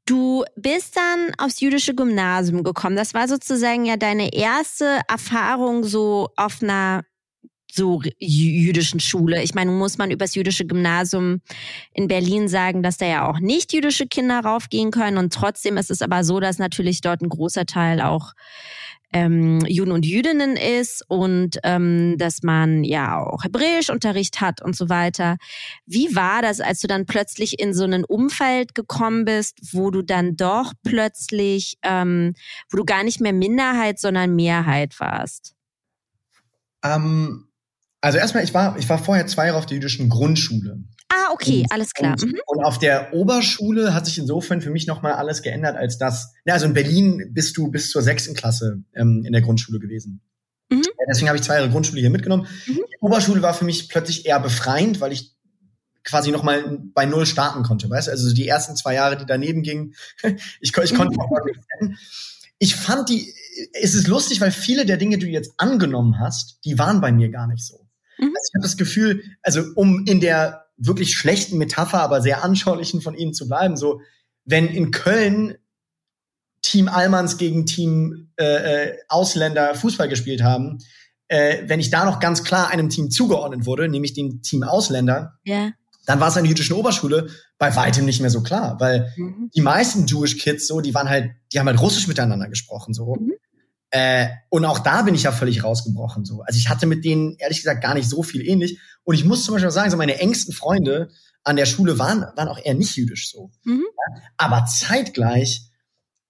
Du 0.04 0.44
bist 0.56 0.96
dann 0.96 1.32
aufs 1.38 1.60
jüdische 1.60 1.94
Gymnasium 1.94 2.64
gekommen. 2.64 2.96
Das 2.96 3.14
war 3.14 3.28
sozusagen 3.28 3.84
ja 3.84 3.96
deine 3.96 4.34
erste 4.34 5.00
Erfahrung 5.08 5.84
so 5.84 6.28
auf 6.36 6.62
einer 6.62 7.04
so 7.74 8.02
jüdischen 8.18 9.00
Schule. 9.00 9.42
Ich 9.42 9.54
meine, 9.54 9.70
muss 9.70 9.98
man 9.98 10.10
übers 10.10 10.34
jüdische 10.34 10.66
Gymnasium 10.66 11.40
in 11.92 12.08
Berlin 12.08 12.48
sagen, 12.48 12.82
dass 12.82 12.98
da 12.98 13.06
ja 13.06 13.28
auch 13.28 13.40
nicht 13.40 13.72
jüdische 13.72 14.06
Kinder 14.06 14.40
raufgehen 14.40 14.90
können. 14.90 15.18
Und 15.18 15.32
trotzdem 15.32 15.76
ist 15.76 15.90
es 15.90 16.02
aber 16.02 16.24
so, 16.24 16.40
dass 16.40 16.58
natürlich 16.58 17.00
dort 17.00 17.22
ein 17.22 17.28
großer 17.28 17.66
Teil 17.66 18.00
auch 18.00 18.32
ähm, 19.12 19.60
Juden 19.66 19.92
und 19.92 20.06
Jüdinnen 20.06 20.56
ist 20.56 21.04
und 21.08 21.58
ähm, 21.64 22.16
dass 22.18 22.42
man 22.42 22.84
ja 22.84 23.18
auch 23.18 23.42
Hebräischunterricht 23.42 24.40
hat 24.40 24.62
und 24.62 24.76
so 24.76 24.88
weiter. 24.88 25.36
Wie 25.86 26.14
war 26.14 26.42
das, 26.42 26.60
als 26.60 26.80
du 26.80 26.86
dann 26.86 27.06
plötzlich 27.06 27.58
in 27.58 27.74
so 27.74 27.84
ein 27.84 28.04
Umfeld 28.04 28.74
gekommen 28.74 29.24
bist, 29.24 29.58
wo 29.72 29.90
du 29.90 30.02
dann 30.02 30.36
doch 30.36 30.72
plötzlich, 30.84 31.76
ähm, 31.82 32.34
wo 32.70 32.78
du 32.78 32.84
gar 32.84 33.02
nicht 33.02 33.20
mehr 33.20 33.32
Minderheit, 33.32 33.98
sondern 33.98 34.36
Mehrheit 34.36 34.98
warst? 35.00 35.54
Ähm, 36.82 37.49
also 38.00 38.18
erstmal, 38.18 38.44
ich 38.44 38.54
war, 38.54 38.78
ich 38.78 38.88
war 38.88 38.98
vorher 38.98 39.26
zwei 39.26 39.46
Jahre 39.46 39.58
auf 39.58 39.66
der 39.66 39.76
jüdischen 39.76 40.08
Grundschule. 40.08 40.78
Ah, 41.08 41.32
okay, 41.32 41.62
und, 41.62 41.72
alles 41.72 41.92
klar. 41.92 42.12
Und, 42.12 42.32
mhm. 42.32 42.40
und, 42.46 42.64
auf 42.64 42.78
der 42.78 43.12
Oberschule 43.12 43.94
hat 43.94 44.06
sich 44.06 44.18
insofern 44.18 44.60
für 44.62 44.70
mich 44.70 44.86
nochmal 44.86 45.12
alles 45.14 45.42
geändert, 45.42 45.76
als 45.76 45.98
das, 45.98 46.32
ja, 46.44 46.54
also 46.54 46.66
in 46.66 46.72
Berlin 46.72 47.30
bist 47.32 47.56
du 47.56 47.70
bis 47.70 47.90
zur 47.90 48.02
sechsten 48.02 48.34
Klasse 48.34 48.82
ähm, 48.94 49.24
in 49.26 49.32
der 49.32 49.42
Grundschule 49.42 49.78
gewesen. 49.78 50.20
Mhm. 50.70 50.82
Deswegen 51.08 51.28
habe 51.28 51.36
ich 51.36 51.44
zwei 51.44 51.56
Jahre 51.56 51.68
Grundschule 51.68 52.00
hier 52.00 52.10
mitgenommen. 52.10 52.46
Mhm. 52.66 52.74
Die 52.76 53.00
Oberschule 53.00 53.42
war 53.42 53.54
für 53.54 53.64
mich 53.64 53.88
plötzlich 53.88 54.24
eher 54.24 54.40
befreiend, 54.40 55.00
weil 55.00 55.12
ich 55.12 55.34
quasi 56.04 56.30
nochmal 56.30 56.78
bei 56.94 57.04
Null 57.04 57.26
starten 57.26 57.62
konnte, 57.62 57.90
weißt 57.90 58.08
du? 58.08 58.12
Also 58.12 58.32
die 58.32 58.48
ersten 58.48 58.76
zwei 58.76 58.94
Jahre, 58.94 59.16
die 59.16 59.26
daneben 59.26 59.62
gingen, 59.62 59.94
ich, 60.60 60.74
ich 60.76 60.94
konnte 60.94 61.18
mhm. 61.18 61.96
Ich 62.58 62.76
fand 62.76 63.08
die, 63.08 63.32
es 63.72 63.94
ist 63.94 64.06
lustig, 64.06 64.40
weil 64.40 64.52
viele 64.52 64.84
der 64.84 64.96
Dinge, 64.96 65.18
die 65.18 65.26
du 65.26 65.32
jetzt 65.32 65.52
angenommen 65.56 66.18
hast, 66.18 66.58
die 66.64 66.78
waren 66.78 67.00
bei 67.00 67.10
mir 67.10 67.30
gar 67.30 67.46
nicht 67.46 67.64
so. 67.64 67.79
Mhm. 68.20 68.28
Also 68.28 68.48
ich 68.48 68.54
habe 68.54 68.62
das 68.62 68.76
Gefühl, 68.76 69.22
also 69.42 69.62
um 69.74 70.04
in 70.06 70.20
der 70.20 70.66
wirklich 70.76 71.14
schlechten 71.14 71.58
Metapher, 71.58 72.00
aber 72.00 72.22
sehr 72.22 72.44
anschaulichen 72.44 73.00
von 73.00 73.14
Ihnen 73.14 73.34
zu 73.34 73.48
bleiben, 73.48 73.76
so 73.76 74.00
wenn 74.44 74.68
in 74.68 74.90
Köln 74.90 75.56
Team 76.62 76.88
Allmanns 76.88 77.38
gegen 77.38 77.66
Team 77.66 78.30
äh, 78.38 78.44
äh, 78.88 78.98
Ausländer 79.08 79.74
Fußball 79.74 80.08
gespielt 80.08 80.42
haben, 80.42 80.78
äh, 81.28 81.62
wenn 81.66 81.80
ich 81.80 81.90
da 81.90 82.04
noch 82.04 82.20
ganz 82.20 82.44
klar 82.44 82.68
einem 82.68 82.88
Team 82.88 83.10
zugeordnet 83.10 83.66
wurde, 83.66 83.88
nämlich 83.88 84.12
dem 84.14 84.42
Team 84.42 84.62
Ausländer, 84.62 85.38
yeah. 85.46 85.72
dann 86.06 86.20
war 86.20 86.28
es 86.28 86.36
an 86.36 86.42
der 86.42 86.50
jüdischen 86.50 86.76
Oberschule 86.76 87.28
bei 87.58 87.74
weitem 87.76 88.04
nicht 88.04 88.20
mehr 88.20 88.30
so 88.30 88.42
klar, 88.42 88.78
weil 88.80 89.12
mhm. 89.16 89.50
die 89.54 89.60
meisten 89.60 90.06
Jewish 90.06 90.38
Kids 90.38 90.66
so, 90.66 90.80
die 90.80 90.94
waren 90.94 91.08
halt, 91.08 91.30
die 91.52 91.60
haben 91.60 91.66
halt 91.66 91.80
Russisch 91.80 92.08
miteinander 92.08 92.48
gesprochen 92.48 92.92
so. 92.94 93.14
Mhm. 93.14 93.32
Äh, 93.90 94.28
und 94.50 94.64
auch 94.64 94.78
da 94.78 95.02
bin 95.02 95.14
ich 95.14 95.24
ja 95.24 95.32
völlig 95.32 95.64
rausgebrochen. 95.64 96.24
So. 96.24 96.42
Also 96.42 96.58
ich 96.58 96.68
hatte 96.68 96.86
mit 96.86 97.04
denen 97.04 97.36
ehrlich 97.38 97.58
gesagt 97.58 97.82
gar 97.82 97.94
nicht 97.94 98.08
so 98.08 98.22
viel 98.22 98.46
ähnlich. 98.46 98.78
Und 99.02 99.14
ich 99.14 99.24
muss 99.24 99.44
zum 99.44 99.54
Beispiel 99.54 99.70
sagen, 99.70 99.90
so 99.90 99.96
meine 99.96 100.18
engsten 100.18 100.54
Freunde 100.54 101.10
an 101.42 101.56
der 101.56 101.66
Schule 101.66 101.98
waren, 101.98 102.20
waren 102.36 102.48
auch 102.48 102.58
eher 102.62 102.74
nicht 102.74 102.96
jüdisch 102.96 103.30
so. 103.30 103.50
Mhm. 103.64 103.82
Ja? 103.84 104.22
Aber 104.36 104.66
zeitgleich 104.66 105.70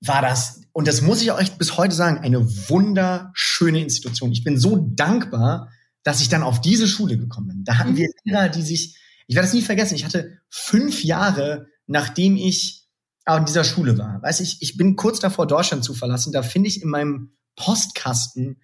war 0.01 0.23
das, 0.23 0.63
und 0.73 0.89
das 0.89 1.03
muss 1.03 1.21
ich 1.21 1.31
auch 1.31 1.41
echt 1.41 1.59
bis 1.59 1.77
heute 1.77 1.95
sagen, 1.95 2.19
eine 2.19 2.47
wunderschöne 2.71 3.81
Institution. 3.81 4.33
Ich 4.33 4.45
bin 4.45 4.59
so 4.59 4.89
dankbar, 4.95 5.71
dass 6.03 6.23
ich 6.23 6.31
dann 6.31 6.43
auf 6.43 6.63
diese 6.63 6.89
Schule 6.89 7.19
gekommen 7.19 7.49
bin. 7.49 7.65
Da 7.65 7.77
hatten 7.77 7.93
mhm. 7.93 7.97
wir 7.97 8.09
Lehrer, 8.25 8.49
die 8.49 8.63
sich, 8.63 8.97
ich 9.27 9.37
werde 9.37 9.49
es 9.49 9.55
nie 9.55 9.63
vergessen, 9.63 9.97
ich 9.97 10.07
hatte 10.07 10.39
fünf 10.49 11.05
Jahre, 11.05 11.67
nachdem 11.87 12.37
ich 12.37 12.89
an 13.27 13.45
dieser 13.45 13.65
Schule 13.65 13.99
war. 13.99 14.23
Weiß 14.23 14.41
ich, 14.41 14.63
ich 14.63 14.79
bin 14.79 14.97
kurz 14.97 15.21
davor, 15.21 15.47
Deutschland 15.47 15.85
zu 15.85 15.93
verlassen. 15.93 16.33
Da 16.33 16.43
finde 16.43 16.69
ich 16.69 16.83
in 16.83 16.89
meinem 16.89 17.33
Postkasten 17.57 18.61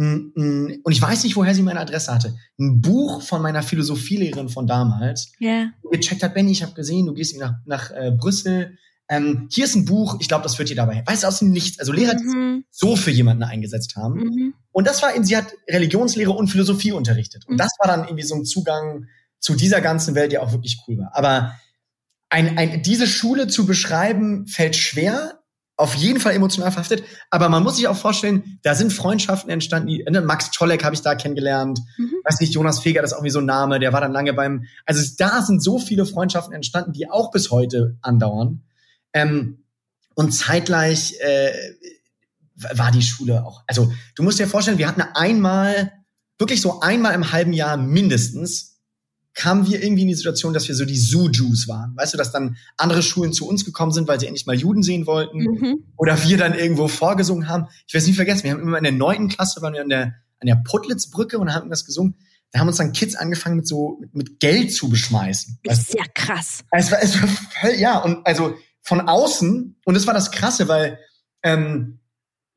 ein, 0.00 0.32
ein, 0.36 0.80
und 0.82 0.92
ich 0.92 1.02
weiß 1.02 1.24
nicht, 1.24 1.36
woher 1.36 1.54
sie 1.54 1.62
meine 1.62 1.80
Adresse 1.80 2.12
hatte. 2.12 2.34
Ein 2.58 2.80
Buch 2.80 3.22
von 3.22 3.42
meiner 3.42 3.62
Philosophielehrerin 3.62 4.48
von 4.48 4.66
damals. 4.66 5.32
Ja. 5.38 5.50
Yeah. 5.50 5.72
Gecheckt 5.90 6.22
hat, 6.22 6.34
Benny, 6.34 6.52
ich 6.52 6.62
habe 6.62 6.72
gesehen, 6.72 7.06
du 7.06 7.12
gehst 7.12 7.36
nach, 7.38 7.54
nach 7.66 7.90
äh, 7.90 8.10
Brüssel. 8.10 8.78
Ähm, 9.08 9.48
hier 9.50 9.64
ist 9.64 9.74
ein 9.74 9.84
Buch, 9.84 10.16
ich 10.20 10.28
glaube, 10.28 10.44
das 10.44 10.58
wird 10.58 10.70
dir 10.70 10.76
dabei. 10.76 11.02
Weißt 11.04 11.24
du, 11.24 11.26
aus 11.26 11.40
dem 11.40 11.50
Nichts. 11.50 11.78
Also 11.80 11.92
Lehrer, 11.92 12.14
mhm. 12.14 12.64
die 12.64 12.66
so 12.70 12.96
für 12.96 13.10
jemanden 13.10 13.42
eingesetzt 13.42 13.96
haben. 13.96 14.20
Mhm. 14.20 14.54
Und 14.72 14.86
das 14.86 15.02
war, 15.02 15.10
sie 15.22 15.36
hat 15.36 15.52
Religionslehre 15.68 16.30
und 16.30 16.48
Philosophie 16.48 16.92
unterrichtet. 16.92 17.46
Und 17.46 17.54
mhm. 17.54 17.58
das 17.58 17.72
war 17.78 17.88
dann 17.88 18.04
irgendwie 18.04 18.24
so 18.24 18.36
ein 18.36 18.44
Zugang 18.44 19.06
zu 19.38 19.54
dieser 19.54 19.80
ganzen 19.80 20.14
Welt, 20.14 20.32
der 20.32 20.42
auch 20.42 20.52
wirklich 20.52 20.80
cool 20.86 20.98
war. 20.98 21.10
Aber 21.14 21.54
ein, 22.28 22.56
ein, 22.56 22.82
diese 22.82 23.08
Schule 23.08 23.48
zu 23.48 23.66
beschreiben, 23.66 24.46
fällt 24.46 24.76
schwer 24.76 25.39
auf 25.80 25.94
jeden 25.94 26.20
Fall 26.20 26.34
emotional 26.34 26.70
verhaftet. 26.70 27.02
Aber 27.30 27.48
man 27.48 27.62
muss 27.62 27.76
sich 27.76 27.88
auch 27.88 27.96
vorstellen, 27.96 28.58
da 28.62 28.74
sind 28.74 28.92
Freundschaften 28.92 29.50
entstanden. 29.50 29.88
Die, 29.88 30.04
ne, 30.08 30.20
Max 30.20 30.50
Czolek 30.50 30.84
habe 30.84 30.94
ich 30.94 31.02
da 31.02 31.14
kennengelernt. 31.14 31.80
Mhm. 31.96 32.12
Weiß 32.24 32.40
nicht, 32.40 32.54
Jonas 32.54 32.80
Feger, 32.80 33.02
das 33.02 33.12
ist 33.12 33.18
auch 33.18 33.24
wie 33.24 33.30
so 33.30 33.40
ein 33.40 33.46
Name, 33.46 33.80
der 33.80 33.92
war 33.92 34.00
dann 34.00 34.12
lange 34.12 34.32
beim. 34.34 34.64
Also 34.84 35.02
da 35.18 35.42
sind 35.42 35.62
so 35.62 35.78
viele 35.78 36.06
Freundschaften 36.06 36.54
entstanden, 36.54 36.92
die 36.92 37.10
auch 37.10 37.30
bis 37.30 37.50
heute 37.50 37.96
andauern. 38.02 38.62
Ähm, 39.12 39.64
und 40.14 40.32
zeitgleich 40.32 41.16
äh, 41.20 41.52
war 42.54 42.90
die 42.90 43.02
Schule 43.02 43.44
auch. 43.44 43.62
Also 43.66 43.90
du 44.16 44.22
musst 44.22 44.38
dir 44.38 44.46
vorstellen, 44.46 44.78
wir 44.78 44.86
hatten 44.86 45.02
einmal, 45.14 45.92
wirklich 46.38 46.60
so 46.60 46.80
einmal 46.80 47.14
im 47.14 47.32
halben 47.32 47.52
Jahr 47.52 47.76
mindestens 47.76 48.69
kamen 49.40 49.66
wir 49.66 49.82
irgendwie 49.82 50.02
in 50.02 50.08
die 50.08 50.14
Situation, 50.14 50.52
dass 50.52 50.68
wir 50.68 50.74
so 50.74 50.84
die 50.84 50.98
Zoo-Jews 50.98 51.66
waren. 51.66 51.96
Weißt 51.96 52.12
du, 52.12 52.18
dass 52.18 52.30
dann 52.30 52.58
andere 52.76 53.02
Schulen 53.02 53.32
zu 53.32 53.48
uns 53.48 53.64
gekommen 53.64 53.90
sind, 53.90 54.06
weil 54.06 54.20
sie 54.20 54.26
endlich 54.26 54.44
mal 54.44 54.54
Juden 54.54 54.82
sehen 54.82 55.06
wollten. 55.06 55.38
Mhm. 55.38 55.84
Oder 55.96 56.22
wir 56.24 56.36
dann 56.36 56.52
irgendwo 56.52 56.88
vorgesungen 56.88 57.48
haben. 57.48 57.66
Ich 57.86 57.94
werde 57.94 58.02
es 58.02 58.06
nie 58.06 58.12
vergessen, 58.12 58.44
wir 58.44 58.50
haben 58.50 58.60
immer 58.60 58.76
in 58.76 58.84
der 58.84 58.92
neunten 58.92 59.28
Klasse, 59.28 59.62
waren 59.62 59.72
wir 59.72 59.80
an 59.80 59.88
der, 59.88 60.14
an 60.40 60.46
der 60.46 60.56
Puttlitzbrücke 60.56 61.38
und 61.38 61.54
haben 61.54 61.70
das 61.70 61.86
gesungen. 61.86 62.16
Da 62.50 62.60
haben 62.60 62.68
uns 62.68 62.76
dann 62.76 62.92
Kids 62.92 63.14
angefangen 63.14 63.56
mit 63.56 63.66
so, 63.66 63.96
mit, 63.98 64.14
mit 64.14 64.40
Geld 64.40 64.74
zu 64.74 64.90
beschmeißen. 64.90 65.58
Das 65.64 65.78
ist 65.78 65.94
ja 65.94 66.04
krass. 66.14 66.62
Es 66.72 66.92
war, 66.92 67.02
es 67.02 67.18
war 67.22 67.28
voll, 67.28 67.74
ja, 67.78 67.98
und 67.98 68.26
also 68.26 68.56
von 68.82 69.00
außen, 69.00 69.80
und 69.86 69.94
das 69.94 70.06
war 70.06 70.12
das 70.12 70.32
Krasse, 70.32 70.68
weil 70.68 70.98
ähm, 71.42 72.00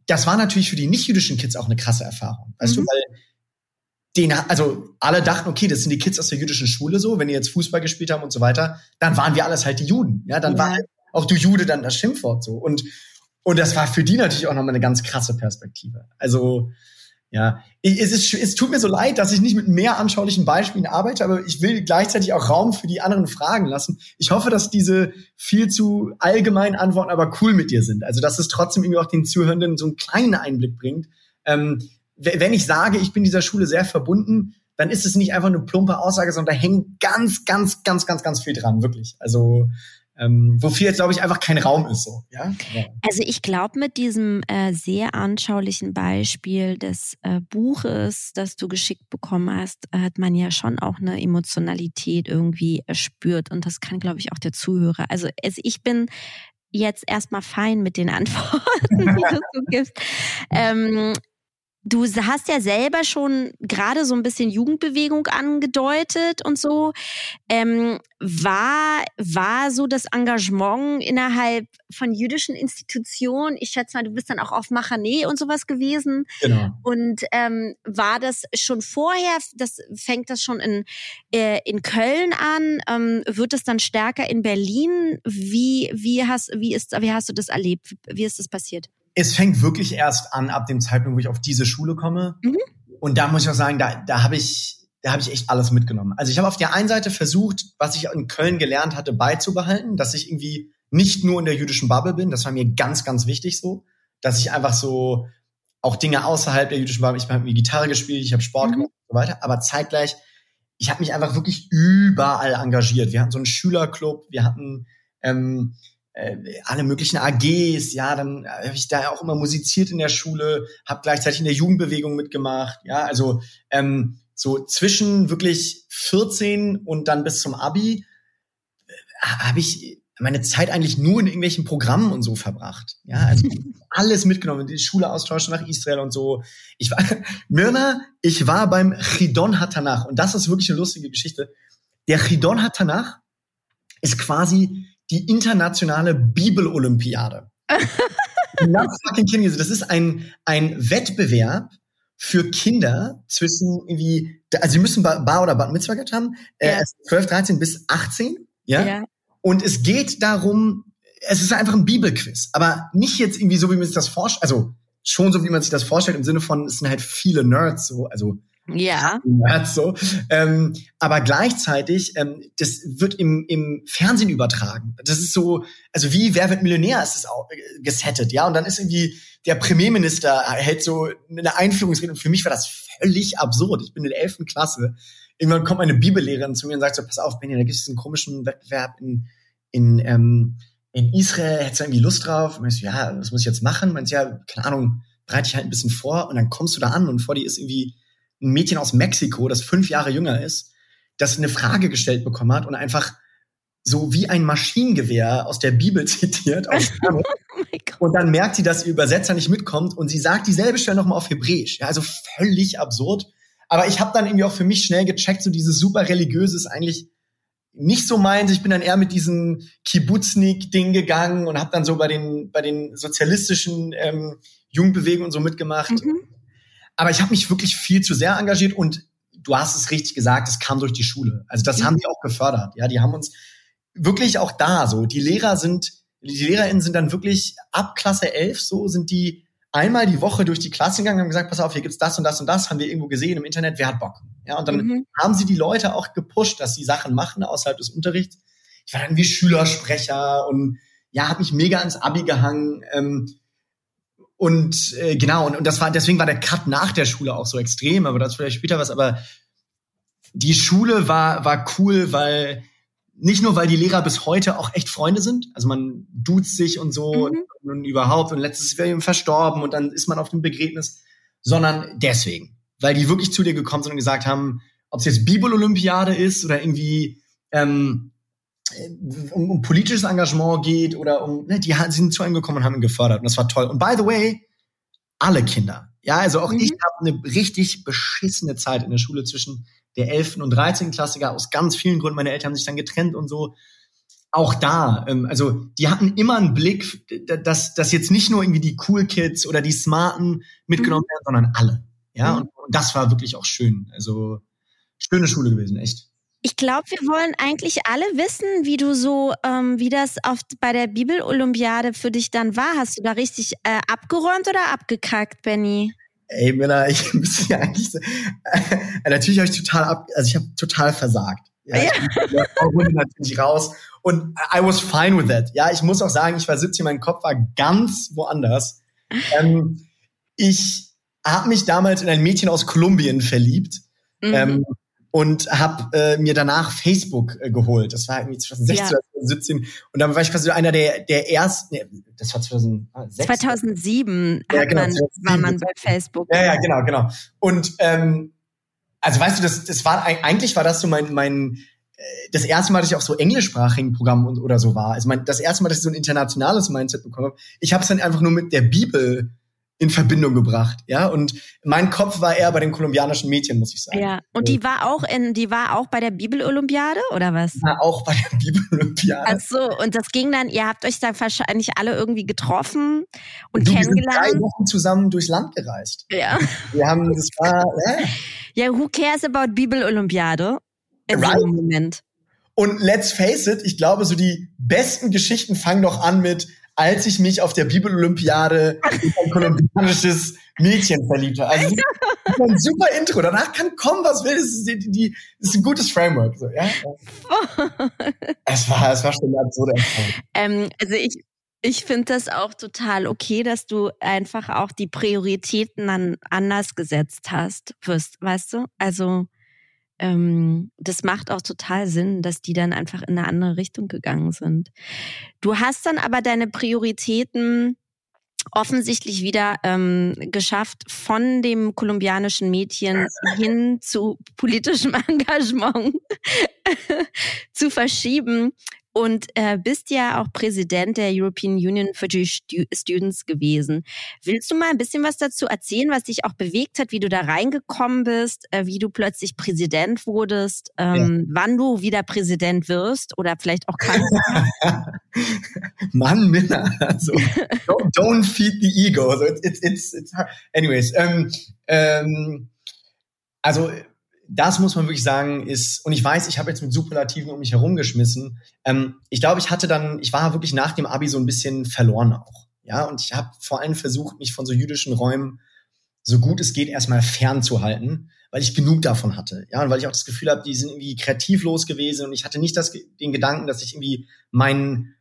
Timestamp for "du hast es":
229.32-229.92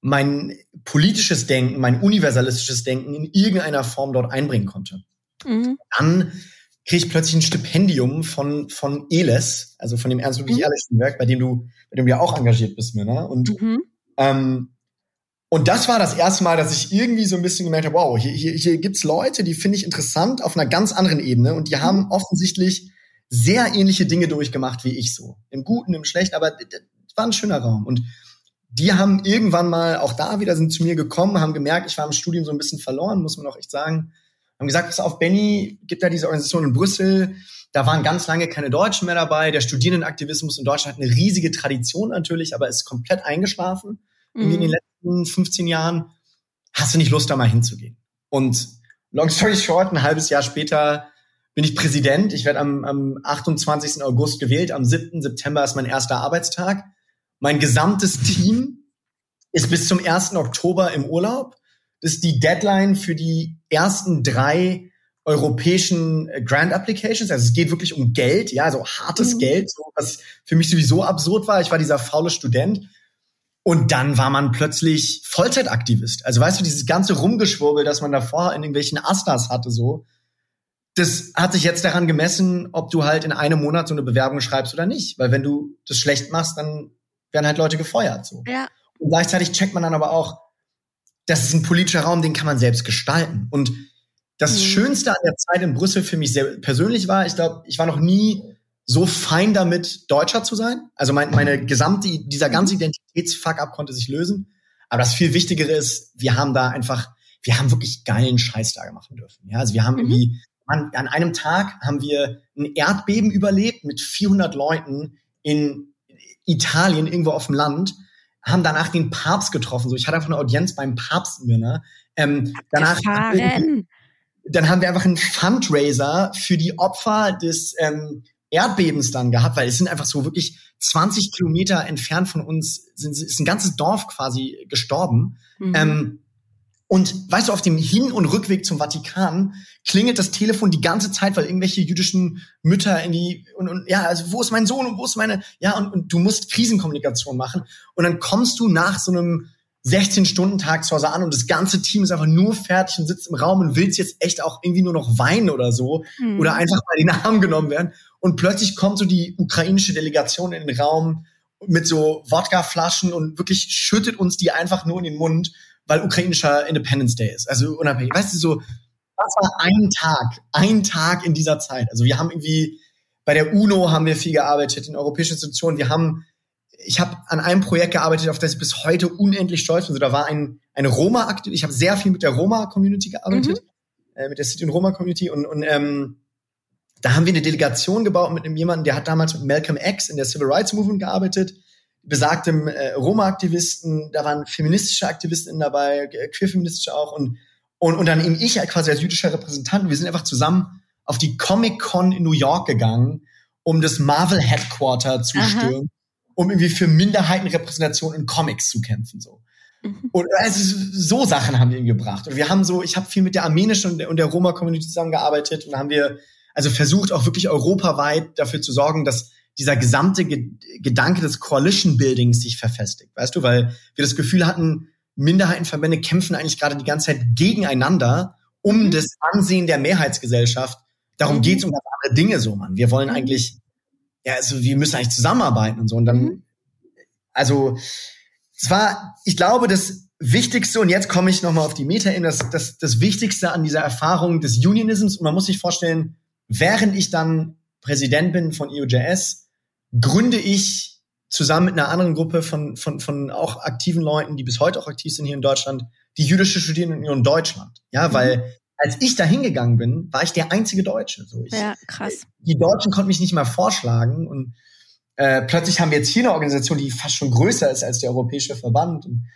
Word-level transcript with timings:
mein 0.00 0.56
politisches 0.84 1.46
Denken, 1.46 1.80
mein 1.80 2.00
universalistisches 2.00 2.84
Denken 2.84 3.14
in 3.14 3.30
irgendeiner 3.32 3.84
Form 3.84 4.12
dort 4.12 4.32
einbringen 4.32 4.66
konnte. 4.66 5.04
Mhm. 5.44 5.78
Dann 5.96 6.32
kriege 6.88 7.04
ich 7.04 7.10
plötzlich 7.10 7.36
ein 7.36 7.42
Stipendium 7.42 8.24
von, 8.24 8.70
von 8.70 9.06
ELES, 9.10 9.76
also 9.78 9.98
von 9.98 10.08
dem 10.08 10.18
Ernst 10.18 10.40
Ludwig 10.40 10.56
mhm. 10.56 10.98
Werk, 10.98 11.18
bei 11.18 11.26
dem 11.26 11.38
du, 11.38 11.68
bei 11.90 11.96
dem 11.96 12.06
du 12.06 12.10
ja 12.10 12.18
auch 12.18 12.36
engagiert 12.38 12.76
bist, 12.76 12.94
Männer. 12.94 13.14
Ne? 13.14 13.28
Und, 13.28 13.60
mhm. 13.60 13.82
ähm, 14.16 14.74
und 15.50 15.68
das 15.68 15.86
war 15.86 15.98
das 15.98 16.14
erste 16.14 16.44
Mal, 16.44 16.56
dass 16.56 16.72
ich 16.72 16.90
irgendwie 16.90 17.26
so 17.26 17.36
ein 17.36 17.42
bisschen 17.42 17.66
gemerkt 17.66 17.84
habe, 17.84 17.94
wow, 17.94 18.18
hier, 18.18 18.32
hier, 18.32 18.52
hier 18.52 18.78
gibt's 18.78 19.04
Leute, 19.04 19.44
die 19.44 19.52
finde 19.52 19.76
ich 19.76 19.84
interessant 19.84 20.42
auf 20.42 20.56
einer 20.56 20.66
ganz 20.66 20.92
anderen 20.92 21.20
Ebene 21.20 21.54
und 21.54 21.68
die 21.68 21.76
mhm. 21.76 21.82
haben 21.82 22.06
offensichtlich 22.10 22.90
sehr 23.28 23.74
ähnliche 23.74 24.06
Dinge 24.06 24.26
durchgemacht 24.26 24.82
wie 24.84 24.98
ich 24.98 25.14
so. 25.14 25.36
Im 25.50 25.64
Guten, 25.64 25.92
im 25.92 26.04
Schlechten, 26.04 26.34
aber 26.34 26.52
das 26.52 26.80
war 27.16 27.26
ein 27.26 27.34
schöner 27.34 27.58
Raum. 27.58 27.86
Und 27.86 28.00
die 28.70 28.94
haben 28.94 29.24
irgendwann 29.24 29.68
mal 29.68 29.98
auch 29.98 30.14
da 30.14 30.40
wieder 30.40 30.56
sind 30.56 30.72
zu 30.72 30.82
mir 30.84 30.94
gekommen, 30.94 31.38
haben 31.38 31.52
gemerkt, 31.52 31.90
ich 31.90 31.98
war 31.98 32.06
im 32.06 32.12
Studium 32.12 32.46
so 32.46 32.50
ein 32.50 32.58
bisschen 32.58 32.78
verloren, 32.78 33.20
muss 33.20 33.36
man 33.36 33.46
auch 33.46 33.58
echt 33.58 33.70
sagen 33.70 34.12
haben 34.58 34.66
gesagt, 34.66 34.88
pass 34.88 35.00
auf, 35.00 35.18
Benny, 35.18 35.78
gibt 35.86 36.02
da 36.02 36.08
diese 36.08 36.26
Organisation 36.26 36.64
in 36.64 36.72
Brüssel. 36.72 37.36
Da 37.72 37.86
waren 37.86 38.02
ganz 38.02 38.26
lange 38.26 38.48
keine 38.48 38.70
Deutschen 38.70 39.06
mehr 39.06 39.14
dabei. 39.14 39.50
Der 39.50 39.60
Studierendenaktivismus 39.60 40.58
in 40.58 40.64
Deutschland 40.64 40.96
hat 40.96 41.02
eine 41.02 41.14
riesige 41.14 41.50
Tradition 41.50 42.10
natürlich, 42.10 42.54
aber 42.54 42.68
ist 42.68 42.84
komplett 42.84 43.24
eingeschlafen 43.24 44.00
mhm. 44.34 44.52
in 44.52 44.60
den 44.60 44.70
letzten 44.70 45.26
15 45.26 45.66
Jahren. 45.66 46.10
Hast 46.72 46.94
du 46.94 46.98
nicht 46.98 47.10
Lust, 47.10 47.30
da 47.30 47.36
mal 47.36 47.48
hinzugehen? 47.48 47.96
Und 48.30 48.68
long 49.10 49.30
story 49.30 49.56
short, 49.56 49.92
ein 49.92 50.02
halbes 50.02 50.28
Jahr 50.30 50.42
später 50.42 51.08
bin 51.54 51.64
ich 51.64 51.74
Präsident. 51.74 52.32
Ich 52.32 52.44
werde 52.44 52.60
am, 52.60 52.84
am 52.84 53.18
28. 53.24 54.02
August 54.02 54.40
gewählt. 54.40 54.70
Am 54.70 54.84
7. 54.84 55.22
September 55.22 55.64
ist 55.64 55.76
mein 55.76 55.86
erster 55.86 56.18
Arbeitstag. 56.18 56.84
Mein 57.40 57.58
gesamtes 57.58 58.20
Team 58.20 58.84
ist 59.52 59.70
bis 59.70 59.88
zum 59.88 60.04
1. 60.04 60.34
Oktober 60.36 60.92
im 60.92 61.04
Urlaub. 61.04 61.56
Das 62.00 62.14
ist 62.14 62.24
die 62.24 62.40
Deadline 62.40 62.96
für 62.96 63.14
die 63.14 63.56
ersten 63.68 64.22
drei 64.22 64.90
europäischen 65.24 66.28
äh, 66.28 66.42
Grant 66.42 66.72
Applications. 66.72 67.30
Also 67.30 67.44
es 67.44 67.52
geht 67.52 67.70
wirklich 67.70 67.94
um 67.94 68.12
Geld, 68.12 68.50
ja, 68.50 68.70
so 68.70 68.84
hartes 68.84 69.34
mhm. 69.34 69.38
Geld, 69.38 69.70
so, 69.70 69.82
was 69.94 70.18
für 70.44 70.56
mich 70.56 70.70
sowieso 70.70 71.04
absurd 71.04 71.46
war. 71.46 71.60
Ich 71.60 71.70
war 71.70 71.78
dieser 71.78 71.98
faule 71.98 72.30
Student. 72.30 72.88
Und 73.62 73.92
dann 73.92 74.16
war 74.16 74.30
man 74.30 74.52
plötzlich 74.52 75.22
Vollzeitaktivist. 75.26 76.24
Also 76.24 76.40
weißt 76.40 76.58
du, 76.58 76.64
dieses 76.64 76.86
ganze 76.86 77.12
Rumgeschwurbel, 77.12 77.84
das 77.84 78.00
man 78.00 78.12
davor 78.12 78.54
in 78.54 78.62
irgendwelchen 78.62 78.96
Astas 78.96 79.50
hatte, 79.50 79.70
so, 79.70 80.06
das 80.94 81.32
hat 81.34 81.52
sich 81.52 81.64
jetzt 81.64 81.84
daran 81.84 82.06
gemessen, 82.06 82.70
ob 82.72 82.90
du 82.90 83.04
halt 83.04 83.24
in 83.24 83.32
einem 83.32 83.60
Monat 83.60 83.88
so 83.88 83.94
eine 83.94 84.02
Bewerbung 84.02 84.40
schreibst 84.40 84.72
oder 84.72 84.86
nicht. 84.86 85.18
Weil 85.18 85.30
wenn 85.30 85.42
du 85.42 85.76
das 85.86 85.98
schlecht 85.98 86.32
machst, 86.32 86.56
dann 86.56 86.92
werden 87.30 87.46
halt 87.46 87.58
Leute 87.58 87.76
gefeuert. 87.76 88.24
So. 88.24 88.42
Ja. 88.48 88.68
Und 88.98 89.10
gleichzeitig 89.10 89.52
checkt 89.52 89.74
man 89.74 89.82
dann 89.82 89.94
aber 89.94 90.12
auch, 90.12 90.38
das 91.28 91.44
ist 91.44 91.52
ein 91.52 91.62
politischer 91.62 92.00
Raum, 92.00 92.22
den 92.22 92.32
kann 92.32 92.46
man 92.46 92.58
selbst 92.58 92.84
gestalten. 92.84 93.48
Und 93.50 93.70
das 94.38 94.54
mhm. 94.54 94.64
Schönste 94.64 95.10
an 95.10 95.16
der 95.24 95.36
Zeit 95.36 95.62
in 95.62 95.74
Brüssel 95.74 96.02
für 96.02 96.16
mich 96.16 96.32
sehr 96.32 96.56
persönlich 96.60 97.06
war, 97.06 97.26
ich 97.26 97.34
glaube, 97.34 97.62
ich 97.66 97.78
war 97.78 97.86
noch 97.86 98.00
nie 98.00 98.42
so 98.86 99.04
fein 99.04 99.52
damit, 99.52 100.10
Deutscher 100.10 100.42
zu 100.42 100.56
sein. 100.56 100.80
Also 100.94 101.12
mein, 101.12 101.30
meine 101.30 101.64
gesamte, 101.66 102.08
dieser 102.24 102.48
ganze 102.48 102.74
mhm. 102.74 102.80
Identitätsfuck-up 102.80 103.72
konnte 103.72 103.92
sich 103.92 104.08
lösen. 104.08 104.54
Aber 104.88 105.02
das 105.02 105.14
viel 105.14 105.34
Wichtigere 105.34 105.72
ist, 105.72 106.12
wir 106.14 106.36
haben 106.36 106.54
da 106.54 106.68
einfach, 106.68 107.10
wir 107.42 107.58
haben 107.58 107.70
wirklich 107.70 108.04
geilen 108.04 108.38
Scheiß 108.38 108.72
da 108.72 108.90
machen 108.90 109.16
dürfen. 109.16 109.50
Ja, 109.50 109.58
also 109.58 109.74
wir 109.74 109.84
haben 109.84 109.94
mhm. 109.94 110.10
irgendwie, 110.10 110.40
an, 110.66 110.90
an 110.94 111.08
einem 111.08 111.34
Tag 111.34 111.78
haben 111.82 112.00
wir 112.00 112.40
ein 112.56 112.72
Erdbeben 112.74 113.30
überlebt 113.30 113.84
mit 113.84 114.00
400 114.00 114.54
Leuten 114.54 115.18
in 115.42 115.92
Italien, 116.46 117.06
irgendwo 117.06 117.32
auf 117.32 117.46
dem 117.46 117.54
Land 117.54 117.94
haben 118.42 118.62
danach 118.62 118.88
den 118.88 119.10
Papst 119.10 119.52
getroffen. 119.52 119.88
So, 119.90 119.96
ich 119.96 120.06
hatte 120.06 120.16
einfach 120.16 120.28
eine 120.28 120.38
Audienz 120.38 120.74
beim 120.74 120.94
Papst 120.94 121.44
mir, 121.44 121.58
ne? 121.58 121.82
Ähm, 122.16 122.54
danach 122.70 123.00
dann 124.50 124.68
haben 124.68 124.80
wir 124.80 124.88
einfach 124.88 125.04
einen 125.04 125.16
Fundraiser 125.16 126.32
für 126.34 126.56
die 126.56 126.78
Opfer 126.78 127.32
des 127.32 127.74
ähm, 127.78 128.24
Erdbebens 128.50 129.10
dann 129.10 129.30
gehabt, 129.30 129.56
weil 129.56 129.68
es 129.68 129.78
sind 129.78 129.88
einfach 129.88 130.06
so 130.06 130.24
wirklich 130.24 130.58
20 130.80 131.32
Kilometer 131.32 131.86
entfernt 131.86 132.28
von 132.28 132.40
uns, 132.40 132.86
sind, 132.94 133.12
ist 133.12 133.38
ein 133.40 133.44
ganzes 133.44 133.76
Dorf 133.76 134.06
quasi 134.06 134.66
gestorben. 134.68 135.36
Mhm. 135.58 135.74
Ähm, 135.74 136.18
und 136.88 137.30
weißt 137.30 137.48
du, 137.48 137.52
auf 137.52 137.60
dem 137.60 137.76
Hin- 137.76 138.12
und 138.12 138.24
Rückweg 138.24 138.64
zum 138.64 138.78
Vatikan 138.78 139.54
klingelt 139.86 140.18
das 140.18 140.30
Telefon 140.30 140.70
die 140.70 140.80
ganze 140.80 141.12
Zeit, 141.12 141.36
weil 141.36 141.44
irgendwelche 141.44 141.82
jüdischen 141.82 142.42
Mütter 142.62 143.02
in 143.02 143.12
die 143.12 143.46
und, 143.56 143.68
und 143.68 143.84
ja, 143.88 144.02
also 144.04 144.32
wo 144.32 144.40
ist 144.40 144.50
mein 144.50 144.66
Sohn 144.66 144.86
und 144.86 144.96
wo 144.96 145.04
ist 145.04 145.16
meine 145.16 145.42
ja 145.60 145.76
und, 145.76 145.92
und 145.92 146.12
du 146.12 146.18
musst 146.18 146.50
Krisenkommunikation 146.50 147.36
machen. 147.36 147.62
Und 147.94 148.04
dann 148.04 148.18
kommst 148.18 148.58
du 148.58 148.68
nach 148.68 148.98
so 148.98 149.12
einem 149.12 149.50
16-Stunden-Tag 149.86 150.84
zu 150.84 150.94
Hause 150.94 151.10
an 151.10 151.22
und 151.22 151.32
das 151.32 151.46
ganze 151.46 151.82
Team 151.82 152.02
ist 152.02 152.10
einfach 152.10 152.26
nur 152.26 152.54
fertig 152.54 152.98
und 152.98 153.06
sitzt 153.06 153.28
im 153.28 153.36
Raum 153.36 153.60
und 153.60 153.76
willst 153.76 153.98
jetzt 153.98 154.16
echt 154.20 154.42
auch 154.42 154.60
irgendwie 154.62 154.82
nur 154.82 154.94
noch 154.94 155.18
weinen 155.18 155.50
oder 155.50 155.72
so 155.72 156.04
mhm. 156.18 156.40
oder 156.40 156.54
einfach 156.54 156.76
mal 156.76 156.98
in 156.98 157.06
den 157.06 157.16
Arm 157.16 157.40
genommen 157.42 157.70
werden. 157.70 157.92
Und 158.18 158.36
plötzlich 158.36 158.76
kommt 158.76 158.98
so 158.98 159.04
die 159.04 159.34
ukrainische 159.36 159.92
Delegation 159.92 160.52
in 160.52 160.66
den 160.66 160.80
Raum 160.80 161.26
mit 161.66 161.86
so 161.86 162.24
Wodkaflaschen 162.28 163.12
und 163.12 163.38
wirklich 163.38 163.66
schüttet 163.70 164.16
uns 164.16 164.36
die 164.36 164.52
einfach 164.52 164.86
nur 164.86 164.98
in 164.98 165.04
den 165.04 165.16
Mund 165.16 165.52
weil 165.88 166.02
ukrainischer 166.02 166.68
Independence 166.68 167.16
Day 167.16 167.34
ist. 167.34 167.50
Also 167.50 167.76
unabhängig. 167.78 168.14
Weißt 168.14 168.34
du, 168.34 168.38
so, 168.38 168.54
das 168.56 169.34
war 169.40 169.50
ein 169.58 169.90
Tag, 169.90 170.40
ein 170.52 170.84
Tag 170.84 171.26
in 171.26 171.34
dieser 171.34 171.58
Zeit. 171.58 171.88
Also 171.90 172.04
wir 172.04 172.18
haben 172.18 172.30
irgendwie, 172.30 172.78
bei 173.24 173.34
der 173.34 173.52
UNO 173.52 173.90
haben 173.90 174.06
wir 174.06 174.14
viel 174.14 174.32
gearbeitet, 174.32 174.86
in 174.86 174.94
europäischen 174.94 175.32
Institutionen. 175.32 175.78
Wir 175.78 175.88
haben, 175.88 176.24
ich 176.86 177.00
habe 177.00 177.16
an 177.26 177.40
einem 177.40 177.62
Projekt 177.62 177.92
gearbeitet, 177.92 178.28
auf 178.28 178.38
das 178.38 178.52
ich 178.52 178.58
bis 178.58 178.84
heute 178.84 179.08
unendlich 179.08 179.60
stolz 179.60 179.86
bin. 179.86 179.94
Also 179.94 180.00
da 180.00 180.12
war 180.12 180.26
ein, 180.26 180.60
ein 180.74 180.86
Roma-Aktiv, 180.86 181.52
ich 181.52 181.64
habe 181.64 181.72
sehr 181.72 181.96
viel 181.96 182.12
mit 182.12 182.22
der 182.22 182.30
Roma-Community 182.30 183.10
gearbeitet. 183.10 183.62
Mhm. 184.14 184.22
äh, 184.22 184.28
mit 184.28 184.38
der 184.38 184.44
City 184.44 184.64
und 184.64 184.70
Roma 184.70 184.92
Community 184.92 185.30
und, 185.30 185.46
und 185.46 185.64
ähm, 185.64 186.20
da 187.00 187.14
haben 187.14 187.26
wir 187.26 187.32
eine 187.32 187.42
Delegation 187.42 188.04
gebaut 188.04 188.32
mit 188.32 188.44
einem 188.44 188.56
jemanden, 188.56 188.84
der 188.84 188.94
hat 188.94 189.08
damals 189.08 189.34
mit 189.34 189.44
Malcolm 189.44 189.78
X 189.82 190.08
in 190.08 190.16
der 190.16 190.26
Civil 190.26 190.48
Rights 190.48 190.72
Movement 190.72 191.00
gearbeitet, 191.00 191.54
besagtem 192.02 192.68
äh, 192.68 192.92
Roma-Aktivisten, 192.92 194.10
da 194.12 194.24
waren 194.24 194.46
feministische 194.46 195.06
Aktivisten 195.06 195.58
dabei, 195.58 196.08
queerfeministische 196.36 196.94
auch 196.94 197.12
und, 197.12 197.38
und, 197.78 197.94
und 197.94 198.06
dann 198.06 198.24
eben 198.24 198.40
ich 198.40 198.54
quasi 198.68 198.90
als 198.90 199.02
jüdischer 199.02 199.32
Repräsentant. 199.32 199.88
Wir 199.88 199.96
sind 199.96 200.06
einfach 200.06 200.24
zusammen 200.24 200.82
auf 201.04 201.18
die 201.18 201.36
Comic-Con 201.36 202.12
in 202.12 202.22
New 202.22 202.32
York 202.32 202.66
gegangen, 202.66 203.26
um 203.62 203.80
das 203.80 203.98
Marvel 203.98 204.40
Headquarter 204.40 205.22
zu 205.22 205.38
Aha. 205.38 205.48
stürmen, 205.48 205.90
um 206.34 206.50
irgendwie 206.50 206.68
für 206.68 206.86
Minderheitenrepräsentation 206.86 208.14
in 208.14 208.26
Comics 208.26 208.68
zu 208.68 208.80
kämpfen, 208.80 209.20
so. 209.20 209.42
Mhm. 209.82 210.10
Und 210.12 210.26
also 210.38 210.76
so 210.92 211.24
Sachen 211.24 211.58
haben 211.58 211.70
wir 211.70 211.78
ihm 211.78 211.86
gebracht. 211.86 212.26
Und 212.26 212.36
wir 212.36 212.48
haben 212.48 212.64
so, 212.64 212.82
ich 212.82 212.96
habe 212.96 213.06
viel 213.06 213.22
mit 213.22 213.34
der 213.34 213.44
armenischen 213.44 213.92
und 213.92 213.98
der, 213.98 214.12
der 214.12 214.26
Roma-Community 214.26 214.86
zusammengearbeitet 214.86 215.66
und 215.66 215.76
haben 215.76 215.90
wir 215.90 216.18
also 216.54 216.70
versucht 216.70 217.12
auch 217.12 217.24
wirklich 217.24 217.48
europaweit 217.48 218.36
dafür 218.36 218.60
zu 218.60 218.72
sorgen, 218.72 219.04
dass 219.04 219.30
dieser 219.58 219.76
gesamte 219.76 220.24
Ge 220.24 220.50
Gedanke 220.80 221.20
des 221.20 221.40
Coalition 221.40 221.96
Buildings 221.96 222.40
sich 222.40 222.56
verfestigt, 222.56 223.10
weißt 223.16 223.34
du, 223.34 223.42
weil 223.42 223.74
wir 223.94 224.04
das 224.04 224.14
Gefühl 224.14 224.46
hatten, 224.46 224.88
Minderheitenverbände 225.16 226.00
kämpfen 226.00 226.36
eigentlich 226.36 226.60
gerade 226.60 226.76
die 226.76 226.84
ganze 226.84 227.06
Zeit 227.06 227.22
gegeneinander 227.34 228.36
um 228.62 228.84
mhm. 228.84 228.90
das 228.90 229.16
Ansehen 229.20 229.66
der 229.66 229.78
Mehrheitsgesellschaft. 229.78 230.78
Darum 231.16 231.38
mhm. 231.38 231.42
geht's 231.42 231.64
um 231.64 231.72
ganz 231.72 231.84
andere 232.02 232.14
Dinge 232.14 232.40
so, 232.40 232.54
man. 232.56 232.76
Wir 232.76 232.90
wollen 232.90 233.08
mhm. 233.08 233.16
eigentlich, 233.16 233.58
ja, 234.24 234.34
also 234.34 234.60
wir 234.60 234.76
müssen 234.76 234.96
eigentlich 234.96 235.14
zusammenarbeiten 235.14 235.80
und 235.80 235.88
so. 235.88 235.96
Und 235.96 236.06
dann, 236.06 236.42
also 237.32 237.78
zwar, 238.54 239.16
ich 239.24 239.36
glaube, 239.36 239.68
das 239.68 240.08
Wichtigste, 240.20 240.80
und 240.80 240.88
jetzt 240.88 241.08
komme 241.08 241.30
ich 241.30 241.42
nochmal 241.42 241.64
auf 241.64 241.74
die 241.74 241.84
Meta-Ebene, 241.84 242.28
das, 242.28 242.50
das, 242.50 242.78
das 242.78 243.00
Wichtigste 243.00 243.52
an 243.52 243.62
dieser 243.62 243.80
Erfahrung 243.80 244.40
des 244.40 244.64
Unionisms, 244.64 245.16
und 245.16 245.24
man 245.24 245.34
muss 245.34 245.46
sich 245.46 245.58
vorstellen, 245.58 246.16
während 246.48 246.96
ich 246.96 247.10
dann 247.10 247.56
Präsident 247.80 248.32
bin 248.32 248.52
von 248.52 248.68
EUJS, 248.68 249.47
gründe 249.98 250.38
ich 250.38 251.00
zusammen 251.28 251.66
mit 251.66 251.74
einer 251.74 251.88
anderen 251.88 252.14
Gruppe 252.14 252.42
von, 252.42 252.76
von, 252.76 253.00
von 253.00 253.30
auch 253.30 253.58
aktiven 253.58 254.02
Leuten, 254.02 254.36
die 254.36 254.44
bis 254.44 254.60
heute 254.60 254.78
auch 254.78 254.88
aktiv 254.88 255.14
sind 255.14 255.26
hier 255.26 255.34
in 255.34 255.42
Deutschland, 255.42 255.84
die 256.16 256.24
jüdische 256.24 256.60
Studierendenunion 256.60 257.22
Deutschland. 257.22 257.78
Ja, 257.92 258.08
mhm. 258.08 258.12
weil 258.14 258.54
als 258.78 258.96
ich 259.00 259.16
da 259.16 259.24
hingegangen 259.24 259.76
bin, 259.76 260.08
war 260.12 260.22
ich 260.22 260.32
der 260.32 260.52
einzige 260.52 260.82
Deutsche. 260.82 261.24
So, 261.24 261.44
ich, 261.44 261.52
ja, 261.52 261.74
krass. 261.86 262.26
Die 262.38 262.58
Deutschen 262.58 262.92
konnten 262.92 263.08
mich 263.08 263.20
nicht 263.20 263.32
mal 263.32 263.44
vorschlagen 263.44 264.26
und 264.26 264.54
äh, 265.16 265.42
plötzlich 265.42 265.80
haben 265.80 265.90
wir 265.90 265.98
jetzt 265.98 266.10
hier 266.10 266.22
eine 266.22 266.32
Organisation, 266.32 266.78
die 266.78 266.92
fast 266.92 267.16
schon 267.16 267.32
größer 267.32 267.70
ist 267.70 267.82
als 267.82 267.98
der 267.98 268.10
Europäische 268.10 268.54
Verband. 268.54 269.04
Und 269.04 269.26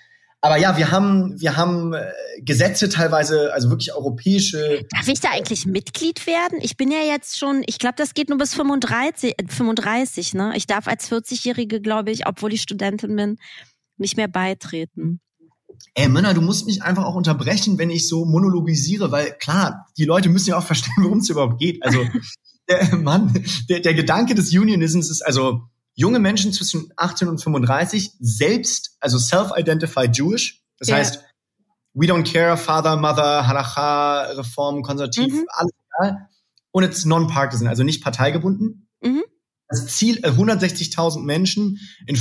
aber 0.45 0.57
ja, 0.57 0.76
wir 0.76 0.90
haben, 0.90 1.40
wir 1.40 1.57
haben 1.57 1.95
äh, 1.95 2.11
Gesetze 2.40 2.88
teilweise, 2.88 3.53
also 3.55 3.70
wirklich 3.70 3.95
europäische. 3.95 4.84
Darf 4.90 5.07
ich 5.07 5.20
da 5.20 5.30
eigentlich 5.30 5.66
Mitglied 5.66 6.26
werden? 6.26 6.59
Ich 6.61 6.76
bin 6.76 6.90
ja 6.90 6.99
jetzt 6.99 7.38
schon, 7.38 7.62
ich 7.66 7.78
glaube, 7.78 7.95
das 7.97 8.12
geht 8.12 8.28
nur 8.28 8.38
bis 8.38 8.53
35, 8.53 9.36
35, 9.49 10.34
äh, 10.34 10.36
ne? 10.36 10.53
Ich 10.57 10.66
darf 10.66 10.88
als 10.88 11.09
40-Jährige, 11.09 11.80
glaube 11.80 12.11
ich, 12.11 12.26
obwohl 12.26 12.53
ich 12.53 12.62
Studentin 12.62 13.14
bin, 13.14 13.38
nicht 13.99 14.16
mehr 14.16 14.26
beitreten. 14.26 15.20
Ey, 15.95 16.09
Männer, 16.09 16.34
du 16.34 16.40
musst 16.40 16.66
mich 16.66 16.82
einfach 16.82 17.05
auch 17.05 17.14
unterbrechen, 17.14 17.78
wenn 17.78 17.90
ich 17.90 18.09
so 18.09 18.24
monologisiere, 18.24 19.12
weil 19.12 19.36
klar, 19.38 19.86
die 19.97 20.07
Leute 20.07 20.28
müssen 20.28 20.51
ja 20.51 20.59
auch 20.59 20.64
verstehen, 20.66 21.05
worum 21.05 21.18
es 21.18 21.30
überhaupt 21.30 21.61
geht. 21.61 21.80
Also, 21.84 22.05
der 22.68 22.97
Mann, 22.97 23.32
der, 23.68 23.78
der 23.78 23.95
Gedanke 23.95 24.34
des 24.34 24.53
Unionisms 24.53 25.09
ist 25.09 25.22
also, 25.24 25.68
junge 25.95 26.18
Menschen 26.18 26.53
zwischen 26.53 26.93
18 26.97 27.28
und 27.28 27.38
35 27.38 28.12
selbst, 28.18 28.97
also 29.01 29.18
self-identified 29.18 30.16
Jewish. 30.16 30.62
Das 30.78 30.88
ja. 30.88 30.97
heißt, 30.97 31.22
we 31.95 32.07
don't 32.07 32.30
care, 32.30 32.57
Father, 32.57 32.97
Mother, 32.97 33.47
Halacha, 33.47 34.22
Reform, 34.32 34.82
Konservativ, 34.82 35.32
mhm. 35.32 35.45
alles 35.49 35.72
egal. 35.99 36.28
Und 36.70 36.84
it's 36.84 37.05
non-partisan, 37.05 37.68
also 37.68 37.82
nicht 37.82 38.03
parteigebunden. 38.03 38.88
Mhm. 39.03 39.22
Das 39.68 39.86
Ziel, 39.86 40.18
160.000 40.24 41.18
äh, 41.18 41.22
Menschen 41.22 41.80
in, 42.07 42.16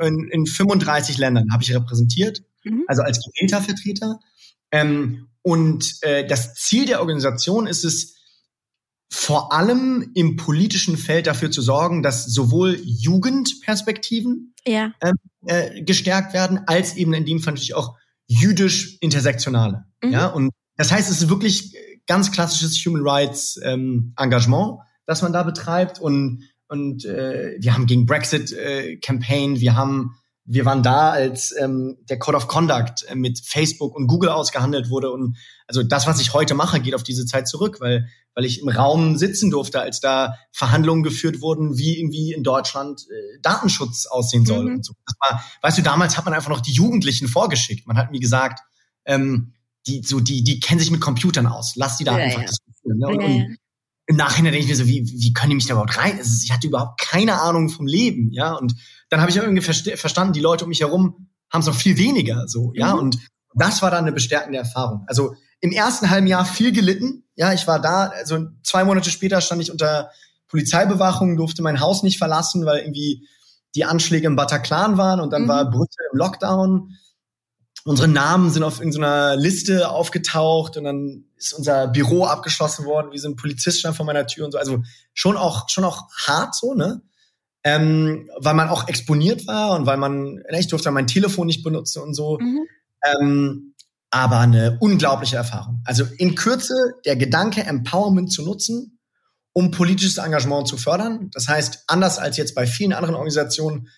in, 0.00 0.28
in 0.30 0.46
35 0.46 1.18
Ländern 1.18 1.50
habe 1.52 1.62
ich 1.62 1.74
repräsentiert, 1.74 2.42
mhm. 2.64 2.84
also 2.88 3.02
als 3.02 3.20
gewählter 3.24 3.60
Vertreter. 3.60 4.18
Ähm, 4.70 5.28
und 5.42 5.96
äh, 6.02 6.26
das 6.26 6.54
Ziel 6.54 6.86
der 6.86 7.00
Organisation 7.00 7.66
ist 7.66 7.84
es, 7.84 8.19
vor 9.12 9.52
allem 9.52 10.12
im 10.14 10.36
politischen 10.36 10.96
Feld 10.96 11.26
dafür 11.26 11.50
zu 11.50 11.62
sorgen, 11.62 12.02
dass 12.02 12.26
sowohl 12.26 12.80
Jugendperspektiven 12.84 14.54
ja. 14.64 14.92
ähm, 15.02 15.14
äh, 15.46 15.82
gestärkt 15.82 16.32
werden, 16.32 16.60
als 16.66 16.96
eben 16.96 17.12
in 17.12 17.26
dem 17.26 17.40
Fall 17.40 17.54
natürlich 17.54 17.74
auch 17.74 17.96
jüdisch-intersektionale. 18.28 19.84
Mhm. 20.02 20.10
Ja, 20.12 20.26
und 20.26 20.50
das 20.76 20.92
heißt, 20.92 21.10
es 21.10 21.22
ist 21.22 21.28
wirklich 21.28 21.74
ganz 22.06 22.30
klassisches 22.30 22.76
Human 22.86 23.02
Rights 23.04 23.60
ähm, 23.64 24.14
Engagement, 24.16 24.78
das 25.06 25.22
man 25.22 25.32
da 25.32 25.42
betreibt 25.42 26.00
und 26.00 26.44
und 26.68 27.04
äh, 27.04 27.56
wir 27.58 27.74
haben 27.74 27.86
gegen 27.86 28.06
Brexit 28.06 28.52
äh, 28.52 28.96
Campaign, 28.98 29.58
wir 29.58 29.74
haben 29.74 30.14
wir 30.44 30.64
waren 30.64 30.82
da, 30.82 31.10
als 31.10 31.54
ähm, 31.58 31.98
der 32.08 32.18
Code 32.18 32.36
of 32.36 32.48
Conduct 32.48 33.04
äh, 33.08 33.14
mit 33.14 33.40
Facebook 33.44 33.94
und 33.94 34.06
Google 34.06 34.30
ausgehandelt 34.30 34.90
wurde. 34.90 35.10
Und 35.10 35.36
also 35.66 35.82
das, 35.82 36.06
was 36.06 36.20
ich 36.20 36.32
heute 36.34 36.54
mache, 36.54 36.80
geht 36.80 36.94
auf 36.94 37.02
diese 37.02 37.26
Zeit 37.26 37.46
zurück, 37.46 37.78
weil, 37.80 38.08
weil 38.34 38.44
ich 38.44 38.60
im 38.60 38.68
Raum 38.68 39.16
sitzen 39.16 39.50
durfte, 39.50 39.80
als 39.80 40.00
da 40.00 40.36
Verhandlungen 40.52 41.02
geführt 41.02 41.40
wurden, 41.40 41.78
wie 41.78 41.98
irgendwie 41.98 42.32
in 42.32 42.42
Deutschland 42.42 43.06
äh, 43.10 43.40
Datenschutz 43.42 44.06
aussehen 44.06 44.46
soll. 44.46 44.64
Mhm. 44.64 44.74
Und 44.76 44.86
so. 44.86 44.94
Das 45.06 45.14
war, 45.20 45.44
weißt 45.62 45.78
du, 45.78 45.82
damals 45.82 46.16
hat 46.16 46.24
man 46.24 46.34
einfach 46.34 46.50
noch 46.50 46.60
die 46.60 46.72
Jugendlichen 46.72 47.28
vorgeschickt. 47.28 47.86
Man 47.86 47.96
hat 47.96 48.10
mir 48.10 48.20
gesagt, 48.20 48.60
ähm, 49.04 49.52
die, 49.86 50.02
so, 50.02 50.20
die, 50.20 50.42
die 50.42 50.60
kennen 50.60 50.80
sich 50.80 50.90
mit 50.90 51.00
Computern 51.00 51.46
aus. 51.46 51.74
Lass 51.76 51.96
die 51.96 52.04
da 52.04 52.18
ja, 52.18 52.24
einfach 52.24 52.42
ja. 52.42 52.46
diskutieren. 52.46 52.98
Ne? 52.98 53.06
Und, 53.06 53.20
ja, 53.20 53.26
und 53.26 53.56
im 54.10 54.16
Nachhinein 54.16 54.52
denke 54.52 54.64
ich 54.64 54.70
mir 54.70 54.76
so, 54.76 54.88
wie, 54.88 55.06
wie 55.06 55.32
können 55.32 55.50
die 55.50 55.54
mich 55.54 55.66
da 55.66 55.74
überhaupt 55.74 55.96
rein? 55.96 56.18
Also, 56.18 56.30
ich 56.42 56.50
hatte 56.50 56.66
überhaupt 56.66 57.00
keine 57.00 57.40
Ahnung 57.40 57.68
vom 57.68 57.86
Leben, 57.86 58.32
ja. 58.32 58.54
Und 58.54 58.74
dann 59.08 59.20
habe 59.20 59.30
ich 59.30 59.36
irgendwie 59.36 59.62
verstanden, 59.62 60.32
die 60.32 60.40
Leute 60.40 60.64
um 60.64 60.68
mich 60.70 60.80
herum 60.80 61.28
haben 61.48 61.60
es 61.60 61.68
noch 61.68 61.76
viel 61.76 61.96
weniger 61.96 62.48
so, 62.48 62.72
ja. 62.74 62.94
Mhm. 62.94 62.98
Und 62.98 63.18
das 63.54 63.82
war 63.82 63.92
dann 63.92 64.04
eine 64.04 64.12
bestärkende 64.12 64.58
Erfahrung. 64.58 65.04
Also 65.06 65.36
im 65.60 65.70
ersten 65.70 66.10
halben 66.10 66.26
Jahr 66.26 66.44
viel 66.44 66.72
gelitten. 66.72 67.22
Ja, 67.36 67.52
ich 67.52 67.68
war 67.68 67.80
da, 67.80 68.06
also 68.06 68.48
zwei 68.64 68.82
Monate 68.82 69.10
später 69.10 69.40
stand 69.40 69.62
ich 69.62 69.70
unter 69.70 70.10
Polizeibewachung, 70.48 71.36
durfte 71.36 71.62
mein 71.62 71.78
Haus 71.78 72.02
nicht 72.02 72.18
verlassen, 72.18 72.66
weil 72.66 72.80
irgendwie 72.80 73.28
die 73.76 73.84
Anschläge 73.84 74.26
im 74.26 74.34
Bataclan 74.34 74.98
waren 74.98 75.20
und 75.20 75.32
dann 75.32 75.44
mhm. 75.44 75.48
war 75.48 75.70
Brüssel 75.70 76.04
im 76.12 76.18
Lockdown. 76.18 76.96
Unsere 77.84 78.08
Namen 78.08 78.50
sind 78.50 78.62
auf 78.62 78.78
irgendeiner 78.78 79.36
Liste 79.36 79.88
aufgetaucht 79.88 80.76
und 80.76 80.84
dann 80.84 81.24
ist 81.36 81.54
unser 81.54 81.88
Büro 81.88 82.24
abgeschlossen 82.24 82.84
worden, 82.84 83.12
wie 83.12 83.18
so 83.18 83.28
ein 83.28 83.36
Polizist 83.36 83.80
stand 83.80 83.96
vor 83.96 84.06
meiner 84.06 84.26
Tür 84.26 84.44
und 84.44 84.52
so. 84.52 84.58
Also 84.58 84.82
schon 85.14 85.36
auch, 85.36 85.68
schon 85.68 85.84
auch 85.84 86.08
hart 86.26 86.54
so, 86.54 86.74
ne? 86.74 87.02
ähm, 87.64 88.30
weil 88.38 88.54
man 88.54 88.68
auch 88.68 88.88
exponiert 88.88 89.46
war 89.46 89.78
und 89.78 89.86
weil 89.86 89.96
man, 89.96 90.34
ne, 90.34 90.58
ich 90.58 90.68
durfte 90.68 90.90
mein 90.90 91.06
Telefon 91.06 91.46
nicht 91.46 91.62
benutzen 91.62 92.02
und 92.02 92.14
so. 92.14 92.38
Mhm. 92.38 92.66
Ähm, 93.04 93.74
aber 94.10 94.38
eine 94.40 94.78
unglaubliche 94.80 95.36
Erfahrung. 95.36 95.82
Also 95.84 96.04
in 96.18 96.34
Kürze 96.34 96.74
der 97.04 97.16
Gedanke, 97.16 97.62
Empowerment 97.62 98.32
zu 98.32 98.42
nutzen, 98.42 98.98
um 99.52 99.70
politisches 99.70 100.18
Engagement 100.18 100.68
zu 100.68 100.76
fördern. 100.76 101.30
Das 101.32 101.48
heißt, 101.48 101.84
anders 101.86 102.18
als 102.18 102.36
jetzt 102.36 102.54
bei 102.54 102.66
vielen 102.66 102.92
anderen 102.92 103.14
Organisationen, 103.14 103.88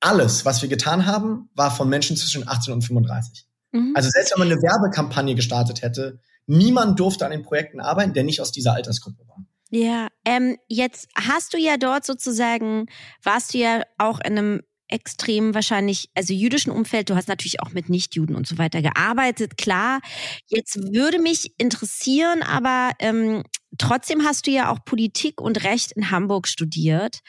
alles, 0.00 0.44
was 0.44 0.62
wir 0.62 0.68
getan 0.68 1.06
haben, 1.06 1.50
war 1.54 1.70
von 1.70 1.88
Menschen 1.88 2.16
zwischen 2.16 2.46
18 2.48 2.74
und 2.74 2.82
35. 2.82 3.46
Mhm. 3.72 3.92
Also 3.94 4.08
selbst 4.10 4.32
wenn 4.32 4.46
man 4.46 4.52
eine 4.52 4.62
Werbekampagne 4.62 5.34
gestartet 5.34 5.82
hätte, 5.82 6.20
niemand 6.46 6.98
durfte 6.98 7.24
an 7.24 7.32
den 7.32 7.42
Projekten 7.42 7.80
arbeiten, 7.80 8.14
der 8.14 8.24
nicht 8.24 8.40
aus 8.40 8.52
dieser 8.52 8.74
Altersgruppe 8.74 9.26
war. 9.28 9.44
Ja, 9.70 10.08
ähm, 10.24 10.56
jetzt 10.68 11.08
hast 11.14 11.52
du 11.52 11.58
ja 11.58 11.76
dort 11.76 12.06
sozusagen, 12.06 12.86
warst 13.22 13.52
du 13.52 13.58
ja 13.58 13.82
auch 13.98 14.18
in 14.20 14.38
einem 14.38 14.62
extrem 14.88 15.54
wahrscheinlich, 15.54 16.10
also 16.14 16.32
jüdischen 16.32 16.70
Umfeld, 16.70 17.10
du 17.10 17.14
hast 17.14 17.28
natürlich 17.28 17.60
auch 17.60 17.72
mit 17.72 17.88
Nichtjuden 17.88 18.34
und 18.34 18.46
so 18.46 18.58
weiter 18.58 18.82
gearbeitet, 18.82 19.56
klar. 19.56 20.00
Jetzt 20.46 20.76
würde 20.92 21.18
mich 21.18 21.52
interessieren, 21.58 22.42
aber 22.42 22.92
ähm, 22.98 23.44
trotzdem 23.76 24.24
hast 24.24 24.46
du 24.46 24.50
ja 24.50 24.70
auch 24.70 24.84
Politik 24.84 25.40
und 25.40 25.64
Recht 25.64 25.92
in 25.92 26.10
Hamburg 26.10 26.48
studiert. 26.48 27.20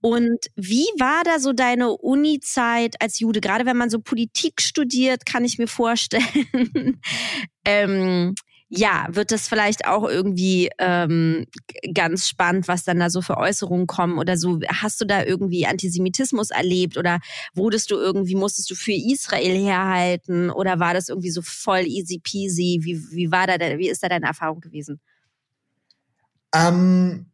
Und 0.00 0.38
wie 0.56 0.86
war 0.98 1.22
da 1.24 1.38
so 1.38 1.52
deine 1.52 1.90
Uni-Zeit 1.90 3.00
als 3.00 3.18
Jude? 3.18 3.40
Gerade 3.40 3.66
wenn 3.66 3.76
man 3.76 3.90
so 3.90 4.00
Politik 4.00 4.62
studiert, 4.62 5.26
kann 5.26 5.44
ich 5.44 5.58
mir 5.58 5.68
vorstellen, 5.68 7.00
ähm, 7.64 8.34
ja, 8.72 9.08
wird 9.10 9.32
das 9.32 9.48
vielleicht 9.48 9.86
auch 9.86 10.08
irgendwie 10.08 10.70
ähm, 10.78 11.46
ganz 11.92 12.28
spannend, 12.28 12.68
was 12.68 12.84
dann 12.84 13.00
da 13.00 13.10
so 13.10 13.20
für 13.20 13.36
Äußerungen 13.36 13.88
kommen 13.88 14.16
oder 14.16 14.36
so. 14.36 14.60
Hast 14.68 15.00
du 15.00 15.04
da 15.04 15.24
irgendwie 15.24 15.66
Antisemitismus 15.66 16.50
erlebt 16.50 16.96
oder 16.96 17.18
wurdest 17.52 17.90
du 17.90 17.96
irgendwie, 17.96 18.36
musstest 18.36 18.70
du 18.70 18.76
für 18.76 18.92
Israel 18.92 19.58
herhalten 19.58 20.50
oder 20.50 20.78
war 20.78 20.94
das 20.94 21.08
irgendwie 21.08 21.32
so 21.32 21.42
voll 21.42 21.80
easy 21.80 22.20
peasy? 22.22 22.78
Wie, 22.82 23.02
wie 23.10 23.32
war 23.32 23.48
da, 23.48 23.58
wie 23.58 23.88
ist 23.88 24.04
da 24.04 24.08
deine 24.08 24.26
Erfahrung 24.26 24.60
gewesen? 24.60 25.00
Ähm, 26.54 27.26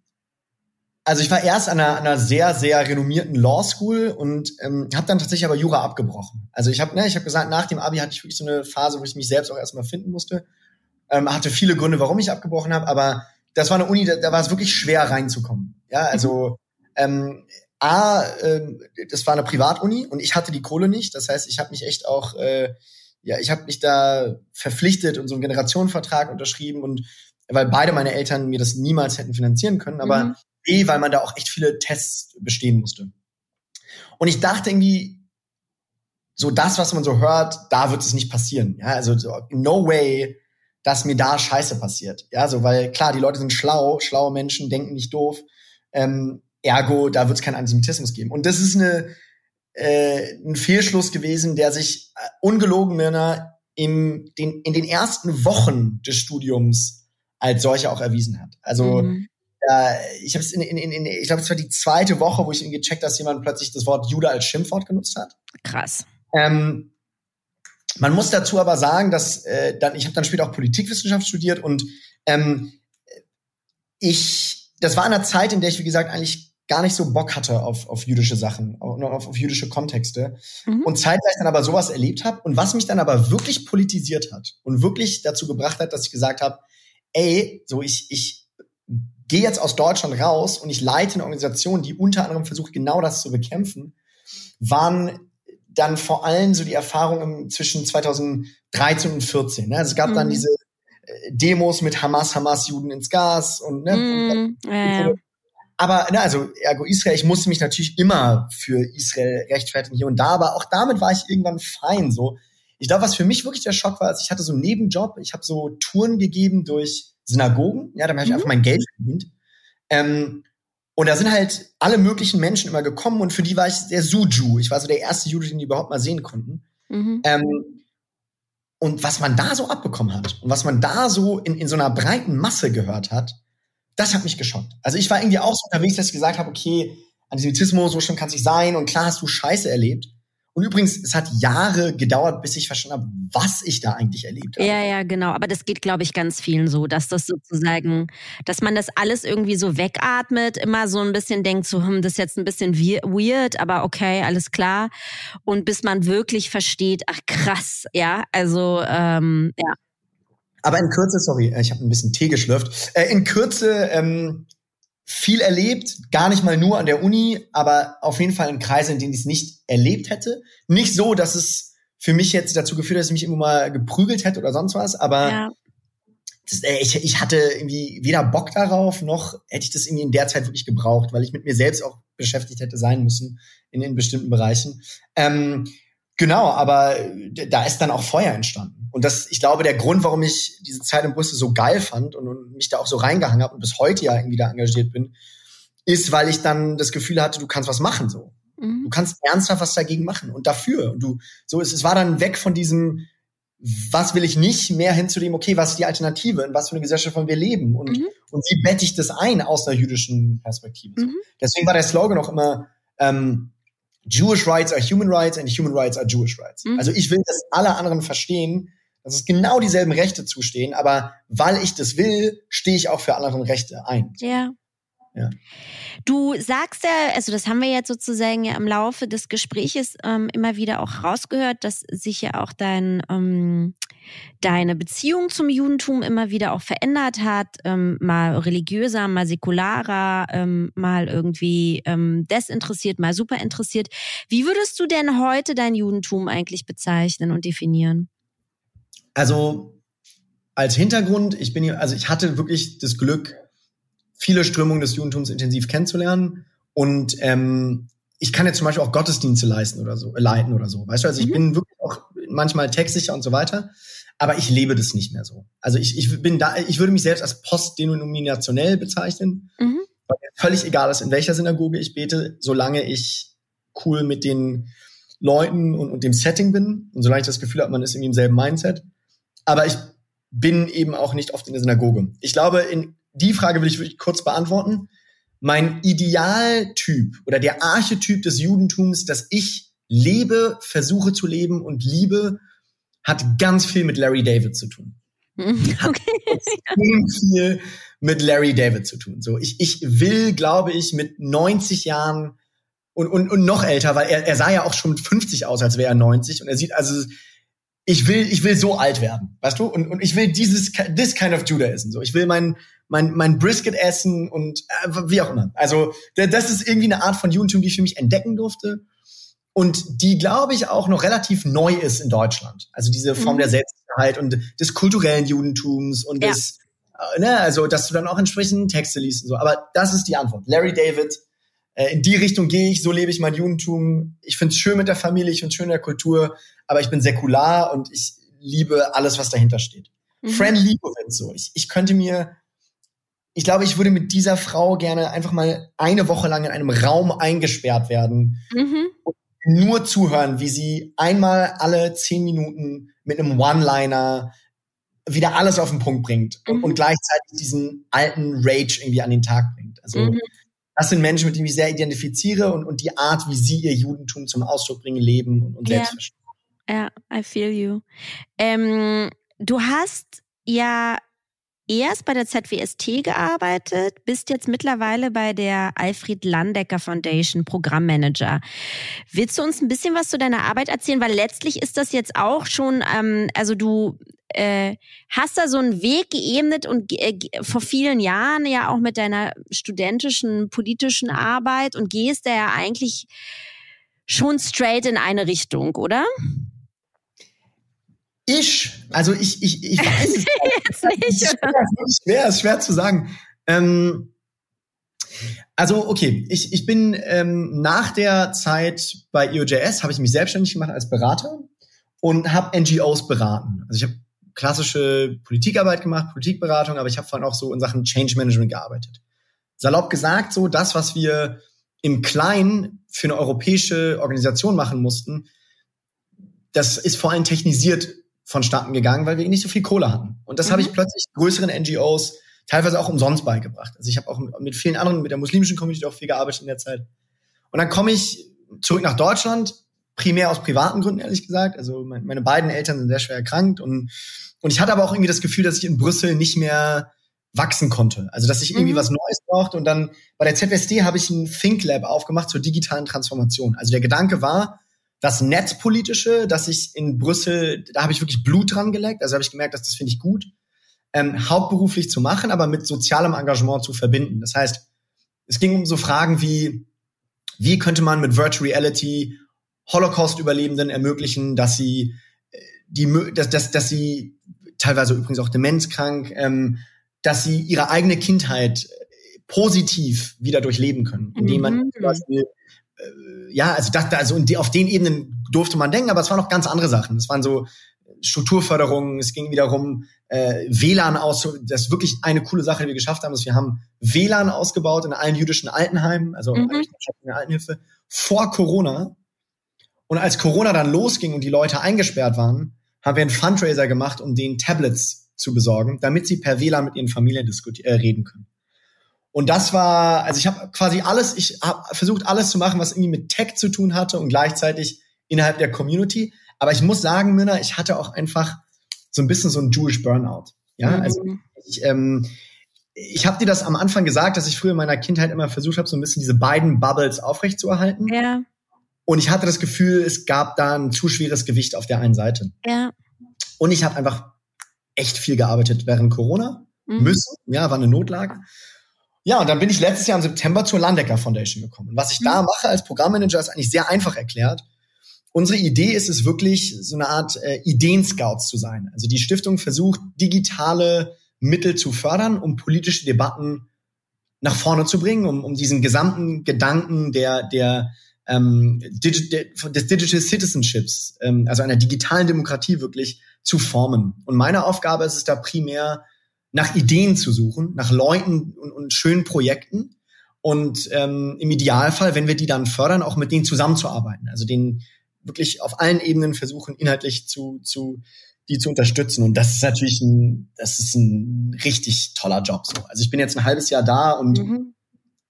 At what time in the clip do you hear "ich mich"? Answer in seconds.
9.05-9.29, 173.07-173.23, 409.93-410.11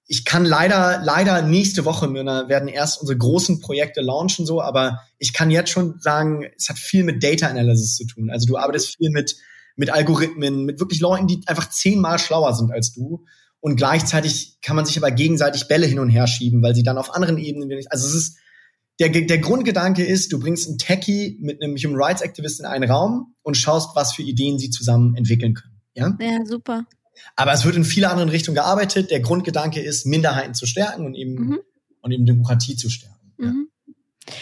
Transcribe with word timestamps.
ich 0.09 0.24
kann 0.24 0.45
leider, 0.45 1.01
leider 1.03 1.43
nächste 1.43 1.85
Woche, 1.85 2.12
werden 2.12 2.68
erst 2.68 3.01
unsere 3.01 3.18
großen 3.18 3.61
Projekte 3.61 4.01
launchen, 4.01 4.47
so, 4.47 4.62
aber 4.62 5.01
ich 5.18 5.33
kann 5.33 5.51
jetzt 5.51 5.70
schon 5.70 5.99
sagen, 5.99 6.45
es 6.57 6.68
hat 6.68 6.79
viel 6.79 7.03
mit 7.03 7.22
Data 7.22 7.49
Analysis 7.49 7.97
zu 7.97 8.07
tun. 8.07 8.31
Also 8.31 8.47
du 8.47 8.57
arbeitest 8.57 8.97
viel 8.97 9.11
mit, 9.11 9.37
mit 9.77 9.91
Algorithmen, 9.91 10.64
mit 10.64 10.81
wirklich 10.81 11.01
Leuten, 11.01 11.27
die 11.27 11.41
einfach 11.47 11.68
zehnmal 11.68 12.18
schlauer 12.18 12.55
sind 12.55 12.72
als 12.72 12.93
du. 12.93 13.24
Und 13.61 13.77
gleichzeitig 13.77 14.59
kann 14.62 14.77
man 14.77 14.87
sich 14.87 14.97
aber 14.97 15.11
gegenseitig 15.11 15.68
Bälle 15.68 15.87
hin 15.87 15.99
und 15.99 16.09
her 16.09 16.27
schieben, 16.27 16.62
weil 16.62 16.74
sie 16.74 16.83
dann 16.83 16.99
auf 16.99 17.14
anderen 17.14 17.39
Ebenen, 17.39 17.70
also 17.91 18.07
es 18.07 18.14
ist, 18.14 18.39
der, 18.99 19.11
der 19.11 19.39
Grundgedanke 19.39 20.05
ist, 20.05 20.33
du 20.33 20.41
bringst 20.41 20.68
einen 20.68 20.79
Techie 20.79 21.37
mit 21.41 21.62
einem 21.62 21.77
Human 21.77 22.01
Rights 22.01 22.22
Activist 22.22 22.61
in 22.61 22.66
einen 22.66 22.91
Raum 22.91 23.35
und 23.43 23.57
schaust, 23.57 23.91
was 23.95 24.14
für 24.14 24.22
Ideen 24.22 24.59
sie 24.59 24.70
zusammen 24.70 25.14
entwickeln 25.16 25.55
können. 25.55 25.81
Ja, 25.95 26.16
ja 26.20 26.47
super. 26.47 26.87
Aber 27.35 27.53
es 27.53 27.64
wird 27.64 27.77
in 27.77 27.85
viele 27.85 28.11
anderen 28.11 28.31
Richtungen 28.31 28.55
gearbeitet. 28.55 29.11
Der 29.11 29.20
Grundgedanke 29.20 29.81
ist, 29.81 30.07
Minderheiten 30.07 30.55
zu 30.55 30.66
stärken 30.66 31.05
und 31.05 31.14
eben, 31.14 31.35
mhm. 31.35 31.59
und 32.01 32.12
eben 32.12 32.24
Demokratie 32.24 32.77
zu 32.77 32.89
stärken. 32.89 33.33
Mhm. 33.39 33.68
Ja. 33.87 34.35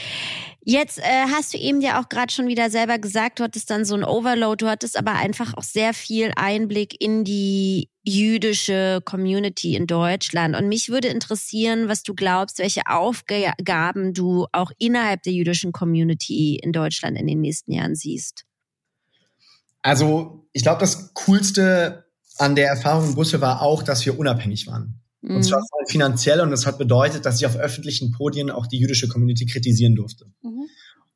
Jetzt 0.67 0.99
äh, 0.99 1.27
hast 1.31 1.53
du 1.53 1.59
eben 1.59 1.83
ja 1.83 2.01
auch 2.01 2.09
gerade 2.09 2.33
schon 2.33 2.49
wieder 2.49 2.71
selber 2.71 2.99
gesagt, 2.99 3.39
du 3.39 3.45
hattest 3.45 3.69
dann 3.69 3.85
so 3.85 3.95
ein 3.95 4.03
Overload, 4.03 4.65
du 4.65 4.71
hattest 4.71 4.97
aber 4.99 5.13
einfach 5.13 5.53
auch 5.55 5.63
sehr 5.63 5.93
viel 5.93 6.33
Einblick 6.37 6.99
in 7.03 7.23
die 7.23 7.91
jüdische 8.03 9.03
Community 9.05 9.77
in 9.77 9.87
Deutschland. 9.87 10.57
Und 10.57 10.69
mich 10.69 10.89
würde 10.89 11.09
interessieren, 11.09 11.89
was 11.89 12.03
du 12.03 12.15
glaubst, 12.15 12.59
welche 12.59 12.87
Aufgaben 12.87 14.15
du 14.15 14.47
auch 14.53 14.73
innerhalb 14.79 15.23
der 15.23 15.35
jüdischen 15.35 15.73
Community 15.73 16.57
in 16.57 16.73
Deutschland 16.73 17.19
in 17.19 17.27
den 17.27 17.43
nächsten 17.43 17.73
Jahren 17.73 17.95
siehst. 17.95 18.45
Also 19.83 20.47
ich 20.53 20.63
glaube, 20.63 20.81
das 20.81 21.13
Coolste 21.13 22.07
an 22.39 22.57
der 22.57 22.69
Erfahrung 22.69 23.09
in 23.09 23.15
Brüssel 23.15 23.43
war 23.43 23.61
auch, 23.61 23.83
dass 23.83 24.05
wir 24.07 24.19
unabhängig 24.19 24.67
waren. 24.67 25.04
Mhm. 25.25 25.37
Und 25.37 25.43
zwar 25.43 25.63
finanziell 25.89 26.41
und 26.41 26.51
das 26.51 26.67
hat 26.67 26.77
bedeutet, 26.77 27.25
dass 27.25 27.41
ich 27.41 27.47
auf 27.47 27.57
öffentlichen 27.57 28.13
Podien 28.13 28.51
auch 28.51 28.67
die 28.67 28.79
jüdische 28.79 29.09
Community 29.09 29.47
kritisieren 29.47 29.95
durfte. 29.95 30.27
Mhm. 30.43 30.67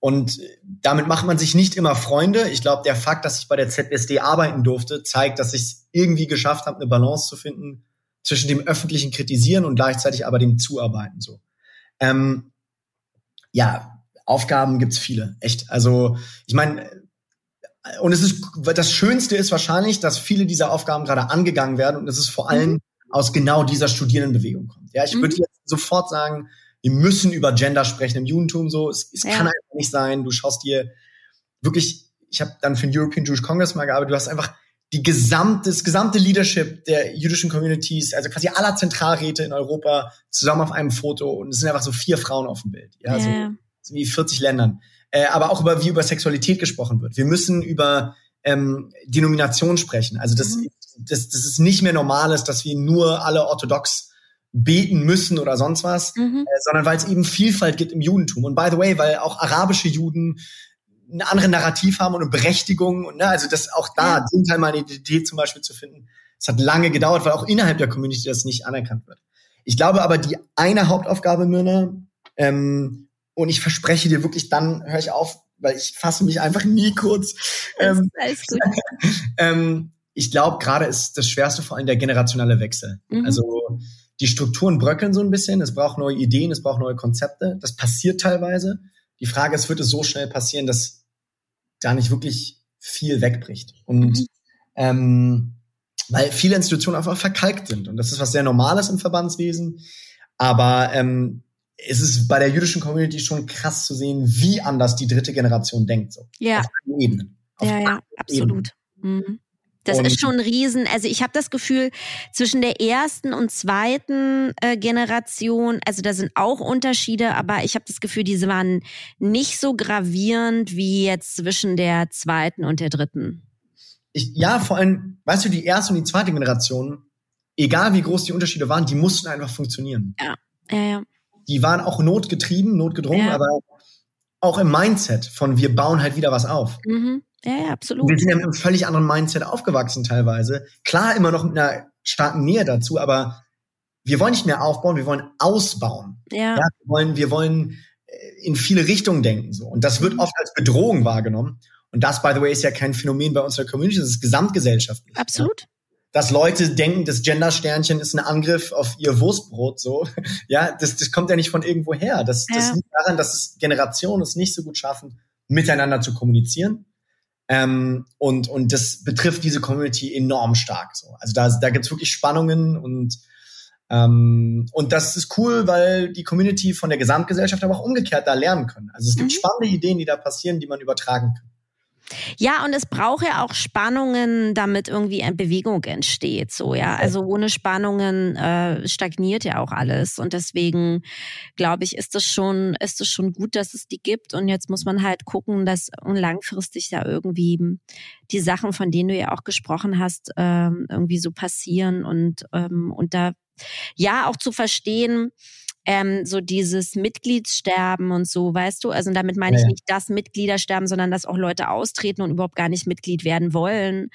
Und 0.00 0.38
damit 0.62 1.08
macht 1.08 1.26
man 1.26 1.38
sich 1.38 1.54
nicht 1.54 1.74
immer 1.74 1.94
Freunde. 1.94 2.48
Ich 2.48 2.62
glaube, 2.62 2.82
der 2.84 2.94
Fakt, 2.94 3.24
dass 3.24 3.40
ich 3.40 3.48
bei 3.48 3.56
der 3.56 3.68
ZSD 3.68 4.20
arbeiten 4.20 4.62
durfte, 4.62 5.02
zeigt, 5.02 5.38
dass 5.38 5.52
ich 5.54 5.62
es 5.62 5.88
irgendwie 5.92 6.26
geschafft 6.26 6.66
habe, 6.66 6.76
eine 6.76 6.86
Balance 6.86 7.28
zu 7.28 7.36
finden 7.36 7.84
zwischen 8.22 8.48
dem 8.48 8.66
öffentlichen 8.66 9.10
Kritisieren 9.10 9.64
und 9.64 9.74
gleichzeitig 9.74 10.24
aber 10.26 10.38
dem 10.38 10.58
Zuarbeiten. 10.58 11.20
So, 11.20 11.40
ähm, 12.00 12.52
ja, 13.52 14.02
Aufgaben 14.24 14.78
gibt's 14.78 14.98
viele, 14.98 15.36
echt. 15.40 15.70
Also 15.70 16.16
ich 16.46 16.54
meine, 16.54 16.90
und 18.00 18.12
es 18.12 18.22
ist 18.22 18.44
das 18.62 18.92
Schönste 18.92 19.36
ist 19.36 19.50
wahrscheinlich, 19.50 20.00
dass 20.00 20.18
viele 20.18 20.46
dieser 20.46 20.70
Aufgaben 20.70 21.04
gerade 21.04 21.30
angegangen 21.30 21.76
werden 21.76 21.96
und 21.96 22.08
es 22.08 22.18
ist 22.18 22.30
vor 22.30 22.50
allem 22.50 22.72
mhm. 22.72 22.80
Aus 23.10 23.32
genau 23.32 23.64
dieser 23.64 23.88
Studierendenbewegung 23.88 24.68
kommt. 24.68 24.90
Ja, 24.92 25.04
ich 25.04 25.14
mhm. 25.14 25.22
würde 25.22 25.36
jetzt 25.36 25.60
sofort 25.64 26.10
sagen, 26.10 26.48
wir 26.82 26.92
müssen 26.92 27.32
über 27.32 27.52
Gender 27.52 27.84
sprechen 27.84 28.18
im 28.18 28.26
Judentum 28.26 28.70
so. 28.70 28.90
Es, 28.90 29.10
es 29.12 29.22
ja. 29.22 29.30
kann 29.30 29.46
einfach 29.46 29.74
nicht 29.74 29.90
sein. 29.90 30.24
Du 30.24 30.30
schaust 30.30 30.62
dir 30.64 30.90
wirklich, 31.60 32.06
ich 32.30 32.40
habe 32.40 32.52
dann 32.60 32.76
für 32.76 32.86
den 32.86 32.98
European 32.98 33.24
Jewish 33.24 33.42
Congress 33.42 33.74
mal 33.74 33.86
gearbeitet, 33.86 34.12
du 34.12 34.16
hast 34.16 34.28
einfach 34.28 34.54
die 34.92 35.02
gesamte, 35.02 35.68
das 35.68 35.84
gesamte 35.84 36.18
Leadership 36.18 36.84
der 36.84 37.14
jüdischen 37.14 37.50
Communities, 37.50 38.14
also 38.14 38.30
quasi 38.30 38.48
aller 38.48 38.74
Zentralräte 38.76 39.42
in 39.42 39.52
Europa 39.52 40.12
zusammen 40.30 40.62
auf 40.62 40.72
einem 40.72 40.90
Foto 40.90 41.30
und 41.30 41.50
es 41.50 41.58
sind 41.58 41.68
einfach 41.68 41.82
so 41.82 41.92
vier 41.92 42.16
Frauen 42.16 42.46
auf 42.46 42.62
dem 42.62 42.70
Bild. 42.70 42.94
Ja, 43.00 43.16
ja. 43.16 43.48
So, 43.50 43.56
so 43.82 43.94
wie 43.94 44.06
40 44.06 44.40
Ländern. 44.40 44.80
Äh, 45.10 45.26
aber 45.26 45.50
auch 45.50 45.60
über 45.60 45.82
wie 45.82 45.88
über 45.88 46.02
Sexualität 46.02 46.58
gesprochen 46.58 47.00
wird. 47.00 47.16
Wir 47.16 47.24
müssen 47.24 47.62
über 47.62 48.14
ähm, 48.48 48.92
Denomination 49.06 49.76
sprechen. 49.76 50.18
Also 50.18 50.34
das, 50.34 50.56
mhm. 50.56 50.68
das, 50.98 51.28
das 51.28 51.44
ist 51.44 51.58
nicht 51.58 51.82
mehr 51.82 51.92
normal 51.92 52.32
ist, 52.32 52.44
dass 52.44 52.64
wir 52.64 52.76
nur 52.76 53.24
alle 53.24 53.46
orthodox 53.46 54.10
beten 54.52 55.04
müssen 55.04 55.38
oder 55.38 55.56
sonst 55.56 55.84
was, 55.84 56.14
mhm. 56.16 56.46
äh, 56.46 56.60
sondern 56.64 56.86
weil 56.86 56.96
es 56.96 57.04
eben 57.04 57.24
Vielfalt 57.24 57.76
gibt 57.76 57.92
im 57.92 58.00
Judentum. 58.00 58.44
Und 58.44 58.54
by 58.54 58.68
the 58.70 58.78
way, 58.78 58.96
weil 58.96 59.16
auch 59.16 59.38
arabische 59.38 59.88
Juden 59.88 60.40
ein 61.12 61.22
anderes 61.22 61.50
Narrativ 61.50 62.00
haben 62.00 62.14
und 62.14 62.22
eine 62.22 62.30
Berechtigung. 62.30 63.04
Und, 63.04 63.18
ne, 63.18 63.28
also 63.28 63.48
das 63.48 63.70
auch 63.72 63.90
da, 63.94 64.18
ja. 64.18 64.24
den 64.32 64.44
Teil 64.44 64.58
meiner 64.58 64.78
Identität 64.78 65.28
zum 65.28 65.36
Beispiel 65.36 65.62
zu 65.62 65.74
finden, 65.74 66.08
es 66.40 66.48
hat 66.48 66.60
lange 66.60 66.90
gedauert, 66.90 67.24
weil 67.24 67.32
auch 67.32 67.46
innerhalb 67.46 67.78
der 67.78 67.88
Community 67.88 68.28
das 68.28 68.44
nicht 68.44 68.66
anerkannt 68.66 69.06
wird. 69.06 69.18
Ich 69.64 69.76
glaube 69.76 70.02
aber, 70.02 70.16
die 70.16 70.38
eine 70.56 70.88
Hauptaufgabe, 70.88 71.46
Myrna, 71.46 71.92
ähm, 72.36 73.08
und 73.34 73.48
ich 73.48 73.60
verspreche 73.60 74.08
dir 74.08 74.22
wirklich, 74.22 74.48
dann 74.48 74.82
höre 74.84 74.98
ich 74.98 75.10
auf, 75.10 75.38
weil 75.58 75.76
ich 75.76 75.94
fasse 75.96 76.24
mich 76.24 76.40
einfach 76.40 76.64
nie 76.64 76.94
kurz. 76.94 77.34
Ähm, 77.78 78.10
ähm, 79.38 79.92
ich 80.14 80.30
glaube, 80.30 80.58
gerade 80.58 80.86
ist 80.86 81.16
das 81.16 81.28
Schwerste 81.28 81.62
vor 81.62 81.76
allem 81.76 81.86
der 81.86 81.96
generationelle 81.96 82.60
Wechsel. 82.60 83.00
Mhm. 83.08 83.24
Also 83.24 83.78
die 84.20 84.26
Strukturen 84.26 84.78
bröckeln 84.78 85.14
so 85.14 85.20
ein 85.20 85.30
bisschen, 85.30 85.60
es 85.60 85.74
braucht 85.74 85.98
neue 85.98 86.16
Ideen, 86.16 86.50
es 86.50 86.62
braucht 86.62 86.80
neue 86.80 86.96
Konzepte. 86.96 87.56
Das 87.60 87.76
passiert 87.76 88.20
teilweise. 88.20 88.80
Die 89.20 89.26
Frage 89.26 89.54
ist, 89.54 89.68
wird 89.68 89.80
es 89.80 89.90
so 89.90 90.02
schnell 90.02 90.26
passieren, 90.28 90.66
dass 90.66 91.04
da 91.80 91.94
nicht 91.94 92.10
wirklich 92.10 92.60
viel 92.78 93.20
wegbricht? 93.20 93.74
Und 93.84 94.18
mhm. 94.18 94.26
ähm, 94.74 95.54
weil 96.08 96.32
viele 96.32 96.56
Institutionen 96.56 96.96
einfach 96.96 97.16
verkalkt 97.16 97.68
sind. 97.68 97.86
Und 97.86 97.96
das 97.96 98.12
ist 98.12 98.18
was 98.18 98.32
sehr 98.32 98.42
Normales 98.42 98.88
im 98.88 98.98
Verbandswesen. 98.98 99.80
Aber 100.36 100.90
ähm, 100.94 101.42
es 101.78 102.00
ist 102.00 102.26
bei 102.26 102.38
der 102.38 102.50
jüdischen 102.50 102.82
Community 102.82 103.20
schon 103.20 103.46
krass 103.46 103.86
zu 103.86 103.94
sehen, 103.94 104.24
wie 104.26 104.60
anders 104.60 104.96
die 104.96 105.06
dritte 105.06 105.32
Generation 105.32 105.86
denkt. 105.86 106.12
So. 106.12 106.28
Ja. 106.38 106.60
Auf 106.60 106.66
allen 106.84 107.00
Ebenen. 107.00 107.38
Auf 107.56 107.68
ja, 107.68 107.78
ja, 107.78 108.00
absolut. 108.16 108.70
Mhm. 108.96 109.40
Das 109.84 109.98
und 109.98 110.06
ist 110.06 110.20
schon 110.20 110.34
ein 110.34 110.40
Riesen. 110.40 110.86
Also 110.86 111.08
ich 111.08 111.22
habe 111.22 111.32
das 111.32 111.50
Gefühl, 111.50 111.90
zwischen 112.32 112.60
der 112.60 112.80
ersten 112.80 113.32
und 113.32 113.50
zweiten 113.50 114.52
äh, 114.60 114.76
Generation, 114.76 115.80
also 115.86 116.02
da 116.02 116.12
sind 116.12 116.30
auch 116.34 116.60
Unterschiede, 116.60 117.34
aber 117.34 117.64
ich 117.64 117.74
habe 117.74 117.84
das 117.86 118.00
Gefühl, 118.00 118.24
diese 118.24 118.48
waren 118.48 118.82
nicht 119.18 119.58
so 119.58 119.74
gravierend 119.74 120.76
wie 120.76 121.06
jetzt 121.06 121.36
zwischen 121.36 121.76
der 121.76 122.10
zweiten 122.10 122.64
und 122.64 122.80
der 122.80 122.90
dritten. 122.90 123.44
Ich, 124.12 124.32
ja, 124.34 124.58
vor 124.58 124.76
allem, 124.76 125.22
weißt 125.24 125.46
du, 125.46 125.48
die 125.48 125.64
erste 125.64 125.94
und 125.94 126.00
die 126.00 126.10
zweite 126.10 126.32
Generation, 126.32 127.04
egal 127.56 127.94
wie 127.94 128.02
groß 128.02 128.24
die 128.24 128.32
Unterschiede 128.32 128.68
waren, 128.68 128.84
die 128.84 128.94
mussten 128.94 129.28
einfach 129.28 129.48
funktionieren. 129.48 130.14
Ja, 130.20 130.34
ja, 130.70 130.84
ja. 130.84 131.02
Die 131.48 131.62
waren 131.62 131.80
auch 131.80 132.00
notgetrieben, 132.00 132.76
notgedrungen, 132.76 133.26
ja. 133.26 133.34
aber 133.34 133.60
auch 134.40 134.58
im 134.58 134.70
Mindset 134.70 135.26
von 135.26 135.56
wir 135.56 135.74
bauen 135.74 136.02
halt 136.02 136.16
wieder 136.16 136.30
was 136.30 136.46
auf. 136.46 136.78
Mhm. 136.86 137.22
Ja, 137.44 137.52
ja, 137.52 137.72
absolut. 137.72 138.08
Wir 138.08 138.18
sind 138.18 138.28
ja 138.28 138.36
mit 138.36 138.44
einem 138.44 138.52
völlig 138.52 138.86
anderen 138.86 139.06
Mindset 139.06 139.44
aufgewachsen 139.44 140.04
teilweise. 140.04 140.66
Klar, 140.84 141.16
immer 141.16 141.30
noch 141.30 141.44
mit 141.44 141.58
einer 141.58 141.86
starken 142.02 142.44
Nähe 142.44 142.64
dazu, 142.64 142.98
aber 142.98 143.44
wir 144.04 144.20
wollen 144.20 144.32
nicht 144.32 144.46
mehr 144.46 144.62
aufbauen, 144.62 144.96
wir 144.96 145.06
wollen 145.06 145.30
ausbauen. 145.38 146.22
Ja. 146.32 146.56
ja 146.56 146.56
wir 146.56 146.88
wollen, 146.88 147.16
wir 147.16 147.30
wollen 147.30 147.78
äh, 148.06 148.46
in 148.46 148.56
viele 148.56 148.86
Richtungen 148.86 149.22
denken 149.22 149.52
so. 149.52 149.66
Und 149.66 149.84
das 149.84 150.00
wird 150.00 150.14
mhm. 150.14 150.20
oft 150.20 150.32
als 150.38 150.52
Bedrohung 150.54 151.04
wahrgenommen. 151.04 151.60
Und 151.90 152.04
das, 152.04 152.22
by 152.22 152.32
the 152.34 152.40
way, 152.40 152.52
ist 152.52 152.62
ja 152.62 152.70
kein 152.70 152.94
Phänomen 152.94 153.32
bei 153.32 153.40
unserer 153.40 153.66
Community, 153.66 153.98
das 153.98 154.08
ist 154.08 154.20
gesamtgesellschaftlich. 154.20 155.16
Absolut. 155.16 155.62
Ja? 155.62 155.66
Dass 156.12 156.30
Leute 156.30 156.70
denken, 156.70 157.04
das 157.04 157.22
Gender-Sternchen 157.22 158.00
ist 158.00 158.14
ein 158.14 158.24
Angriff 158.24 158.72
auf 158.72 158.96
ihr 158.98 159.20
Wurstbrot, 159.20 159.78
so. 159.78 160.06
Ja, 160.48 160.76
das, 160.78 160.96
das 160.96 161.10
kommt 161.10 161.30
ja 161.30 161.36
nicht 161.36 161.50
von 161.50 161.62
irgendwo 161.62 161.94
her. 161.94 162.24
Das, 162.24 162.46
ja. 162.48 162.56
das 162.56 162.74
liegt 162.74 162.88
daran, 162.92 163.16
dass 163.16 163.34
es 163.34 163.56
Generationen 163.58 164.22
es 164.22 164.36
nicht 164.36 164.54
so 164.54 164.62
gut 164.62 164.78
schaffen, 164.78 165.20
miteinander 165.48 166.00
zu 166.00 166.14
kommunizieren 166.14 166.86
ähm, 167.48 168.04
und, 168.18 168.48
und 168.48 168.72
das 168.72 169.02
betrifft 169.04 169.42
diese 169.42 169.60
Community 169.60 170.14
enorm 170.14 170.54
stark. 170.54 170.94
So. 170.96 171.16
Also 171.18 171.32
da, 171.32 171.48
da 171.60 171.70
gibt's 171.70 171.90
wirklich 171.90 172.12
Spannungen 172.12 172.76
und 172.76 173.18
ähm, 173.90 174.66
und 174.72 174.92
das 174.92 175.16
ist 175.16 175.38
cool, 175.38 175.66
weil 175.66 176.12
die 176.12 176.22
Community 176.22 176.74
von 176.74 176.90
der 176.90 176.98
Gesamtgesellschaft 176.98 177.64
aber 177.64 177.74
auch 177.74 177.82
umgekehrt 177.84 178.26
da 178.26 178.34
lernen 178.34 178.66
können. 178.66 178.90
Also 178.92 179.08
es 179.08 179.16
gibt 179.16 179.32
mhm. 179.32 179.34
spannende 179.34 179.74
Ideen, 179.74 179.96
die 179.96 180.04
da 180.04 180.16
passieren, 180.16 180.60
die 180.60 180.66
man 180.66 180.80
übertragen 180.80 181.32
kann. 181.34 181.50
Ja, 182.38 182.64
und 182.64 182.72
es 182.72 182.86
braucht 182.86 183.24
ja 183.24 183.44
auch 183.44 183.54
Spannungen, 183.54 184.54
damit 184.54 184.88
irgendwie 184.88 185.22
eine 185.22 185.36
Bewegung 185.36 185.84
entsteht. 185.84 186.52
So, 186.52 186.74
ja. 186.74 186.96
Also 186.96 187.20
ohne 187.20 187.50
Spannungen 187.50 188.36
äh, 188.36 188.88
stagniert 188.88 189.44
ja 189.44 189.58
auch 189.58 189.72
alles. 189.72 190.18
Und 190.18 190.32
deswegen 190.32 191.02
glaube 191.56 191.84
ich, 191.84 191.96
ist 191.96 192.14
es 192.14 192.24
schon, 192.24 192.74
ist 192.80 193.00
es 193.00 193.08
schon 193.08 193.32
gut, 193.32 193.56
dass 193.56 193.74
es 193.74 193.86
die 193.88 194.00
gibt. 194.02 194.34
Und 194.34 194.48
jetzt 194.48 194.70
muss 194.70 194.84
man 194.84 195.02
halt 195.02 195.24
gucken, 195.24 195.66
dass 195.66 195.88
langfristig 196.04 196.88
da 196.90 197.04
irgendwie 197.04 197.78
die 198.30 198.40
Sachen, 198.40 198.72
von 198.72 198.90
denen 198.90 199.10
du 199.10 199.16
ja 199.16 199.32
auch 199.32 199.44
gesprochen 199.44 199.98
hast, 199.98 200.30
ähm, 200.36 200.86
irgendwie 200.90 201.18
so 201.18 201.30
passieren 201.30 202.04
und, 202.04 202.44
ähm, 202.52 202.92
und 202.92 203.14
da 203.14 203.32
ja 203.96 204.28
auch 204.28 204.36
zu 204.36 204.52
verstehen, 204.52 205.32
ähm, 205.88 206.26
so 206.26 206.42
dieses 206.42 206.96
Mitgliedssterben 206.96 208.10
und 208.10 208.28
so, 208.28 208.52
weißt 208.52 208.84
du? 208.84 208.90
Also 208.90 209.10
damit 209.10 209.38
meine 209.38 209.56
ich 209.56 209.62
ja. 209.62 209.68
nicht 209.68 209.84
das 209.86 210.10
Mitgliedersterben, 210.10 210.86
sondern 210.86 211.10
dass 211.10 211.24
auch 211.24 211.38
Leute 211.38 211.70
austreten 211.70 212.20
und 212.20 212.30
überhaupt 212.30 212.56
gar 212.56 212.68
nicht 212.68 212.86
Mitglied 212.86 213.24
werden 213.24 213.54
wollen. 213.54 214.10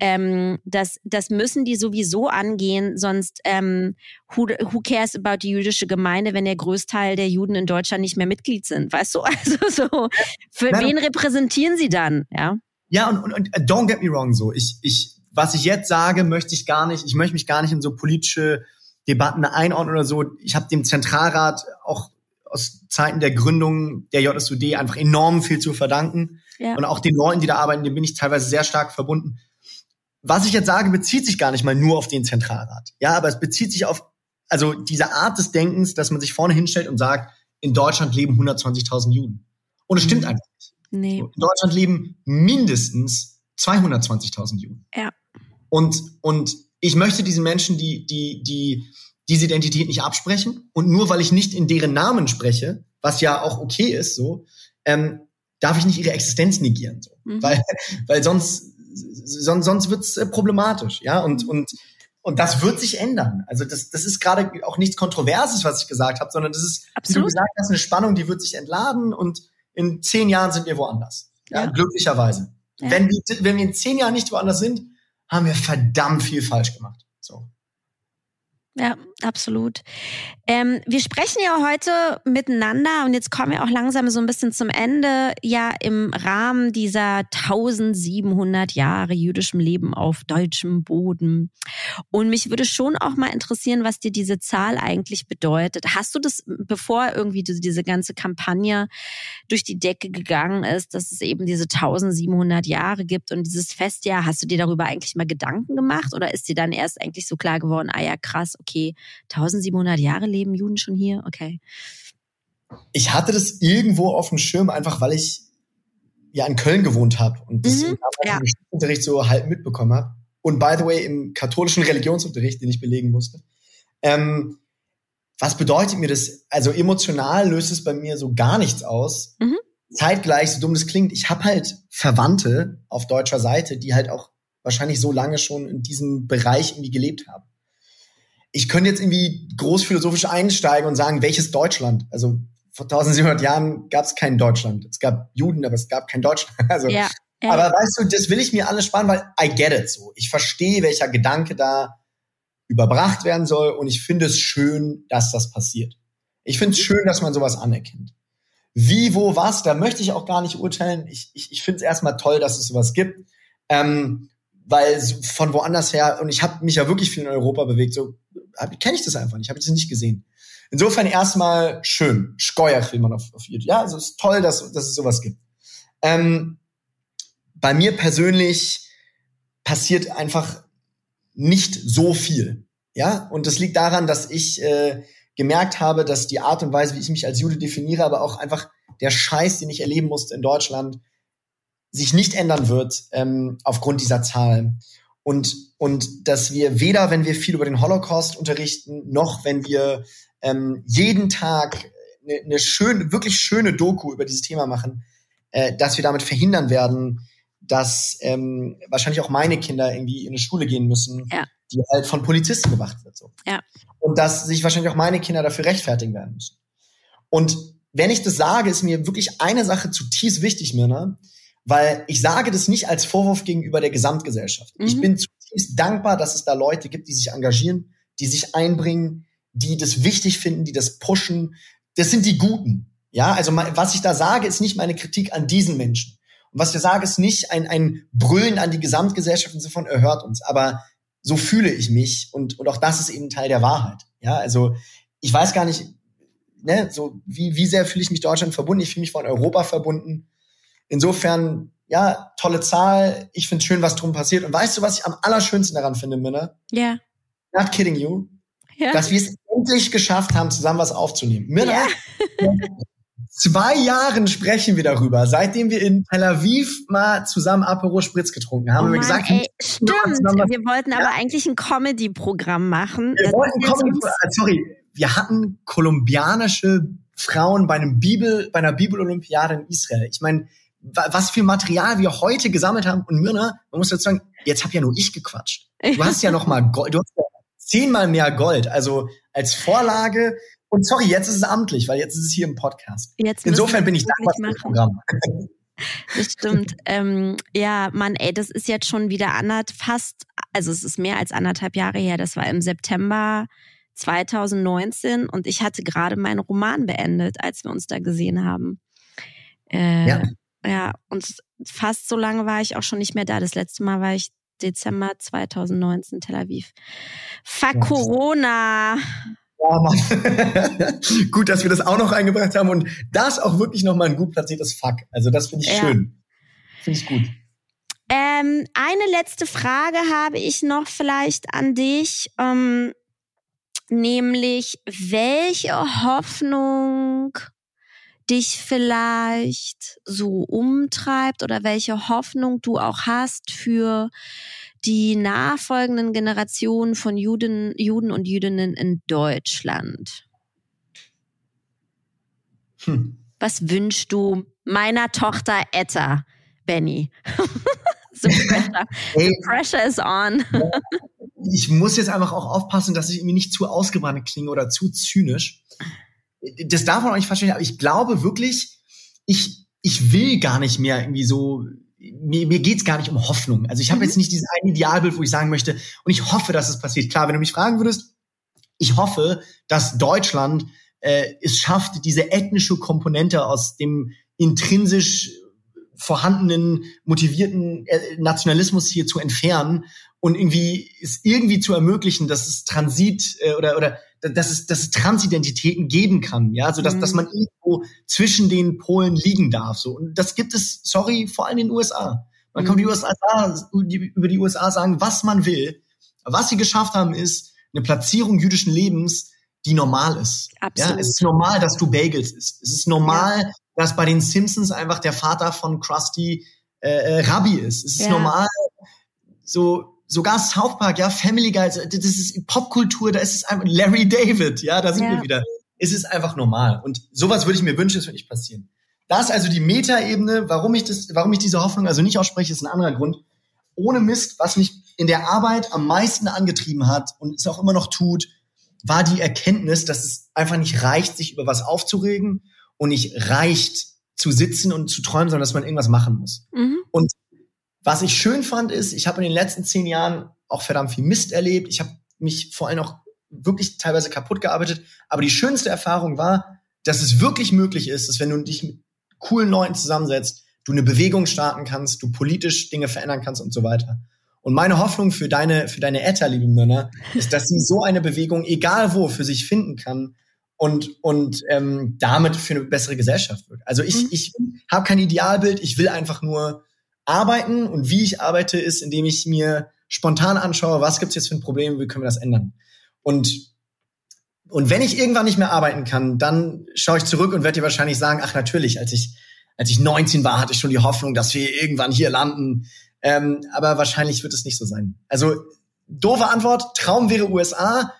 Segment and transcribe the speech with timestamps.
[0.00, 3.94] Ähm, das, das müssen die sowieso angehen, sonst ähm,
[4.34, 8.16] who, who cares about die jüdische Gemeinde, wenn der Größteil der Juden in Deutschland nicht
[8.16, 9.20] mehr Mitglied sind, weißt du?
[9.28, 10.08] Also so,
[10.50, 12.56] für Nein, wen repräsentieren sie dann, ja?
[12.88, 16.24] Ja, und, und, und don't get me wrong, so ich, ich, was ich jetzt sage,
[16.24, 18.64] möchte ich gar nicht, ich möchte mich gar nicht in so politische
[19.08, 20.24] Debatten einordnen oder so.
[20.38, 22.10] Ich habe dem Zentralrat auch
[22.44, 26.40] aus Zeiten der Gründung der JSUD einfach enorm viel zu verdanken.
[26.58, 26.74] Ja.
[26.76, 29.38] Und auch den Leuten, die da arbeiten, denen bin ich teilweise sehr stark verbunden.
[30.22, 32.92] Was ich jetzt sage, bezieht sich gar nicht mal nur auf den Zentralrat.
[33.00, 34.04] Ja, aber es bezieht sich auf,
[34.48, 38.38] also diese Art des Denkens, dass man sich vorne hinstellt und sagt, in Deutschland leben
[38.40, 39.46] 120.000 Juden.
[39.86, 40.28] Und es stimmt mhm.
[40.28, 40.74] einfach nicht.
[40.90, 41.18] Nee.
[41.20, 44.86] In Deutschland leben mindestens 220.000 Juden.
[44.94, 45.10] Ja.
[45.68, 48.92] Und, und ich möchte diesen Menschen die, die, die,
[49.28, 50.70] diese Identität nicht absprechen.
[50.72, 54.44] Und nur weil ich nicht in deren Namen spreche, was ja auch okay ist, so,
[54.84, 55.20] ähm,
[55.60, 57.10] darf ich nicht ihre Existenz negieren, so.
[57.24, 57.42] Mhm.
[57.42, 57.62] Weil,
[58.06, 61.20] weil sonst, sonst, sonst wird's äh, problematisch, ja.
[61.20, 61.70] Und, und,
[62.22, 63.44] und das wird sich ändern.
[63.46, 66.86] Also das, das ist gerade auch nichts Kontroverses, was ich gesagt habe, sondern das ist,
[66.94, 67.16] Absolut.
[67.16, 69.42] wie du gesagt hast, eine Spannung, die wird sich entladen und
[69.74, 71.30] in zehn Jahren sind wir woanders.
[71.50, 71.70] Ja, ja.
[71.70, 72.52] glücklicherweise.
[72.80, 72.90] Ja.
[72.90, 74.82] Wenn, wir, wenn wir in zehn Jahren nicht woanders sind,
[75.30, 77.06] haben wir verdammt viel falsch gemacht.
[77.20, 77.48] So.
[78.74, 79.80] Ja, absolut.
[80.46, 84.52] Ähm, wir sprechen ja heute miteinander und jetzt kommen wir auch langsam so ein bisschen
[84.52, 91.50] zum Ende, ja im Rahmen dieser 1700 Jahre jüdischem Leben auf deutschem Boden.
[92.10, 95.84] Und mich würde schon auch mal interessieren, was dir diese Zahl eigentlich bedeutet.
[95.94, 98.88] Hast du das, bevor irgendwie diese ganze Kampagne
[99.48, 104.24] durch die Decke gegangen ist, dass es eben diese 1700 Jahre gibt und dieses Festjahr,
[104.24, 107.36] hast du dir darüber eigentlich mal Gedanken gemacht oder ist dir dann erst eigentlich so
[107.36, 108.94] klar geworden, ah ja krass, okay,
[109.24, 111.60] 1700 Jahre leben Juden schon hier, okay.
[112.92, 115.42] Ich hatte das irgendwo auf dem Schirm, einfach weil ich
[116.32, 118.38] ja in Köln gewohnt habe und das mhm, ja.
[118.38, 120.14] im Unterricht so halb mitbekommen habe.
[120.42, 123.42] Und by the way, im katholischen Religionsunterricht, den ich belegen musste.
[124.02, 124.58] Ähm,
[125.38, 126.46] was bedeutet mir das?
[126.50, 129.36] Also emotional löst es bei mir so gar nichts aus.
[129.40, 129.56] Mhm.
[129.90, 134.30] Zeitgleich, so dumm das klingt, ich habe halt Verwandte auf deutscher Seite, die halt auch
[134.62, 137.47] wahrscheinlich so lange schon in diesem Bereich irgendwie gelebt haben
[138.52, 142.06] ich könnte jetzt irgendwie groß philosophisch einsteigen und sagen, welches Deutschland?
[142.10, 142.40] Also
[142.72, 144.86] vor 1700 Jahren gab es kein Deutschland.
[144.90, 146.56] Es gab Juden, aber es gab kein Deutschland.
[146.70, 147.10] Also, ja,
[147.42, 147.50] ja.
[147.50, 150.12] Aber weißt du, das will ich mir alles sparen, weil I get it so.
[150.14, 151.94] Ich verstehe, welcher Gedanke da
[152.68, 155.94] überbracht werden soll und ich finde es schön, dass das passiert.
[156.44, 158.14] Ich finde es schön, dass man sowas anerkennt.
[158.74, 161.06] Wie, wo, was, da möchte ich auch gar nicht urteilen.
[161.08, 163.28] Ich, ich, ich finde es erstmal toll, dass es sowas gibt.
[163.68, 164.30] Ähm,
[164.68, 168.18] weil von woanders her, und ich habe mich ja wirklich viel in Europa bewegt, so
[168.80, 170.24] kenne ich das einfach nicht, habe ich das nicht gesehen.
[170.70, 173.68] Insofern erstmal schön, Steuer will man auf, auf YouTube.
[173.68, 175.38] Ja, also es ist toll, dass, dass es sowas gibt.
[176.02, 176.58] Ähm,
[177.54, 178.86] bei mir persönlich
[179.64, 180.64] passiert einfach
[181.34, 182.66] nicht so viel.
[182.94, 185.04] Ja, und das liegt daran, dass ich äh,
[185.36, 188.38] gemerkt habe, dass die Art und Weise, wie ich mich als Jude definiere, aber auch
[188.38, 188.68] einfach
[189.00, 190.98] der Scheiß, den ich erleben musste in Deutschland,
[191.90, 194.80] sich nicht ändern wird ähm, aufgrund dieser Zahlen.
[195.28, 200.06] Und, und dass wir weder, wenn wir viel über den Holocaust unterrichten, noch wenn wir
[200.40, 201.84] ähm, jeden Tag
[202.24, 205.04] eine, eine schöne, wirklich schöne Doku über dieses Thema machen,
[205.50, 207.28] äh, dass wir damit verhindern werden,
[207.60, 211.44] dass ähm, wahrscheinlich auch meine Kinder irgendwie in eine Schule gehen müssen, ja.
[211.72, 213.14] die halt von Polizisten bewacht wird.
[213.14, 213.30] So.
[213.46, 213.60] Ja.
[213.98, 216.56] Und dass sich wahrscheinlich auch meine Kinder dafür rechtfertigen werden müssen.
[217.28, 217.54] Und
[217.92, 221.18] wenn ich das sage, ist mir wirklich eine Sache zutiefst wichtig, Mirna,
[221.68, 224.72] weil ich sage das nicht als Vorwurf gegenüber der Gesamtgesellschaft.
[224.78, 224.86] Mhm.
[224.86, 229.26] Ich bin zutiefst dankbar, dass es da Leute gibt, die sich engagieren, die sich einbringen,
[229.52, 231.56] die das wichtig finden, die das pushen.
[231.94, 232.90] Das sind die Guten.
[233.10, 236.18] Ja, also was ich da sage, ist nicht meine Kritik an diesen Menschen.
[236.52, 239.84] Und was ich sage, ist nicht ein, ein Brüllen an die Gesamtgesellschaft und so von,
[239.84, 240.40] er hört uns.
[240.40, 240.82] Aber
[241.20, 244.02] so fühle ich mich und, und auch das ist eben Teil der Wahrheit.
[244.20, 244.74] Ja, also
[245.20, 245.84] ich weiß gar nicht,
[246.62, 248.82] ne, so wie, wie sehr fühle ich mich Deutschland verbunden.
[248.82, 250.28] Ich fühle mich von Europa verbunden.
[250.88, 253.28] Insofern, ja, tolle Zahl.
[253.32, 254.44] Ich finde schön, was drum passiert.
[254.44, 256.54] Und weißt du, was ich am allerschönsten daran finde, Minna?
[256.70, 256.96] Ja.
[257.52, 258.26] Not kidding you.
[258.76, 258.92] Ja.
[258.92, 261.46] Dass wir es endlich geschafft haben, zusammen was aufzunehmen.
[261.48, 261.86] Minna, ja.
[263.38, 268.74] zwei Jahren sprechen wir darüber, seitdem wir in Tel Aviv mal zusammen Aperol Spritz getrunken
[268.74, 268.80] haben.
[268.80, 269.90] Oh Mann, wir gesagt, ey, stimmt.
[269.90, 273.14] Wir wollten aber eigentlich ein Comedy-Programm machen.
[273.16, 273.98] Wir das wollten Comedy,
[274.30, 280.08] sorry, wir hatten kolumbianische Frauen bei einem Bibel, bei einer Bibelolympiade in Israel.
[280.10, 280.48] Ich meine,
[280.80, 283.04] was für Material wir heute gesammelt haben.
[283.06, 285.68] Und Myrna, man muss dazu sagen, jetzt hab ja nur ich gequatscht.
[285.82, 287.24] Du hast ja noch mal Gold, du hast ja
[287.56, 288.68] zehnmal mehr Gold.
[288.68, 290.36] Also als Vorlage.
[290.70, 293.14] Und sorry, jetzt ist es amtlich, weil jetzt ist es hier im Podcast.
[293.16, 295.00] Jetzt Insofern bin ich dankbar für das Programm.
[296.16, 296.74] Das stimmt.
[296.86, 301.18] ähm, ja, Mann, ey, das ist jetzt schon wieder anderthalb, fast, also es ist mehr
[301.18, 302.16] als anderthalb Jahre her.
[302.16, 303.46] Das war im September
[303.94, 308.80] 2019 und ich hatte gerade meinen Roman beendet, als wir uns da gesehen haben.
[309.70, 310.22] Äh, ja.
[310.64, 313.40] Ja, und fast so lange war ich auch schon nicht mehr da.
[313.40, 314.30] Das letzte Mal war ich
[314.60, 316.72] Dezember 2019 Tel Aviv.
[317.44, 317.80] Fuck ja.
[317.80, 318.96] Corona.
[319.60, 321.00] Ja, Mann.
[321.30, 324.32] gut, dass wir das auch noch eingebracht haben und das auch wirklich nochmal ein gut
[324.32, 324.96] platziertes Fuck.
[325.10, 325.80] Also das finde ich ja.
[325.80, 326.22] schön.
[326.82, 327.22] Finde ich gut.
[328.10, 332.30] Ähm, eine letzte Frage habe ich noch vielleicht an dich.
[332.38, 332.92] Ähm,
[333.90, 337.32] nämlich welche Hoffnung
[338.30, 344.10] dich vielleicht so umtreibt oder welche Hoffnung du auch hast für
[344.84, 350.26] die nachfolgenden Generationen von Juden, Juden und Jüdinnen in Deutschland?
[352.84, 353.18] Hm.
[353.40, 356.24] Was wünschst du meiner Tochter Etta,
[356.66, 357.10] Benny?
[358.12, 358.86] the, pressure.
[359.14, 360.44] the pressure is on.
[361.52, 364.90] ich muss jetzt einfach auch aufpassen, dass ich irgendwie nicht zu ausgebrannt klinge oder zu
[364.90, 365.62] zynisch.
[366.66, 368.78] Das darf man auch nicht verstehen, aber ich glaube wirklich,
[369.26, 371.64] ich, ich will gar nicht mehr irgendwie so
[371.98, 373.66] mir, mir geht's gar nicht um Hoffnung.
[373.66, 374.04] Also ich habe mhm.
[374.04, 375.72] jetzt nicht dieses ein Idealbild, wo ich sagen möchte,
[376.04, 377.10] und ich hoffe, dass es passiert.
[377.10, 378.14] Klar, wenn du mich fragen würdest,
[378.78, 380.66] ich hoffe, dass Deutschland
[381.00, 385.30] äh, es schafft, diese ethnische Komponente aus dem intrinsisch
[385.96, 389.84] vorhandenen, motivierten äh, Nationalismus hier zu entfernen
[390.20, 394.80] und irgendwie es irgendwie zu ermöglichen, dass es Transit äh, oder oder dass es, dass
[394.80, 397.00] es Transidentitäten geben kann, ja, so dass, mhm.
[397.00, 399.96] dass man irgendwo zwischen den Polen liegen darf, so.
[399.96, 402.26] Und das gibt es, sorry, vor allem in den USA.
[402.54, 402.68] Man mhm.
[402.68, 403.12] kann die USA,
[403.72, 405.82] über die USA sagen, was man will.
[406.24, 409.30] Was sie geschafft haben, ist eine Platzierung jüdischen Lebens,
[409.66, 410.50] die normal ist.
[410.60, 410.94] Absolut.
[410.94, 412.62] Ja, es ist normal, dass du Bagels isst.
[412.62, 413.52] Es ist normal, ja.
[413.76, 416.46] dass bei den Simpsons einfach der Vater von Krusty
[416.80, 417.84] äh, äh Rabbi ist.
[417.84, 418.10] Es ist ja.
[418.10, 418.46] normal,
[419.42, 424.08] so sogar South Park, ja, Family Guy, das ist Popkultur, da ist es einfach Larry
[424.08, 425.10] David, ja, da sind ja.
[425.12, 425.44] wir wieder.
[425.78, 426.80] Es ist einfach normal.
[426.82, 428.68] Und sowas würde ich mir wünschen, es wird nicht passieren.
[429.06, 432.52] Das ist also die Metaebene, warum ich das, warum ich diese Hoffnung also nicht ausspreche,
[432.52, 433.16] ist ein anderer Grund.
[433.74, 437.72] Ohne Mist, was mich in der Arbeit am meisten angetrieben hat und es auch immer
[437.72, 438.28] noch tut,
[438.82, 442.42] war die Erkenntnis, dass es einfach nicht reicht, sich über was aufzuregen
[442.76, 443.86] und nicht reicht
[444.16, 446.46] zu sitzen und zu träumen, sondern dass man irgendwas machen muss.
[446.52, 446.78] Mhm.
[446.90, 447.12] Und
[447.82, 451.04] was ich schön fand, ist, ich habe in den letzten zehn Jahren auch verdammt viel
[451.04, 451.68] Mist erlebt.
[451.68, 452.96] Ich habe mich vor allem auch
[453.30, 454.82] wirklich teilweise kaputt gearbeitet.
[455.08, 458.80] Aber die schönste Erfahrung war, dass es wirklich möglich ist, dass wenn du dich mit
[459.18, 463.62] coolen Leuten zusammensetzt, du eine Bewegung starten kannst, du politisch Dinge verändern kannst und so
[463.62, 463.98] weiter.
[464.42, 468.00] Und meine Hoffnung für deine, für deine Etta, liebe Männer, ist, dass sie so eine
[468.00, 470.14] Bewegung, egal wo, für sich finden kann
[470.56, 473.60] und, und ähm, damit für eine bessere Gesellschaft wird.
[473.66, 474.08] Also ich, mhm.
[474.10, 474.32] ich
[474.70, 476.64] habe kein Idealbild, ich will einfach nur
[477.08, 481.34] arbeiten und wie ich arbeite, ist, indem ich mir spontan anschaue, was gibt's jetzt für
[481.34, 482.52] ein Problem, wie können wir das ändern.
[483.02, 483.48] Und
[484.50, 487.62] und wenn ich irgendwann nicht mehr arbeiten kann, dann schaue ich zurück und werde dir
[487.62, 489.14] wahrscheinlich sagen, ach natürlich, als ich
[489.58, 492.66] als ich 19 war, hatte ich schon die Hoffnung, dass wir irgendwann hier landen.
[493.02, 494.94] Ähm, aber wahrscheinlich wird es nicht so sein.
[495.08, 495.34] Also
[495.88, 497.92] doofe Antwort, Traum wäre USA.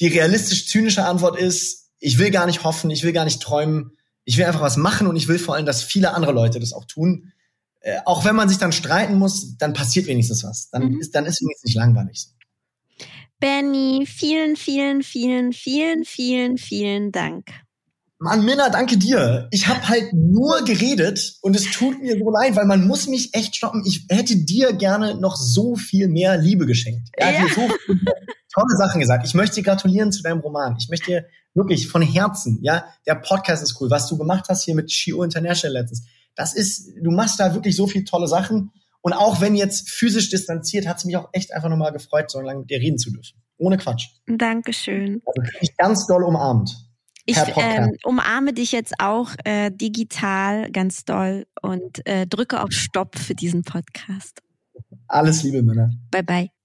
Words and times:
Die 0.00 0.08
realistisch 0.08 0.68
zynische 0.68 1.06
Antwort 1.06 1.38
ist, 1.38 1.90
ich 1.98 2.18
will 2.18 2.30
gar 2.30 2.46
nicht 2.46 2.62
hoffen, 2.62 2.90
ich 2.90 3.02
will 3.02 3.12
gar 3.12 3.24
nicht 3.24 3.40
träumen. 3.40 3.92
Ich 4.24 4.36
will 4.36 4.44
einfach 4.44 4.60
was 4.60 4.76
machen 4.76 5.06
und 5.06 5.16
ich 5.16 5.26
will 5.26 5.38
vor 5.38 5.54
allem, 5.54 5.66
dass 5.66 5.82
viele 5.82 6.12
andere 6.12 6.32
Leute 6.32 6.60
das 6.60 6.74
auch 6.74 6.84
tun. 6.84 7.32
Äh, 7.80 7.98
auch 8.04 8.24
wenn 8.24 8.36
man 8.36 8.48
sich 8.48 8.58
dann 8.58 8.72
streiten 8.72 9.18
muss, 9.18 9.56
dann 9.56 9.72
passiert 9.72 10.06
wenigstens 10.06 10.44
was. 10.44 10.70
Dann, 10.70 10.90
mhm. 10.90 11.00
ist, 11.00 11.14
dann 11.14 11.26
ist 11.26 11.40
wenigstens 11.40 11.68
nicht 11.68 11.76
langweilig. 11.76 12.28
Benny, 13.40 14.04
vielen, 14.06 14.56
vielen, 14.56 15.02
vielen, 15.02 15.52
vielen, 15.52 16.04
vielen, 16.04 16.58
vielen 16.58 17.12
Dank. 17.12 17.46
Mann, 18.20 18.44
Minna, 18.44 18.68
danke 18.68 18.96
dir. 18.96 19.46
Ich 19.52 19.68
habe 19.68 19.88
halt 19.88 20.12
nur 20.12 20.64
geredet 20.64 21.36
und 21.40 21.54
es 21.54 21.70
tut 21.70 22.02
mir 22.02 22.18
so 22.18 22.30
leid, 22.30 22.56
weil 22.56 22.66
man 22.66 22.84
muss 22.84 23.06
mich 23.06 23.32
echt 23.32 23.54
stoppen. 23.54 23.84
Ich 23.86 24.06
hätte 24.08 24.36
dir 24.36 24.72
gerne 24.72 25.14
noch 25.14 25.36
so 25.36 25.76
viel 25.76 26.08
mehr 26.08 26.36
Liebe 26.36 26.66
geschenkt. 26.66 27.10
Er 27.12 27.30
ja. 27.30 27.38
hat 27.38 27.48
mir 27.48 27.54
so 27.54 27.68
viele 27.86 28.00
tolle 28.52 28.76
Sachen 28.76 29.00
gesagt. 29.00 29.24
Ich 29.24 29.34
möchte 29.34 29.56
dir 29.56 29.62
gratulieren 29.62 30.10
zu 30.10 30.22
deinem 30.22 30.40
Roman. 30.40 30.74
Ich 30.80 30.88
möchte 30.88 31.06
dir 31.06 31.26
wirklich 31.54 31.86
von 31.86 32.02
Herzen, 32.02 32.58
ja, 32.60 32.86
der 33.06 33.14
Podcast 33.14 33.62
ist 33.62 33.80
cool. 33.80 33.88
Was 33.88 34.08
du 34.08 34.18
gemacht 34.18 34.46
hast 34.48 34.64
hier 34.64 34.74
mit 34.74 34.90
Shio 34.90 35.22
International 35.22 35.80
letztens, 35.80 36.04
das 36.38 36.54
ist, 36.54 36.92
du 37.02 37.10
machst 37.10 37.40
da 37.40 37.52
wirklich 37.52 37.74
so 37.74 37.88
viele 37.88 38.04
tolle 38.04 38.28
Sachen. 38.28 38.70
Und 39.00 39.12
auch 39.12 39.40
wenn 39.40 39.56
jetzt 39.56 39.90
physisch 39.90 40.30
distanziert, 40.30 40.86
hat 40.86 40.98
es 40.98 41.04
mich 41.04 41.16
auch 41.16 41.28
echt 41.32 41.52
einfach 41.52 41.68
nochmal 41.68 41.92
gefreut, 41.92 42.30
so 42.30 42.40
lange 42.40 42.60
mit 42.60 42.70
dir 42.70 42.78
reden 42.78 42.96
zu 42.96 43.10
dürfen. 43.10 43.42
Ohne 43.56 43.76
Quatsch. 43.76 44.06
Dankeschön. 44.26 45.20
Also 45.26 45.42
ich 45.60 45.76
ganz 45.76 46.06
doll 46.06 46.22
umarmt. 46.22 46.76
Ich 47.26 47.36
ähm, 47.56 47.92
umarme 48.04 48.52
dich 48.52 48.70
jetzt 48.70 48.94
auch 49.00 49.32
äh, 49.44 49.70
digital 49.70 50.70
ganz 50.70 51.04
doll 51.04 51.44
und 51.60 52.06
äh, 52.06 52.26
drücke 52.26 52.62
auf 52.62 52.70
Stopp 52.70 53.18
für 53.18 53.34
diesen 53.34 53.64
Podcast. 53.64 54.40
Alles 55.08 55.42
Liebe, 55.42 55.62
Männer. 55.62 55.90
Bye, 56.10 56.22
bye. 56.22 56.57